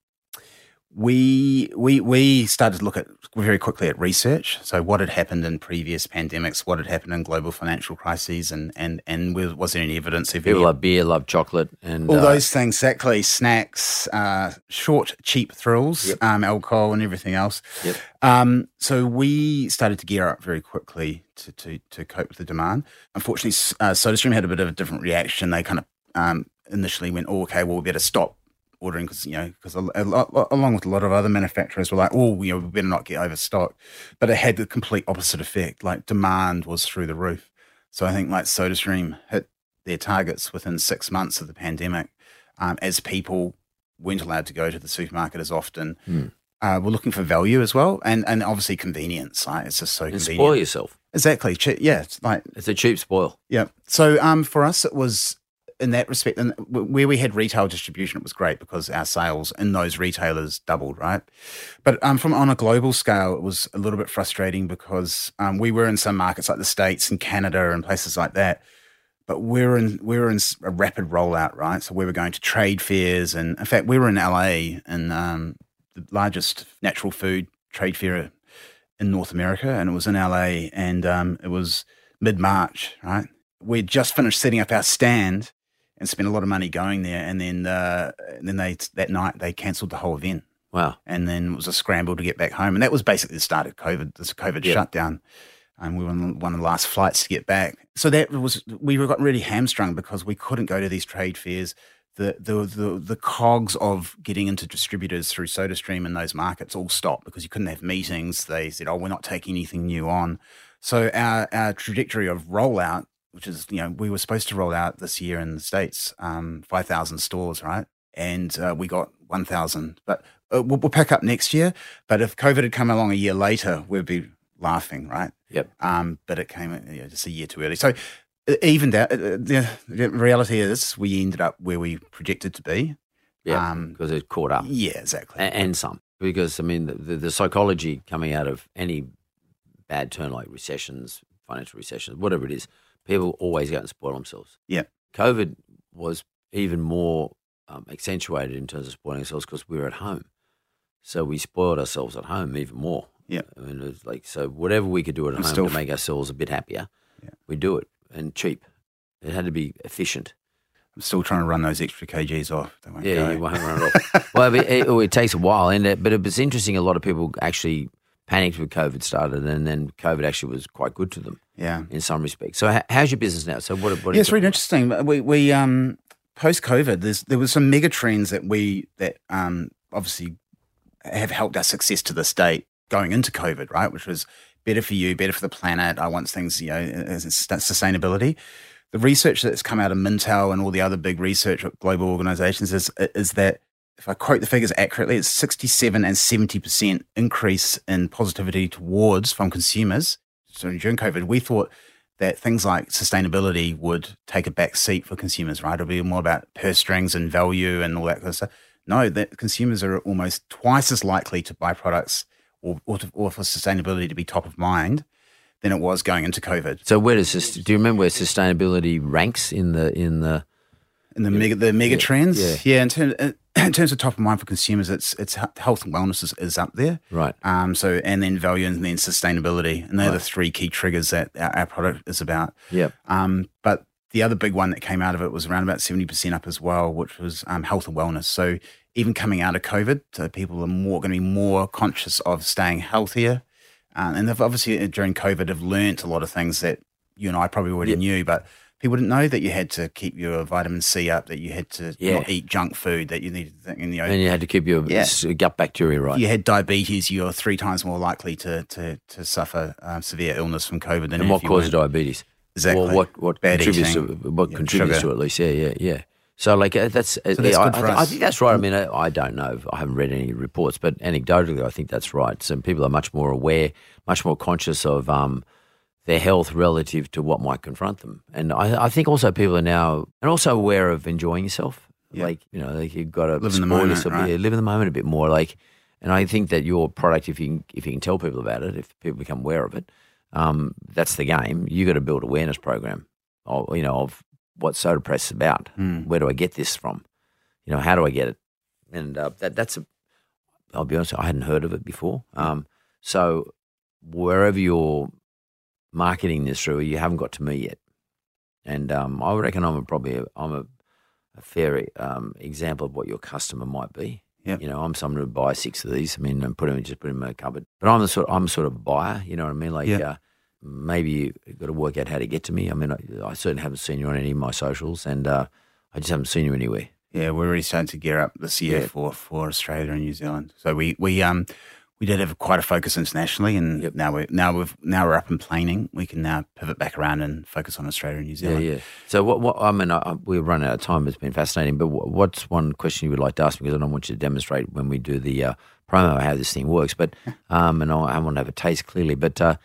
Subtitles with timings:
[0.95, 4.59] we we we started to look at very quickly at research.
[4.61, 8.71] So what had happened in previous pandemics, what had happened in global financial crises, and
[8.75, 12.09] and and was, was there any evidence of People any, love beer, love chocolate, and
[12.09, 13.21] all uh, those things, exactly.
[13.21, 16.23] Snacks, uh, short, cheap thrills, Yep.
[16.23, 17.61] um, alcohol, and everything else.
[17.83, 17.95] Yep.
[18.21, 22.45] Um, so we started to gear up very quickly to to, to cope with the
[22.45, 22.83] demand.
[23.15, 25.49] Unfortunately, uh, SodaStream had a bit of a different reaction.
[25.49, 28.37] They kind of um, initially went, "Oh, okay, well, we better stop."
[28.83, 31.89] Ordering because you know because a, a lot, along with a lot of other manufacturers
[31.91, 33.79] were like oh you know we better not get overstocked,
[34.19, 35.83] but it had the complete opposite effect.
[35.83, 37.49] Like demand was through the roof.
[37.91, 39.47] So I think like SodaStream hit
[39.85, 42.07] their targets within six months of the pandemic,
[42.57, 43.55] um, as people
[43.99, 45.95] weren't allowed to go to the supermarket as often.
[46.05, 46.25] Hmm.
[46.61, 49.47] Uh, we're looking for value as well, and and obviously convenience.
[49.47, 50.37] Like it's just so and convenient.
[50.39, 50.97] spoil yourself.
[51.13, 51.55] Exactly.
[51.55, 52.01] Che- Yeah.
[52.01, 53.37] It's like It's a cheap spoil.
[53.49, 53.67] yeah.
[53.87, 55.37] So um, for us, it was
[55.83, 59.53] in that respect, and where we had retail distribution, it was great because our sales
[59.59, 61.21] in those retailers doubled, right?
[61.83, 65.57] But um, from on a global scale, it was a little bit frustrating because um,
[65.57, 68.63] we were in some markets like the states and Canada and places like that.
[69.27, 71.83] But we're in we're in a rapid rollout, right?
[71.83, 75.13] So we were going to trade fairs, and in fact, we were in LA and
[75.13, 75.55] um,
[75.95, 78.31] the largest natural food trade fair
[78.99, 81.85] in North America, and it was in LA, and um, it was
[82.19, 83.27] mid March, right?
[83.61, 85.51] We'd just finished setting up our stand
[86.03, 89.09] and spent a lot of money going there, and then uh, and then they that
[89.09, 90.97] night they cancelled the whole event, Wow.
[91.05, 93.39] and then it was a scramble to get back home, and that was basically the
[93.41, 94.73] start of COVID, this COVID Yeah.
[94.73, 95.21] shutdown.
[95.79, 97.77] And we were on one of the last flights to get back.
[97.95, 101.37] So that was we were got really hamstrung because we couldn't go to these trade
[101.37, 101.73] fairs.
[102.15, 106.89] The the the the cogs of getting into distributors through SodaStream in those markets all
[106.89, 108.45] stopped because you couldn't have meetings.
[108.45, 110.37] They said, "Oh, we're not taking anything new on."
[110.79, 114.73] So our our trajectory of rollout, which is you know we were supposed to roll
[114.73, 117.85] out this year in the states, um, five thousand stores, right?
[118.13, 120.23] And uh, we got one thousand, but
[120.53, 121.73] uh, we'll, we'll pick up next year.
[122.07, 124.29] But if COVID had come along a year later, we'd be
[124.59, 125.31] laughing, right?
[125.49, 125.71] Yep.
[125.79, 127.75] Um, but it came uh, yeah, just a year too early.
[127.75, 127.93] So
[128.61, 132.95] even that, uh, the, the reality is we ended up where we projected to be.
[133.43, 133.71] Yeah.
[133.71, 134.65] Um, because it caught up.
[134.67, 135.43] Yeah, exactly.
[135.43, 139.05] A- and some because I mean the, the, the psychology coming out of any
[139.87, 142.67] bad turn like recessions, financial recessions, whatever it is,
[143.05, 144.57] people always go out and spoil themselves.
[144.67, 144.83] Yeah.
[145.13, 145.55] COVID
[145.93, 147.35] was even more
[147.67, 150.25] um, accentuated in terms of spoiling ourselves because we were at home,
[151.01, 153.07] so we spoiled ourselves at home even more.
[153.27, 153.41] Yeah.
[153.57, 155.89] I mean, it was like so whatever we could do at home still- to make
[155.89, 156.89] ourselves a bit happier,
[157.23, 157.29] Yeah.
[157.47, 158.65] we do it and cheap.
[159.21, 160.33] It had to be efficient.
[160.95, 162.77] I'm still trying to run those extra kgs off.
[163.01, 163.31] Yeah, go.
[163.31, 164.29] you won't run it off.
[164.35, 166.77] well, it, it, it takes a while, and it, but it was interesting.
[166.77, 167.89] A lot of people actually
[168.27, 171.83] panicked when COVID started, and then COVID actually was quite good to them yeah.
[171.89, 172.57] in some respects.
[172.57, 173.59] So, how, how's your business now?
[173.59, 174.03] So, what?
[174.03, 175.05] what Yeah, it's really interesting.
[175.05, 175.97] We we um
[176.35, 180.35] post COVID, there's there was some mega trends that we that um obviously
[181.03, 183.91] have helped our success to this date going into COVID, right?
[183.91, 184.25] Which was
[184.63, 185.99] better for you, better for the planet.
[185.99, 188.35] I want things, you know, sustainability.
[188.91, 192.71] The research that's come out of Mintel and all the other big research global organizations
[192.71, 193.61] is is that
[193.97, 199.49] if I quote the figures accurately, it's 67 and 70% increase in positivity towards from
[199.49, 200.17] consumers.
[200.53, 201.69] So during COVID, we thought
[202.19, 205.73] that things like sustainability would take a back seat for consumers, right?
[205.73, 208.49] It'll be more about purse strings and value and all that kind of stuff.
[208.85, 212.25] No, that consumers are almost twice as likely to buy products
[212.61, 215.03] or, or, to, or for sustainability to be top of mind
[215.61, 216.85] than it was going into COVID.
[216.85, 220.45] So where does this, do you remember where sustainability ranks in the in the
[221.15, 222.39] in the mega the mega Yeah, trends?
[222.65, 222.75] yeah.
[222.75, 223.31] Yeah, in, term, uh,
[223.67, 226.57] in terms of top of mind for consumers, it's it's health and wellness is, is
[226.57, 226.99] up there.
[227.11, 227.35] right?
[227.43, 231.29] Um, so and then value and then sustainability, and they're the three key triggers that
[231.37, 232.53] our, our product is about.
[232.71, 232.93] Yep.
[233.07, 236.05] Um, but the other big one that came out of it was around about seventy
[236.05, 238.25] percent up as well, which was um, health and wellness.
[238.25, 238.57] So
[238.95, 242.45] even coming out of COVID, so people are more going to be more conscious of
[242.45, 243.41] staying healthier,
[243.95, 246.79] um, and they've obviously uh, during COVID have learnt a lot of things that
[247.15, 247.99] you and I probably already Yep.
[247.99, 248.45] knew, but.
[248.83, 251.69] People wouldn't know that you had to keep your vitamin C up, that you had
[251.69, 252.15] to Yeah.
[252.15, 254.45] not eat junk food, that you needed to think, you know, And you had to
[254.45, 255.05] keep your Yeah.
[255.37, 256.15] gut bacteria right.
[256.15, 260.35] if you had diabetes, you're three times more likely to to, to suffer um, severe
[260.35, 262.25] illness from COVID than and if what you causes diabetes?
[262.57, 262.83] Exactly.
[262.85, 264.19] Well, what what Bad contributes eating.
[264.21, 265.07] to what Yeah, contributes sugar.
[265.07, 265.39] to it at least?
[265.39, 266.01] Yeah, yeah, yeah.
[266.35, 268.53] So like uh, that's, uh, So yeah, that's I, for I, I think that's right.
[268.53, 269.61] I mean, I, I don't know.
[269.71, 272.43] I haven't read any reports, but anecdotally, I think that's right.
[272.43, 273.71] Some people are much more aware,
[274.05, 275.45] much more conscious of um,
[276.05, 278.23] their health relative to what might confront them.
[278.33, 281.89] And I, I think also people are now and also aware of enjoying yourself.
[282.11, 282.25] Yeah.
[282.25, 284.29] Like you know, like you've got to Live in the moment, yourself, right.
[284.29, 285.29] yeah, live in the moment a bit more.
[285.29, 285.57] Like,
[286.01, 288.61] and I think that your product, if you can, if you can tell people about
[288.61, 289.91] it, if people become aware of it,
[290.33, 291.67] um, that's the game.
[291.69, 293.07] You got to build awareness program,
[293.45, 294.21] of, you know, of
[294.57, 295.69] what Soda Press is about.
[295.79, 296.05] Mm.
[296.05, 297.03] Where do I get this from?
[297.65, 298.37] You know, how do I get it?
[298.91, 299.85] And uh, that that's a.
[300.73, 302.23] I'll be honest, I hadn't heard of it before.
[302.33, 302.67] Um,
[302.99, 303.53] so
[304.01, 305.09] wherever you're
[305.93, 307.77] marketing this through, you haven't got to me yet.
[308.65, 310.63] And um, I reckon I'm a, probably a, I'm a,
[311.37, 314.23] a fair um, example of what your customer might be.
[314.45, 314.61] Yep.
[314.61, 316.17] You know, I'm someone who would buy six of these.
[316.17, 317.65] I mean, and put them just put them in a cupboard.
[317.79, 319.23] But I'm the sort I'm sort of a buyer.
[319.25, 319.71] You know what I mean?
[319.73, 319.97] Like, Yeah.
[320.11, 320.15] uh,
[320.61, 322.69] maybe you've got to work out how to get to me.
[322.69, 325.47] I mean, I, I certainly haven't seen you on any of my socials, and uh,
[325.93, 326.89] I just haven't seen you anywhere.
[327.11, 328.87] Yeah, we're really starting to gear up this year Yeah.
[328.87, 330.53] for, for Australia and New Zealand.
[330.57, 331.45] So we we um
[332.03, 333.95] we did have quite a focus internationally, and Yep.
[333.95, 335.87] now we're now we've now we're up and planing.
[335.93, 338.65] We can now pivot back around and focus on Australia and New Zealand.
[338.65, 338.71] yeah.
[338.73, 338.77] yeah.
[339.07, 339.39] So what?
[339.39, 339.55] What?
[339.57, 341.07] I mean, I, we're running out of time.
[341.07, 341.77] It's been fascinating.
[341.77, 343.57] But wh- what's one question you would like to ask?
[343.57, 345.53] Because I don't want you to demonstrate when we do the uh,
[345.89, 346.93] promo how this thing works.
[346.93, 347.15] But
[347.49, 349.15] um, and I, I want to have a taste clearly.
[349.15, 349.55] But uh,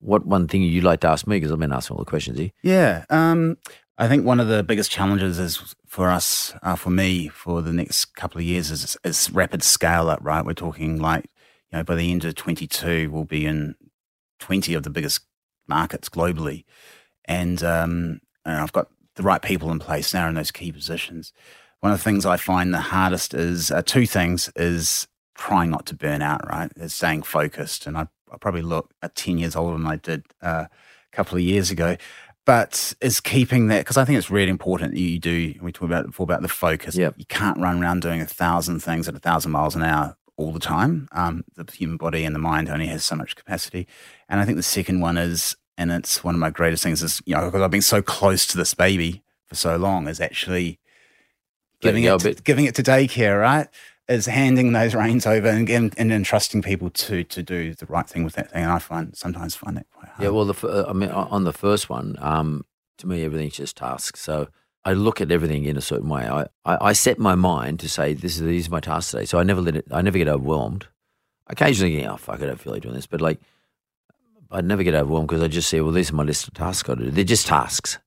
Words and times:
what 0.00 0.26
one 0.26 0.46
thing 0.48 0.60
you'd 0.64 0.84
like 0.84 1.00
to 1.00 1.08
ask 1.08 1.26
me? 1.26 1.36
Because 1.36 1.50
I've 1.50 1.58
been 1.58 1.72
asking 1.72 1.96
all 1.96 2.04
the 2.04 2.10
questions 2.10 2.38
here. 2.38 2.50
Yeah, 2.62 3.06
um, 3.08 3.56
I 3.96 4.06
think 4.06 4.26
one 4.26 4.38
of 4.38 4.48
the 4.48 4.62
biggest 4.62 4.90
challenges 4.90 5.38
is 5.38 5.74
for 5.86 6.10
us, 6.10 6.52
uh, 6.62 6.76
for 6.76 6.90
me, 6.90 7.28
for 7.28 7.62
the 7.62 7.72
next 7.72 8.04
couple 8.16 8.38
of 8.38 8.44
years 8.44 8.70
is, 8.70 8.98
is 9.02 9.30
rapid 9.30 9.62
scale 9.62 10.10
up. 10.10 10.18
Right, 10.20 10.44
we're 10.44 10.52
talking 10.52 10.98
like 11.00 11.30
you 11.74 11.78
know 11.78 11.84
by 11.84 11.96
the 11.96 12.12
end 12.12 12.24
of 12.24 12.36
twenty 12.36 12.68
two, 12.68 13.10
we'll 13.10 13.24
be 13.24 13.44
in 13.44 13.74
twenty 14.38 14.74
of 14.74 14.84
the 14.84 14.90
biggest 14.90 15.22
markets 15.66 16.08
globally, 16.08 16.64
and 17.24 17.62
um, 17.64 18.20
and 18.44 18.60
I've 18.60 18.72
got 18.72 18.88
the 19.16 19.24
right 19.24 19.42
people 19.42 19.72
in 19.72 19.80
place 19.80 20.14
now 20.14 20.28
in 20.28 20.36
those 20.36 20.52
key 20.52 20.70
positions. 20.70 21.32
One 21.80 21.92
of 21.92 21.98
the 21.98 22.04
things 22.04 22.24
I 22.24 22.36
find 22.36 22.72
the 22.72 22.78
hardest 22.78 23.34
is 23.34 23.72
uh, 23.72 23.82
two 23.82 24.06
things: 24.06 24.52
is 24.54 25.08
trying 25.34 25.70
not 25.70 25.84
to 25.86 25.96
burn 25.96 26.22
out. 26.22 26.48
Right, 26.48 26.70
is 26.76 26.94
staying 26.94 27.24
focused, 27.24 27.88
and 27.88 27.98
I, 27.98 28.06
I 28.30 28.36
probably 28.40 28.62
look 28.62 28.94
at 29.02 29.16
ten 29.16 29.38
years 29.38 29.56
older 29.56 29.76
than 29.76 29.86
I 29.88 29.96
did 29.96 30.24
uh, 30.40 30.66
a 30.68 31.16
couple 31.16 31.36
of 31.36 31.42
years 31.42 31.70
ago 31.70 31.96
but 32.46 32.92
is 33.00 33.20
keeping 33.22 33.68
that 33.68 33.78
because 33.78 33.96
I 33.96 34.04
think 34.04 34.18
it's 34.18 34.30
really 34.30 34.50
important 34.50 34.92
that 34.92 35.00
you 35.00 35.18
do. 35.18 35.54
We 35.62 35.72
talked 35.72 35.90
about 35.90 36.04
before 36.04 36.24
about 36.24 36.42
the 36.42 36.48
focus. 36.48 36.94
Yep. 36.94 37.14
You 37.16 37.24
can't 37.24 37.56
run 37.56 37.82
around 37.82 38.02
doing 38.02 38.20
a 38.20 38.26
thousand 38.26 38.80
things 38.80 39.08
at 39.08 39.14
a 39.14 39.18
thousand 39.18 39.52
miles 39.52 39.74
an 39.74 39.82
hour 39.82 40.14
all 40.36 40.52
the 40.52 40.60
time. 40.60 41.08
Um, 41.12 41.44
the 41.54 41.70
human 41.72 41.96
body 41.96 42.24
and 42.24 42.34
the 42.34 42.40
mind 42.40 42.68
only 42.68 42.86
has 42.86 43.04
so 43.04 43.16
much 43.16 43.36
capacity. 43.36 43.86
And 44.28 44.40
I 44.40 44.44
think 44.44 44.56
the 44.56 44.62
second 44.62 45.00
one 45.00 45.16
is, 45.16 45.56
and 45.76 45.90
it's 45.90 46.22
one 46.22 46.34
of 46.34 46.40
my 46.40 46.50
greatest 46.50 46.82
things 46.82 47.02
is 47.02 47.20
you 47.26 47.34
know 47.34 47.46
because 47.46 47.60
I've 47.60 47.70
been 47.70 47.82
so 47.82 48.02
close 48.02 48.46
to 48.48 48.56
this 48.56 48.74
baby 48.74 49.22
for 49.46 49.54
so 49.54 49.76
long 49.76 50.08
is 50.08 50.20
actually 50.20 50.78
giving 51.80 52.04
it 52.04 52.18
to, 52.20 52.34
giving 52.34 52.64
it 52.64 52.74
to 52.76 52.82
daycare, 52.82 53.40
right? 53.40 53.68
Is 54.06 54.26
handing 54.26 54.72
those 54.72 54.94
reins 54.94 55.26
over 55.26 55.48
and, 55.48 55.68
and, 55.70 55.94
and 55.96 56.12
entrusting 56.12 56.62
people 56.62 56.90
to 56.90 57.24
to 57.24 57.42
do 57.42 57.74
the 57.74 57.86
right 57.86 58.08
thing 58.08 58.22
with 58.22 58.34
that 58.34 58.50
thing. 58.50 58.62
And 58.62 58.72
I 58.72 58.78
find 58.78 59.16
sometimes 59.16 59.54
find 59.54 59.76
that 59.76 59.86
quite 59.92 60.08
hard. 60.08 60.22
Yeah. 60.22 60.28
Well, 60.28 60.44
the 60.44 60.86
I 60.88 60.92
mean, 60.92 61.10
on 61.10 61.28
on 61.28 61.44
the 61.44 61.52
first 61.52 61.88
one, 61.88 62.16
um, 62.20 62.64
to 62.98 63.06
me, 63.06 63.24
everything's 63.24 63.56
just 63.56 63.76
tasks. 63.76 64.20
So 64.20 64.48
I 64.84 64.92
look 64.92 65.20
at 65.20 65.32
everything 65.32 65.64
in 65.64 65.76
a 65.76 65.80
certain 65.80 66.08
way. 66.08 66.28
I, 66.28 66.42
I, 66.64 66.88
I 66.88 66.92
set 66.92 67.18
my 67.18 67.34
mind 67.34 67.80
to 67.80 67.88
say 67.88 68.12
this 68.12 68.36
is 68.36 68.42
these 68.42 68.68
are 68.68 68.72
my 68.72 68.80
tasks 68.80 69.12
today. 69.12 69.24
So 69.24 69.38
I 69.38 69.42
never 69.42 69.60
let 69.60 69.76
it. 69.76 69.86
I 69.90 70.02
never 70.02 70.18
get 70.18 70.28
overwhelmed. 70.28 70.86
Occasionally, 71.46 72.02
know, 72.02 72.12
oh, 72.12 72.16
fuck, 72.16 72.42
I 72.42 72.46
don't 72.46 72.60
feel 72.60 72.72
like 72.72 72.82
doing 72.82 72.94
this, 72.94 73.06
but 73.06 73.20
like, 73.20 73.38
I'd 74.50 74.64
never 74.64 74.82
get 74.82 74.94
overwhelmed 74.94 75.28
because 75.28 75.42
I 75.42 75.48
just 75.48 75.68
say, 75.68 75.80
well, 75.80 75.92
these 75.92 76.10
are 76.10 76.14
my 76.14 76.22
list 76.22 76.48
of 76.48 76.54
tasks 76.54 76.88
I 76.88 76.92
got 76.92 76.98
to 76.98 77.04
do. 77.04 77.10
They're 77.10 77.24
just 77.24 77.46
tasks. 77.46 77.98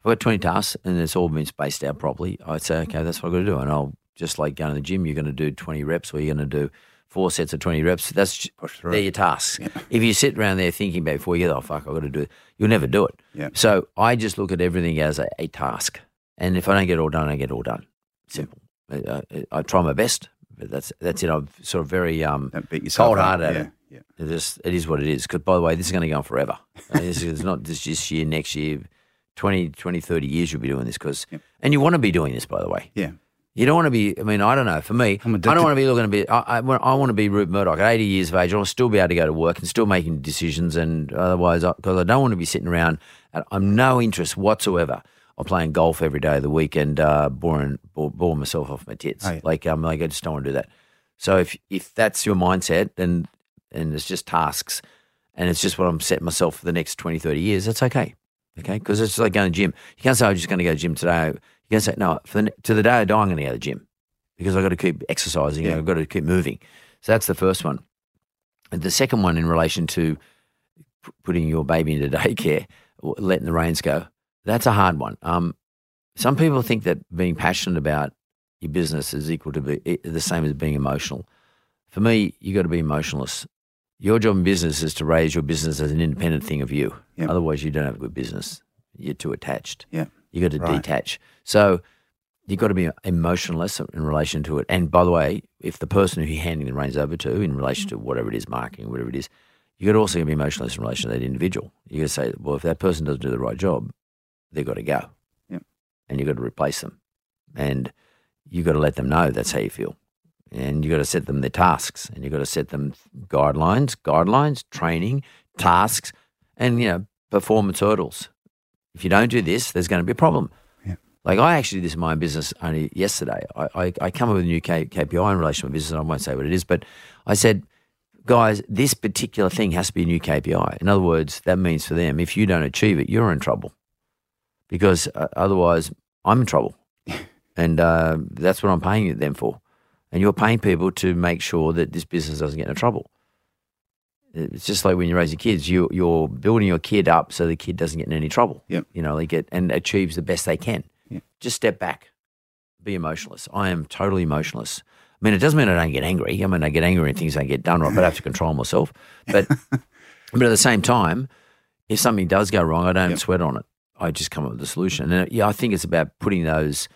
I've 0.00 0.10
got 0.10 0.20
twenty 0.20 0.38
tasks 0.38 0.76
and 0.84 0.98
it's 0.98 1.16
all 1.16 1.28
been 1.28 1.46
spaced 1.46 1.84
out 1.84 1.98
properly, 1.98 2.38
I'd 2.44 2.62
say, 2.62 2.78
okay, 2.80 3.02
that's 3.02 3.22
what 3.22 3.28
I've 3.28 3.34
got 3.34 3.38
to 3.40 3.44
do, 3.46 3.58
and 3.58 3.70
I'll 3.70 3.94
just 4.14 4.38
like 4.38 4.56
going 4.56 4.70
to 4.70 4.74
the 4.74 4.80
gym. 4.80 5.06
You're 5.06 5.14
going 5.14 5.26
to 5.26 5.32
do 5.32 5.50
twenty 5.50 5.84
reps, 5.84 6.12
or 6.12 6.20
you're 6.20 6.34
going 6.34 6.48
to 6.48 6.58
do 6.58 6.70
four 7.06 7.30
sets 7.30 7.52
of 7.52 7.60
twenty 7.60 7.82
reps. 7.82 8.10
That's 8.10 8.48
they're 8.82 9.00
your 9.00 9.12
tasks. 9.12 9.58
If 9.90 10.02
you 10.02 10.12
sit 10.12 10.36
around 10.36 10.56
there 10.56 10.70
thinking 10.70 11.02
about 11.02 11.14
it 11.14 11.18
before 11.18 11.36
you 11.36 11.46
get, 11.46 11.54
oh 11.54 11.60
fuck, 11.60 11.86
I've 11.86 11.94
got 11.94 12.00
to 12.00 12.08
do 12.08 12.20
it, 12.22 12.30
you'll 12.58 12.68
never 12.68 12.86
do 12.86 13.06
it. 13.06 13.20
Yeah. 13.32 13.50
So 13.54 13.88
I 13.96 14.16
just 14.16 14.38
look 14.38 14.50
at 14.50 14.60
everything 14.60 15.00
as 15.00 15.18
a, 15.18 15.28
a 15.38 15.46
task, 15.46 16.00
and 16.38 16.56
if 16.56 16.68
I 16.68 16.74
don't 16.74 16.86
get 16.86 16.94
it 16.94 17.00
all 17.00 17.08
done, 17.10 17.28
I 17.28 17.36
get 17.36 17.50
it 17.50 17.52
all 17.52 17.62
done. 17.62 17.86
Simple. 18.28 18.58
I, 18.90 19.22
I, 19.30 19.44
I 19.52 19.62
try 19.62 19.80
my 19.82 19.92
best, 19.92 20.28
but 20.56 20.70
that's 20.70 20.92
that's 21.00 21.22
it. 21.22 21.30
I'm 21.30 21.48
sort 21.62 21.82
of 21.82 21.88
very 21.88 22.22
um, 22.24 22.50
Don't 22.52 22.68
beat 22.68 22.84
yourself 22.84 23.08
cold 23.08 23.18
hearted 23.18 23.44
at 23.46 23.54
Yeah, 23.54 23.60
it. 23.62 23.70
yeah. 24.18 24.24
It 24.24 24.28
just 24.28 24.60
it 24.64 24.74
is 24.74 24.86
what 24.88 25.00
it 25.02 25.08
is. 25.08 25.22
Because 25.22 25.40
by 25.42 25.54
the 25.54 25.62
way, 25.62 25.74
this 25.74 25.86
is 25.86 25.92
going 25.92 26.02
to 26.02 26.08
go 26.08 26.18
on 26.18 26.22
forever. 26.22 26.58
I 26.92 26.98
this 27.00 27.22
is 27.22 27.42
not 27.42 27.62
just 27.62 27.84
this 27.84 28.10
year, 28.10 28.24
next 28.24 28.54
year, 28.54 28.80
20, 29.36 29.70
20 29.70 30.00
30 30.00 30.26
years 30.26 30.52
you'll 30.52 30.60
be 30.62 30.68
doing 30.68 30.84
this. 30.84 30.98
Cause, 30.98 31.26
And 31.62 31.72
you 31.72 31.80
want 31.80 31.94
to 31.94 31.98
be 31.98 32.10
doing 32.12 32.34
this, 32.34 32.44
by 32.46 32.60
the 32.60 32.68
way. 32.68 32.90
Yeah. 32.94 33.12
You 33.54 33.66
don't 33.66 33.76
want 33.76 33.86
to 33.86 33.90
be. 33.90 34.18
I 34.18 34.22
mean, 34.22 34.40
I 34.40 34.54
don't 34.54 34.64
know. 34.64 34.80
For 34.80 34.94
me, 34.94 35.20
I 35.22 35.28
don't 35.28 35.62
want 35.62 35.72
to 35.72 35.74
be 35.76 35.86
looking 35.86 36.04
to 36.04 36.08
be. 36.08 36.26
I, 36.26 36.40
I, 36.40 36.60
want- 36.60 36.82
I 36.82 36.94
want 36.94 37.10
to 37.10 37.14
be 37.14 37.28
Rupert 37.28 37.52
Murdoch 37.52 37.78
at 37.78 37.86
80 37.92 38.04
years 38.04 38.28
of 38.30 38.36
age. 38.36 38.50
I 38.52 38.56
want 38.56 38.66
to 38.66 38.70
still 38.70 38.88
be 38.88 38.96
able 38.98 39.08
to 39.08 39.14
go 39.14 39.26
to 39.26 39.32
work 39.32 39.58
and 39.58 39.68
still 39.68 39.84
making 39.84 40.22
decisions. 40.22 40.74
And 40.74 41.12
otherwise, 41.12 41.62
because 41.62 41.98
I 41.98 42.04
don't 42.04 42.22
want 42.22 42.32
to 42.32 42.36
be 42.36 42.46
sitting 42.46 42.66
around. 42.68 42.96
I'm 43.50 43.74
no 43.74 44.00
interest 44.00 44.38
whatsoever 44.38 45.02
of 45.38 45.46
playing 45.46 45.72
golf 45.72 46.02
every 46.02 46.20
day 46.20 46.36
of 46.36 46.42
the 46.42 46.50
week 46.50 46.76
and 46.76 47.00
uh, 47.00 47.28
boring, 47.28 47.78
bore, 47.94 48.10
bore 48.10 48.36
myself 48.36 48.70
off 48.70 48.86
my 48.86 48.94
tits. 48.94 49.26
Oh, 49.26 49.32
yeah. 49.32 49.40
Like, 49.42 49.66
um, 49.66 49.82
like 49.82 50.02
I 50.02 50.06
just 50.06 50.22
don't 50.22 50.34
want 50.34 50.44
to 50.44 50.50
do 50.50 50.54
that. 50.54 50.68
So 51.18 51.38
if 51.38 51.56
if 51.70 51.94
that's 51.94 52.26
your 52.26 52.34
mindset, 52.34 52.90
then 52.96 53.28
and 53.70 53.94
it's 53.94 54.06
just 54.06 54.26
tasks, 54.26 54.82
and 55.34 55.48
it's 55.48 55.60
just 55.60 55.78
what 55.78 55.86
I'm 55.88 56.00
setting 56.00 56.24
myself 56.24 56.56
for 56.56 56.64
the 56.64 56.72
next 56.72 56.96
20, 56.96 57.18
30 57.18 57.40
years, 57.40 57.64
that's 57.64 57.82
okay. 57.82 58.14
Okay, 58.58 58.78
because 58.78 59.00
it's 59.00 59.18
like 59.18 59.32
going 59.32 59.50
to 59.50 59.50
the 59.50 59.62
gym. 59.62 59.74
You 59.96 60.02
can't 60.02 60.16
say 60.16 60.26
I'm 60.26 60.34
just 60.34 60.48
going 60.48 60.58
to 60.58 60.64
go 60.64 60.70
to 60.70 60.74
the 60.74 60.80
gym 60.80 60.94
today. 60.94 61.28
You 61.28 61.34
can 61.70 61.80
say 61.80 61.94
no. 61.96 62.20
For 62.26 62.42
the, 62.42 62.52
to 62.64 62.74
the 62.74 62.82
day 62.82 62.90
I 62.90 63.04
die, 63.04 63.18
I'm 63.18 63.28
going 63.28 63.38
to 63.38 63.42
go 63.44 63.48
to 63.48 63.54
the 63.54 63.58
gym 63.58 63.86
because 64.36 64.56
I've 64.56 64.62
got 64.62 64.70
to 64.70 64.76
keep 64.76 65.02
exercising. 65.08 65.64
Yeah. 65.64 65.76
I've 65.76 65.86
got 65.86 65.94
to 65.94 66.04
keep 66.04 66.24
moving. 66.24 66.58
So 67.00 67.12
that's 67.12 67.26
the 67.26 67.34
first 67.34 67.64
one. 67.64 67.78
And 68.70 68.82
the 68.82 68.90
second 68.90 69.22
one 69.22 69.38
in 69.38 69.46
relation 69.46 69.86
to 69.88 70.18
putting 71.24 71.48
your 71.48 71.64
baby 71.64 71.94
into 71.94 72.08
daycare, 72.18 72.66
letting 73.02 73.46
the 73.46 73.52
reins 73.52 73.80
go, 73.80 74.06
that's 74.44 74.66
a 74.66 74.72
hard 74.72 74.98
one. 74.98 75.16
Um, 75.22 75.54
some 76.16 76.36
people 76.36 76.62
think 76.62 76.84
that 76.84 76.98
being 77.14 77.34
passionate 77.34 77.78
about 77.78 78.12
your 78.60 78.70
business 78.70 79.14
is 79.14 79.30
equal 79.30 79.52
to 79.52 79.60
be 79.60 79.98
the 80.04 80.20
same 80.20 80.44
as 80.44 80.52
being 80.52 80.74
emotional. 80.74 81.26
For 81.88 82.00
me, 82.00 82.34
you 82.40 82.54
got 82.54 82.62
to 82.62 82.68
be 82.68 82.78
emotionless. 82.78 83.46
Your 83.98 84.18
job 84.18 84.36
in 84.36 84.42
business 84.42 84.82
is 84.82 84.94
to 84.94 85.04
raise 85.04 85.34
your 85.34 85.42
business 85.42 85.80
as 85.80 85.92
an 85.92 86.00
independent 86.00 86.44
thing 86.44 86.60
of 86.62 86.72
you. 86.72 86.94
Yep. 87.16 87.30
Otherwise, 87.30 87.62
you 87.62 87.70
don't 87.70 87.84
have 87.84 87.96
a 87.96 87.98
good 88.00 88.14
business. 88.14 88.62
You're 88.96 89.14
too 89.14 89.32
attached. 89.32 89.86
Yeah. 89.90 90.06
You 90.32 90.40
got 90.40 90.50
to 90.52 90.58
Right. 90.58 90.76
detach. 90.82 91.20
So 91.44 91.80
you've 92.46 92.58
got 92.58 92.68
to 92.68 92.74
be 92.74 92.88
emotionless 93.04 93.80
in 93.80 94.02
relation 94.02 94.42
to 94.44 94.58
it. 94.58 94.66
And 94.68 94.90
by 94.90 95.04
the 95.04 95.10
way, 95.10 95.42
if 95.60 95.78
the 95.78 95.86
person 95.86 96.22
who 96.22 96.32
you're 96.32 96.42
handing 96.42 96.66
the 96.66 96.74
reins 96.74 96.96
over 96.96 97.16
to, 97.16 97.40
in 97.40 97.54
relation 97.56 97.88
to 97.90 97.98
whatever 97.98 98.28
it 98.28 98.34
is, 98.36 98.48
marketing, 98.48 98.90
whatever 98.90 99.08
it 99.08 99.16
is, 99.16 99.28
you 99.78 99.86
got 99.86 99.92
to 99.92 99.98
also 99.98 100.24
be 100.24 100.32
emotionless 100.32 100.76
in 100.76 100.82
relation 100.82 101.10
to 101.10 101.16
that 101.18 101.24
individual. 101.24 101.72
You 101.88 101.98
got 101.98 102.04
to 102.04 102.08
say, 102.08 102.32
well, 102.38 102.56
if 102.56 102.62
that 102.62 102.78
person 102.78 103.04
doesn't 103.06 103.22
do 103.22 103.30
the 103.30 103.38
right 103.38 103.56
job, 103.56 103.90
they've 104.52 104.66
got 104.66 104.74
to 104.74 104.82
go. 104.82 105.10
Yep. 105.48 105.62
And 106.08 106.20
you've 106.20 106.26
got 106.26 106.36
to 106.36 106.42
replace 106.42 106.80
them. 106.80 107.00
And 107.54 107.92
you've 108.48 108.66
got 108.66 108.72
to 108.72 108.78
let 108.78 108.96
them 108.96 109.08
know 109.08 109.30
that's 109.30 109.52
how 109.52 109.60
you 109.60 109.70
feel. 109.70 109.96
And 110.50 110.84
you've 110.84 110.90
got 110.90 110.98
to 110.98 111.04
set 111.04 111.26
them 111.26 111.40
their 111.40 111.50
tasks 111.50 112.10
and 112.10 112.22
you've 112.22 112.32
got 112.32 112.38
to 112.38 112.46
set 112.46 112.68
them 112.68 112.92
guidelines, 113.28 113.96
guidelines, 114.04 114.64
training, 114.70 115.22
tasks, 115.56 116.12
and, 116.56 116.80
you 116.80 116.88
know, 116.88 117.06
performance 117.30 117.80
hurdles. 117.80 118.28
If 118.94 119.02
you 119.02 119.10
don't 119.10 119.30
do 119.30 119.40
this, 119.40 119.72
there's 119.72 119.88
going 119.88 120.00
to 120.00 120.04
be 120.04 120.12
a 120.12 120.16
problem. 120.16 120.50
Yeah. 120.84 120.96
Like 121.24 121.38
I 121.38 121.56
actually 121.56 121.80
did 121.80 121.86
this 121.86 121.94
in 121.94 122.00
my 122.00 122.12
own 122.12 122.18
business 122.18 122.52
only 122.62 122.90
yesterday. 122.94 123.40
I, 123.56 123.68
I, 123.74 123.92
I 124.02 124.10
come 124.10 124.28
up 124.28 124.36
with 124.36 124.44
a 124.44 124.48
new 124.48 124.60
K, 124.60 124.84
KPI 124.84 125.32
in 125.32 125.38
relation 125.38 125.62
to 125.62 125.70
my 125.70 125.72
business. 125.72 125.92
And 125.92 126.00
I 126.00 126.02
won't 126.02 126.20
say 126.20 126.36
what 126.36 126.44
it 126.44 126.52
is, 126.52 126.64
but 126.64 126.84
I 127.26 127.32
said, 127.32 127.64
guys, 128.26 128.62
this 128.68 128.92
particular 128.92 129.48
thing 129.48 129.72
has 129.72 129.86
to 129.86 129.94
be 129.94 130.02
a 130.02 130.06
new 130.06 130.20
KPI. 130.20 130.76
In 130.82 130.88
other 130.88 131.00
words, 131.00 131.40
that 131.46 131.58
means 131.58 131.86
for 131.86 131.94
them, 131.94 132.20
if 132.20 132.36
you 132.36 132.44
don't 132.44 132.62
achieve 132.62 132.98
it, 132.98 133.08
you're 133.08 133.32
in 133.32 133.40
trouble 133.40 133.72
because 134.72 135.06
uh, 135.14 135.28
otherwise 135.36 135.92
I'm 136.24 136.40
in 136.40 136.46
trouble. 136.46 136.74
and 137.58 137.78
uh, 137.78 138.16
that's 138.30 138.62
what 138.62 138.70
I'm 138.70 138.80
paying 138.80 139.18
them 139.18 139.34
for. 139.34 139.60
And 140.10 140.22
you're 140.22 140.32
paying 140.32 140.58
people 140.58 140.90
to 140.92 141.14
make 141.14 141.42
sure 141.42 141.74
that 141.74 141.92
this 141.92 142.06
business 142.06 142.38
doesn't 142.38 142.56
get 142.56 142.68
into 142.68 142.78
trouble. 142.80 143.10
It's 144.32 144.64
just 144.64 144.86
like 144.86 144.96
when 144.96 145.10
you 145.10 145.16
raise 145.16 145.30
your 145.30 145.38
kids, 145.38 145.68
you, 145.68 145.90
you're 145.92 146.26
building 146.26 146.66
your 146.66 146.78
kid 146.78 147.06
up 147.06 147.34
so 147.34 147.46
the 147.46 147.54
kid 147.54 147.76
doesn't 147.76 147.98
get 147.98 148.06
in 148.06 148.14
any 148.14 148.30
trouble. 148.30 148.64
Yep. 148.68 148.86
You 148.94 149.02
know, 149.02 149.14
they 149.14 149.26
get 149.26 149.46
and 149.52 149.70
achieves 149.70 150.16
the 150.16 150.22
best 150.22 150.46
they 150.46 150.56
can. 150.56 150.84
Yep. 151.10 151.22
Just 151.40 151.56
step 151.56 151.78
back, 151.78 152.10
be 152.82 152.94
emotionless. 152.94 153.46
I 153.52 153.68
am 153.68 153.84
totally 153.84 154.22
emotionless. 154.22 154.82
I 154.86 155.18
mean, 155.20 155.34
it 155.34 155.38
doesn't 155.38 155.58
mean 155.58 155.68
I 155.68 155.74
don't 155.74 155.92
get 155.92 156.02
angry. 156.02 156.42
I 156.42 156.46
mean, 156.46 156.62
I 156.62 156.70
get 156.70 156.82
angry 156.82 157.04
when 157.04 157.14
things 157.14 157.34
don't 157.34 157.46
get 157.46 157.62
done 157.62 157.82
right, 157.82 157.94
but 157.94 158.02
I 158.04 158.06
have 158.06 158.16
to 158.16 158.22
control 158.22 158.54
myself. 158.54 158.90
But 159.26 159.46
but 159.70 160.42
at 160.42 160.48
the 160.48 160.56
same 160.56 160.80
time, 160.80 161.28
if 161.90 162.00
something 162.00 162.26
does 162.26 162.50
go 162.50 162.62
wrong, 162.62 162.86
I 162.86 162.94
don't 162.94 163.10
Yep. 163.10 163.18
sweat 163.18 163.42
on 163.42 163.58
it. 163.58 163.66
I 163.98 164.10
just 164.10 164.30
come 164.30 164.44
up 164.44 164.52
with 164.52 164.62
a 164.62 164.66
solution. 164.66 165.12
And 165.12 165.22
uh, 165.22 165.28
yeah, 165.30 165.46
I 165.46 165.52
think 165.52 165.74
it's 165.74 165.84
about 165.84 166.18
putting 166.18 166.44
those 166.44 166.88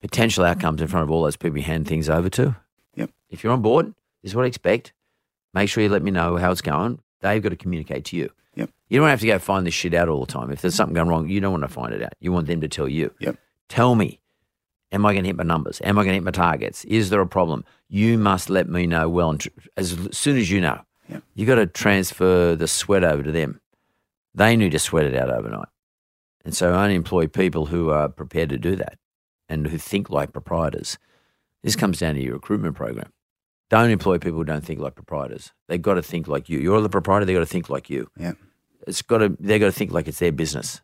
potential 0.00 0.44
outcomes 0.44 0.80
in 0.80 0.88
front 0.88 1.04
of 1.04 1.10
all 1.10 1.22
those 1.22 1.36
people 1.36 1.58
you 1.58 1.64
hand 1.64 1.86
things 1.86 2.08
over 2.08 2.28
to. 2.30 2.56
Yep. 2.94 3.10
If 3.30 3.44
you're 3.44 3.52
on 3.52 3.62
board, 3.62 3.94
this 4.22 4.32
is 4.32 4.34
what 4.34 4.44
I 4.44 4.48
expect. 4.48 4.92
Make 5.54 5.68
sure 5.68 5.82
you 5.82 5.88
let 5.88 6.02
me 6.02 6.10
know 6.10 6.36
how 6.36 6.50
it's 6.50 6.62
going. 6.62 7.00
They've 7.20 7.42
got 7.42 7.50
to 7.50 7.56
communicate 7.56 8.04
to 8.06 8.16
you. 8.16 8.30
Yep. 8.54 8.70
You 8.88 9.00
don't 9.00 9.08
have 9.08 9.20
to 9.20 9.26
go 9.26 9.38
find 9.38 9.66
this 9.66 9.74
shit 9.74 9.94
out 9.94 10.08
all 10.08 10.20
the 10.20 10.32
time. 10.32 10.50
If 10.50 10.60
there's 10.60 10.74
something 10.74 10.94
going 10.94 11.08
wrong, 11.08 11.28
you 11.28 11.40
don't 11.40 11.52
want 11.52 11.64
to 11.64 11.68
find 11.68 11.92
it 11.92 12.02
out. 12.02 12.14
You 12.20 12.32
want 12.32 12.46
them 12.46 12.60
to 12.60 12.68
tell 12.68 12.88
you. 12.88 13.12
Yep. 13.20 13.36
Tell 13.68 13.94
me, 13.94 14.20
am 14.92 15.04
I 15.06 15.12
going 15.12 15.24
to 15.24 15.28
hit 15.28 15.36
my 15.36 15.44
numbers? 15.44 15.80
Am 15.84 15.98
I 15.98 16.02
going 16.02 16.12
to 16.12 16.14
hit 16.14 16.24
my 16.24 16.30
targets? 16.30 16.84
Is 16.84 17.10
there 17.10 17.20
a 17.20 17.26
problem? 17.26 17.64
You 17.88 18.18
must 18.18 18.50
let 18.50 18.68
me 18.68 18.86
know 18.86 19.08
well 19.08 19.30
and 19.30 19.40
tr- 19.40 19.48
as 19.76 19.96
soon 20.12 20.36
as 20.36 20.50
you 20.50 20.60
know. 20.60 20.80
Yep. 21.08 21.22
You 21.34 21.46
got 21.46 21.56
to 21.56 21.66
transfer 21.66 22.54
the 22.54 22.68
sweat 22.68 23.04
over 23.04 23.22
to 23.22 23.32
them. 23.32 23.60
They 24.34 24.56
need 24.56 24.72
to 24.72 24.78
sweat 24.78 25.06
it 25.06 25.16
out 25.16 25.30
overnight. 25.30 25.68
And 26.48 26.56
so 26.56 26.72
I 26.72 26.84
only 26.84 26.94
employ 26.94 27.26
people 27.26 27.66
who 27.66 27.90
are 27.90 28.08
prepared 28.08 28.48
to 28.48 28.56
do 28.56 28.74
that 28.76 28.96
and 29.50 29.66
who 29.66 29.76
think 29.76 30.08
like 30.08 30.32
proprietors. 30.32 30.96
This 31.62 31.76
comes 31.76 31.98
down 31.98 32.14
to 32.14 32.22
your 32.22 32.32
recruitment 32.32 32.74
program. 32.74 33.12
Don't 33.68 33.90
employ 33.90 34.16
people 34.16 34.38
who 34.38 34.44
don't 34.44 34.64
think 34.64 34.80
like 34.80 34.94
proprietors. 34.94 35.52
They've 35.68 35.82
got 35.82 35.94
to 35.96 36.02
think 36.02 36.26
like 36.26 36.48
you. 36.48 36.58
You're 36.58 36.80
the 36.80 36.88
proprietor, 36.88 37.26
they've 37.26 37.36
got 37.36 37.40
to 37.40 37.44
think 37.44 37.68
like 37.68 37.90
you. 37.90 38.10
Yeah. 38.18 38.32
It's 38.86 39.02
got 39.02 39.18
to 39.18 39.36
they've 39.38 39.60
got 39.60 39.66
to 39.66 39.72
think 39.72 39.92
like 39.92 40.08
it's 40.08 40.20
their 40.20 40.32
business. 40.32 40.80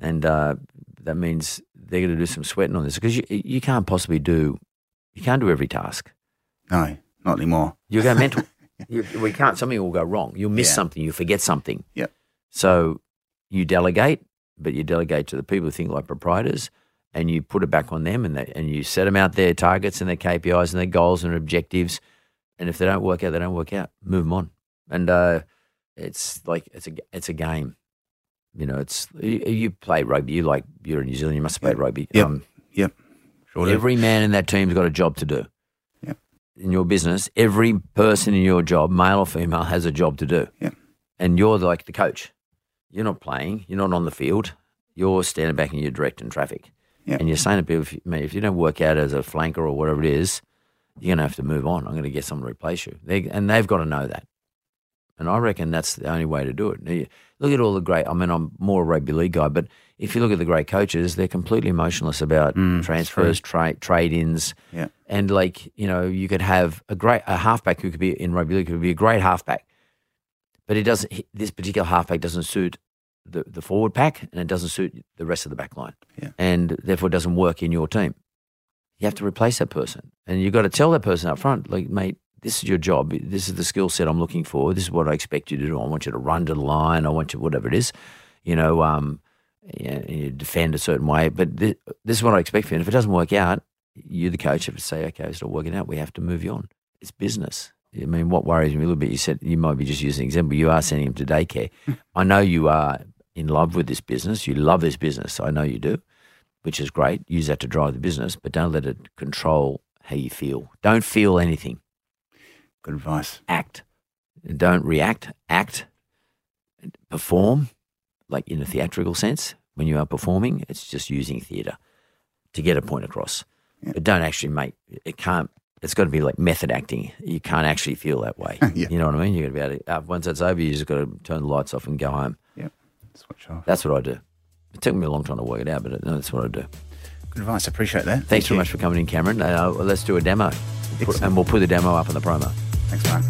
And 0.00 0.26
uh, 0.26 0.56
that 1.04 1.14
means 1.14 1.60
they're 1.72 2.00
going 2.00 2.10
to 2.10 2.18
do 2.18 2.26
some 2.26 2.42
sweating 2.42 2.74
on 2.74 2.82
this 2.82 2.96
because 2.96 3.16
you, 3.16 3.22
you 3.28 3.60
can't 3.60 3.86
possibly 3.86 4.18
do 4.18 4.58
you 5.12 5.22
can't 5.22 5.40
do 5.40 5.50
every 5.50 5.68
task. 5.68 6.10
No, 6.68 6.96
not 7.24 7.38
anymore. 7.38 7.76
You 7.88 8.02
go 8.02 8.12
mental. 8.16 8.42
you, 8.88 9.04
we 9.20 9.32
can't. 9.32 9.56
Something 9.56 9.80
will 9.80 9.92
go 9.92 10.02
wrong. 10.02 10.32
You'll 10.34 10.50
miss 10.50 10.70
Yeah. 10.70 10.74
something. 10.74 11.00
You 11.00 11.12
forget 11.12 11.40
something. 11.40 11.84
Yep. 11.94 12.10
So 12.50 13.00
you 13.50 13.64
delegate, 13.64 14.26
but 14.58 14.74
you 14.74 14.84
delegate 14.84 15.26
to 15.28 15.36
the 15.36 15.42
people 15.42 15.66
who 15.66 15.70
think 15.70 15.90
like 15.90 16.06
proprietors, 16.06 16.70
and 17.12 17.30
you 17.30 17.42
put 17.42 17.62
it 17.62 17.70
back 17.70 17.92
on 17.92 18.04
them, 18.04 18.24
and 18.24 18.36
they, 18.36 18.52
and 18.54 18.68
you 18.70 18.82
set 18.82 19.04
them 19.04 19.16
out 19.16 19.34
their 19.34 19.54
targets 19.54 20.00
and 20.00 20.08
their 20.08 20.16
KPIs 20.16 20.72
and 20.72 20.80
their 20.80 20.86
goals 20.86 21.24
and 21.24 21.34
objectives. 21.34 22.00
And 22.58 22.68
if 22.68 22.78
they 22.78 22.86
don't 22.86 23.02
work 23.02 23.24
out, 23.24 23.32
they 23.32 23.38
don't 23.38 23.54
work 23.54 23.72
out. 23.72 23.90
Move 24.02 24.24
them 24.24 24.32
on. 24.32 24.50
And 24.90 25.10
uh, 25.10 25.40
it's 25.96 26.46
like 26.46 26.68
it's 26.72 26.86
a 26.86 26.92
it's 27.12 27.28
a 27.28 27.32
game. 27.32 27.76
You 28.56 28.66
know, 28.66 28.78
it's 28.78 29.08
you, 29.18 29.38
you 29.46 29.70
play 29.70 30.02
rugby. 30.02 30.34
You 30.34 30.42
like 30.44 30.64
you're 30.84 31.00
in 31.00 31.06
New 31.06 31.16
Zealand. 31.16 31.36
You 31.36 31.42
must 31.42 31.56
have 31.56 31.62
played 31.62 31.78
rugby. 31.78 32.08
Yep. 32.12 32.26
Um, 32.26 32.42
Yep. 32.74 32.92
Sure 33.52 33.66
do. 33.66 33.72
Every 33.72 33.96
man 33.96 34.22
in 34.22 34.32
that 34.32 34.46
team's 34.46 34.74
got 34.74 34.84
a 34.84 34.90
job 34.90 35.16
to 35.18 35.24
do. 35.24 35.46
Yep. 36.02 36.18
In 36.56 36.72
your 36.72 36.84
business, 36.84 37.30
every 37.36 37.78
person 37.94 38.34
in 38.34 38.42
your 38.42 38.62
job, 38.62 38.90
male 38.90 39.20
or 39.20 39.26
female, 39.26 39.62
has 39.62 39.84
a 39.84 39.92
job 39.92 40.18
to 40.18 40.26
do. 40.26 40.48
Yep. 40.60 40.74
And 41.18 41.38
you're 41.38 41.58
like 41.58 41.84
the 41.84 41.92
coach. 41.92 42.32
You're 42.94 43.04
not 43.04 43.20
playing. 43.20 43.64
You're 43.68 43.78
not 43.78 43.92
on 43.92 44.04
the 44.04 44.10
field. 44.10 44.52
You're 44.94 45.24
standing 45.24 45.56
back 45.56 45.72
and 45.72 45.80
you're 45.80 45.90
directing 45.90 46.30
traffic. 46.30 46.70
Yep. 47.06 47.20
And 47.20 47.28
you're 47.28 47.36
saying 47.36 47.58
to 47.58 47.64
people, 47.64 47.82
if 47.82 47.92
you, 47.92 48.00
mate, 48.04 48.24
if 48.24 48.32
you 48.32 48.40
don't 48.40 48.56
work 48.56 48.80
out 48.80 48.96
as 48.96 49.12
a 49.12 49.18
flanker 49.18 49.58
or 49.58 49.72
whatever 49.72 50.02
it 50.02 50.10
is, 50.10 50.40
you're 51.00 51.10
going 51.10 51.18
to 51.18 51.24
have 51.24 51.36
to 51.36 51.42
move 51.42 51.66
on. 51.66 51.86
I'm 51.86 51.92
going 51.92 52.04
to 52.04 52.10
get 52.10 52.24
someone 52.24 52.46
to 52.46 52.52
replace 52.52 52.86
you. 52.86 52.96
They, 53.02 53.24
and 53.28 53.50
they've 53.50 53.66
got 53.66 53.78
to 53.78 53.84
know 53.84 54.06
that. 54.06 54.26
And 55.18 55.28
I 55.28 55.38
reckon 55.38 55.70
that's 55.70 55.96
the 55.96 56.08
only 56.08 56.24
way 56.24 56.44
to 56.44 56.52
do 56.52 56.70
it. 56.70 56.88
You 56.88 57.06
Look 57.40 57.52
at 57.52 57.60
all 57.60 57.74
the 57.74 57.80
great, 57.80 58.06
I 58.06 58.14
mean, 58.14 58.30
I'm 58.30 58.52
more 58.58 58.82
a 58.82 58.84
rugby 58.84 59.12
league 59.12 59.32
guy, 59.32 59.48
but 59.48 59.66
if 59.98 60.14
you 60.14 60.20
look 60.20 60.32
at 60.32 60.38
the 60.38 60.44
great 60.44 60.66
coaches, 60.66 61.16
they're 61.16 61.28
completely 61.28 61.68
emotionless 61.68 62.22
about 62.22 62.54
Mm, 62.54 62.82
transfers, 62.84 63.40
tra- 63.40 63.74
trade 63.74 64.12
ins. 64.12 64.54
Yeah. 64.72 64.88
And 65.06 65.30
like, 65.30 65.70
you 65.76 65.86
know, 65.86 66.02
you 66.06 66.26
could 66.28 66.42
have 66.42 66.82
a 66.88 66.94
great, 66.96 67.22
a 67.26 67.36
halfback 67.36 67.80
who 67.80 67.90
could 67.90 68.00
be 68.00 68.10
in 68.12 68.32
rugby 68.32 68.54
league 68.54 68.68
could 68.68 68.80
be 68.80 68.90
a 68.90 68.94
great 68.94 69.20
halfback, 69.20 69.66
but 70.66 70.76
it 70.76 70.84
doesn't, 70.84 71.12
this 71.34 71.50
particular 71.50 71.86
halfback 71.86 72.20
doesn't 72.20 72.44
suit 72.44 72.78
the, 73.26 73.44
the 73.46 73.62
forward 73.62 73.94
pack 73.94 74.22
and 74.22 74.40
it 74.40 74.46
doesn't 74.46 74.68
suit 74.68 75.04
the 75.16 75.26
rest 75.26 75.46
of 75.46 75.50
the 75.50 75.56
back 75.56 75.76
line. 75.76 75.94
Yeah. 76.20 76.30
And 76.38 76.76
therefore 76.82 77.08
it 77.08 77.12
doesn't 77.12 77.36
work 77.36 77.62
in 77.62 77.72
your 77.72 77.88
team. 77.88 78.14
You 78.98 79.06
have 79.06 79.14
to 79.16 79.26
replace 79.26 79.58
that 79.58 79.68
person. 79.68 80.12
And 80.26 80.40
you've 80.40 80.52
got 80.52 80.62
to 80.62 80.68
tell 80.68 80.90
that 80.92 81.02
person 81.02 81.30
up 81.30 81.38
front, 81.38 81.70
like, 81.70 81.88
mate, 81.88 82.16
this 82.42 82.62
is 82.62 82.68
your 82.68 82.78
job. 82.78 83.10
This 83.10 83.48
is 83.48 83.54
the 83.54 83.64
skill 83.64 83.88
set 83.88 84.06
I'm 84.06 84.20
looking 84.20 84.44
for. 84.44 84.74
This 84.74 84.84
is 84.84 84.90
what 84.90 85.08
I 85.08 85.12
expect 85.12 85.50
you 85.50 85.56
to 85.56 85.66
do. 85.66 85.80
I 85.80 85.86
want 85.86 86.06
you 86.06 86.12
to 86.12 86.18
run 86.18 86.46
to 86.46 86.54
the 86.54 86.60
line. 86.60 87.06
I 87.06 87.08
want 87.08 87.32
you, 87.32 87.40
whatever 87.40 87.66
it 87.66 87.74
is, 87.74 87.92
you 88.44 88.54
know, 88.54 88.82
um, 88.82 89.20
you, 89.78 90.04
you 90.08 90.30
defend 90.30 90.74
a 90.74 90.78
certain 90.78 91.06
way. 91.06 91.30
But 91.30 91.56
this, 91.56 91.74
this 92.04 92.18
is 92.18 92.22
what 92.22 92.34
I 92.34 92.38
expect 92.38 92.68
for 92.68 92.74
you. 92.74 92.76
And 92.76 92.82
if 92.82 92.88
it 92.88 92.92
doesn't 92.92 93.10
work 93.10 93.32
out, 93.32 93.62
you, 93.94 94.30
the 94.30 94.38
coach, 94.38 94.66
have 94.66 94.76
to 94.76 94.80
say, 94.80 95.06
okay, 95.06 95.24
it's 95.24 95.40
not 95.40 95.50
working 95.50 95.74
out. 95.74 95.88
We 95.88 95.96
have 95.96 96.12
to 96.14 96.20
move 96.20 96.44
you 96.44 96.52
on. 96.52 96.68
It's 97.00 97.10
business. 97.10 97.72
I 98.00 98.06
mean, 98.06 98.28
what 98.28 98.44
worries 98.44 98.72
me 98.74 98.78
a 98.78 98.80
little 98.80 98.96
bit, 98.96 99.10
you 99.10 99.16
said 99.16 99.38
you 99.40 99.56
might 99.56 99.76
be 99.76 99.84
just 99.84 100.02
using 100.02 100.24
an 100.24 100.26
example. 100.26 100.56
You 100.56 100.70
are 100.70 100.82
sending 100.82 101.06
him 101.06 101.14
to 101.14 101.24
daycare. 101.24 101.70
I 102.14 102.24
know 102.24 102.40
you 102.40 102.68
are 102.68 103.00
in 103.34 103.48
love 103.48 103.74
with 103.74 103.86
this 103.86 104.00
business. 104.00 104.46
You 104.46 104.54
love 104.54 104.80
this 104.80 104.96
business. 104.96 105.40
I 105.40 105.50
know 105.50 105.62
you 105.62 105.78
do, 105.78 106.00
which 106.62 106.80
is 106.80 106.90
great. 106.90 107.22
Use 107.28 107.46
that 107.48 107.60
to 107.60 107.66
drive 107.66 107.94
the 107.94 108.00
business, 108.00 108.36
but 108.36 108.52
don't 108.52 108.72
let 108.72 108.86
it 108.86 109.14
control 109.16 109.82
how 110.02 110.16
you 110.16 110.30
feel. 110.30 110.70
Don't 110.82 111.04
feel 111.04 111.38
anything. 111.38 111.80
Good 112.82 112.94
advice. 112.94 113.40
Act. 113.48 113.82
Don't 114.56 114.84
react. 114.84 115.32
Act. 115.48 115.86
Perform, 117.08 117.70
like 118.28 118.46
in 118.48 118.60
a 118.60 118.66
theatrical 118.66 119.14
sense. 119.14 119.54
When 119.74 119.86
you 119.88 119.98
are 119.98 120.06
performing, 120.06 120.64
it's 120.68 120.86
just 120.86 121.10
using 121.10 121.40
theatre 121.40 121.78
to 122.52 122.62
get 122.62 122.76
a 122.76 122.82
point 122.82 123.04
across. 123.04 123.44
Yeah. 123.82 123.92
But 123.94 124.04
don't 124.04 124.22
actually 124.22 124.50
make 124.50 124.74
it. 125.04 125.16
Can't. 125.16 125.50
It's 125.82 125.94
got 125.94 126.04
to 126.04 126.10
be 126.10 126.20
like 126.20 126.38
method 126.38 126.70
acting. 126.70 127.12
You 127.20 127.40
can't 127.40 127.66
actually 127.66 127.96
feel 127.96 128.20
that 128.22 128.38
way. 128.38 128.58
Yeah. 128.74 128.88
You 128.90 128.98
know 128.98 129.06
what 129.06 129.16
I 129.16 129.18
mean? 129.18 129.34
You 129.34 129.42
got 129.42 129.48
to 129.48 129.54
be 129.54 129.60
able 129.60 129.78
to. 129.78 129.96
Uh, 129.96 130.00
once 130.02 130.26
that's 130.26 130.40
over, 130.40 130.60
you 130.60 130.72
just 130.72 130.86
got 130.86 130.96
to 130.96 131.18
turn 131.24 131.40
the 131.42 131.48
lights 131.48 131.74
off 131.74 131.86
and 131.86 131.98
go 131.98 132.10
home. 132.10 132.36
Yep 132.56 132.72
switch 133.14 133.48
off. 133.50 133.64
That's 133.64 133.84
what 133.84 133.96
I 133.96 134.00
do. 134.00 134.18
It 134.74 134.80
took 134.80 134.94
me 134.94 135.06
a 135.06 135.10
long 135.10 135.24
time 135.24 135.36
to 135.38 135.44
work 135.44 135.60
it 135.60 135.68
out, 135.68 135.82
but 135.82 136.00
that's 136.02 136.32
what 136.32 136.44
I 136.44 136.48
do. 136.48 136.64
Good 137.30 137.40
advice. 137.40 137.66
Appreciate 137.66 138.04
that. 138.04 138.24
Thanks 138.24 138.28
Thank 138.28 138.44
very 138.44 138.56
you. 138.56 138.60
much 138.60 138.70
for 138.70 138.78
coming 138.78 139.00
in, 139.00 139.06
Cameron. 139.06 139.40
Uh, 139.40 139.70
let's 139.70 140.04
do 140.04 140.16
a 140.16 140.20
demo, 140.20 140.50
put, 141.00 141.20
and 141.22 141.34
we'll 141.34 141.44
put 141.44 141.60
the 141.60 141.66
demo 141.66 141.94
up 141.94 142.08
in 142.08 142.14
the 142.14 142.20
promo. 142.20 142.50
Thanks, 142.88 143.04
man. 143.04 143.22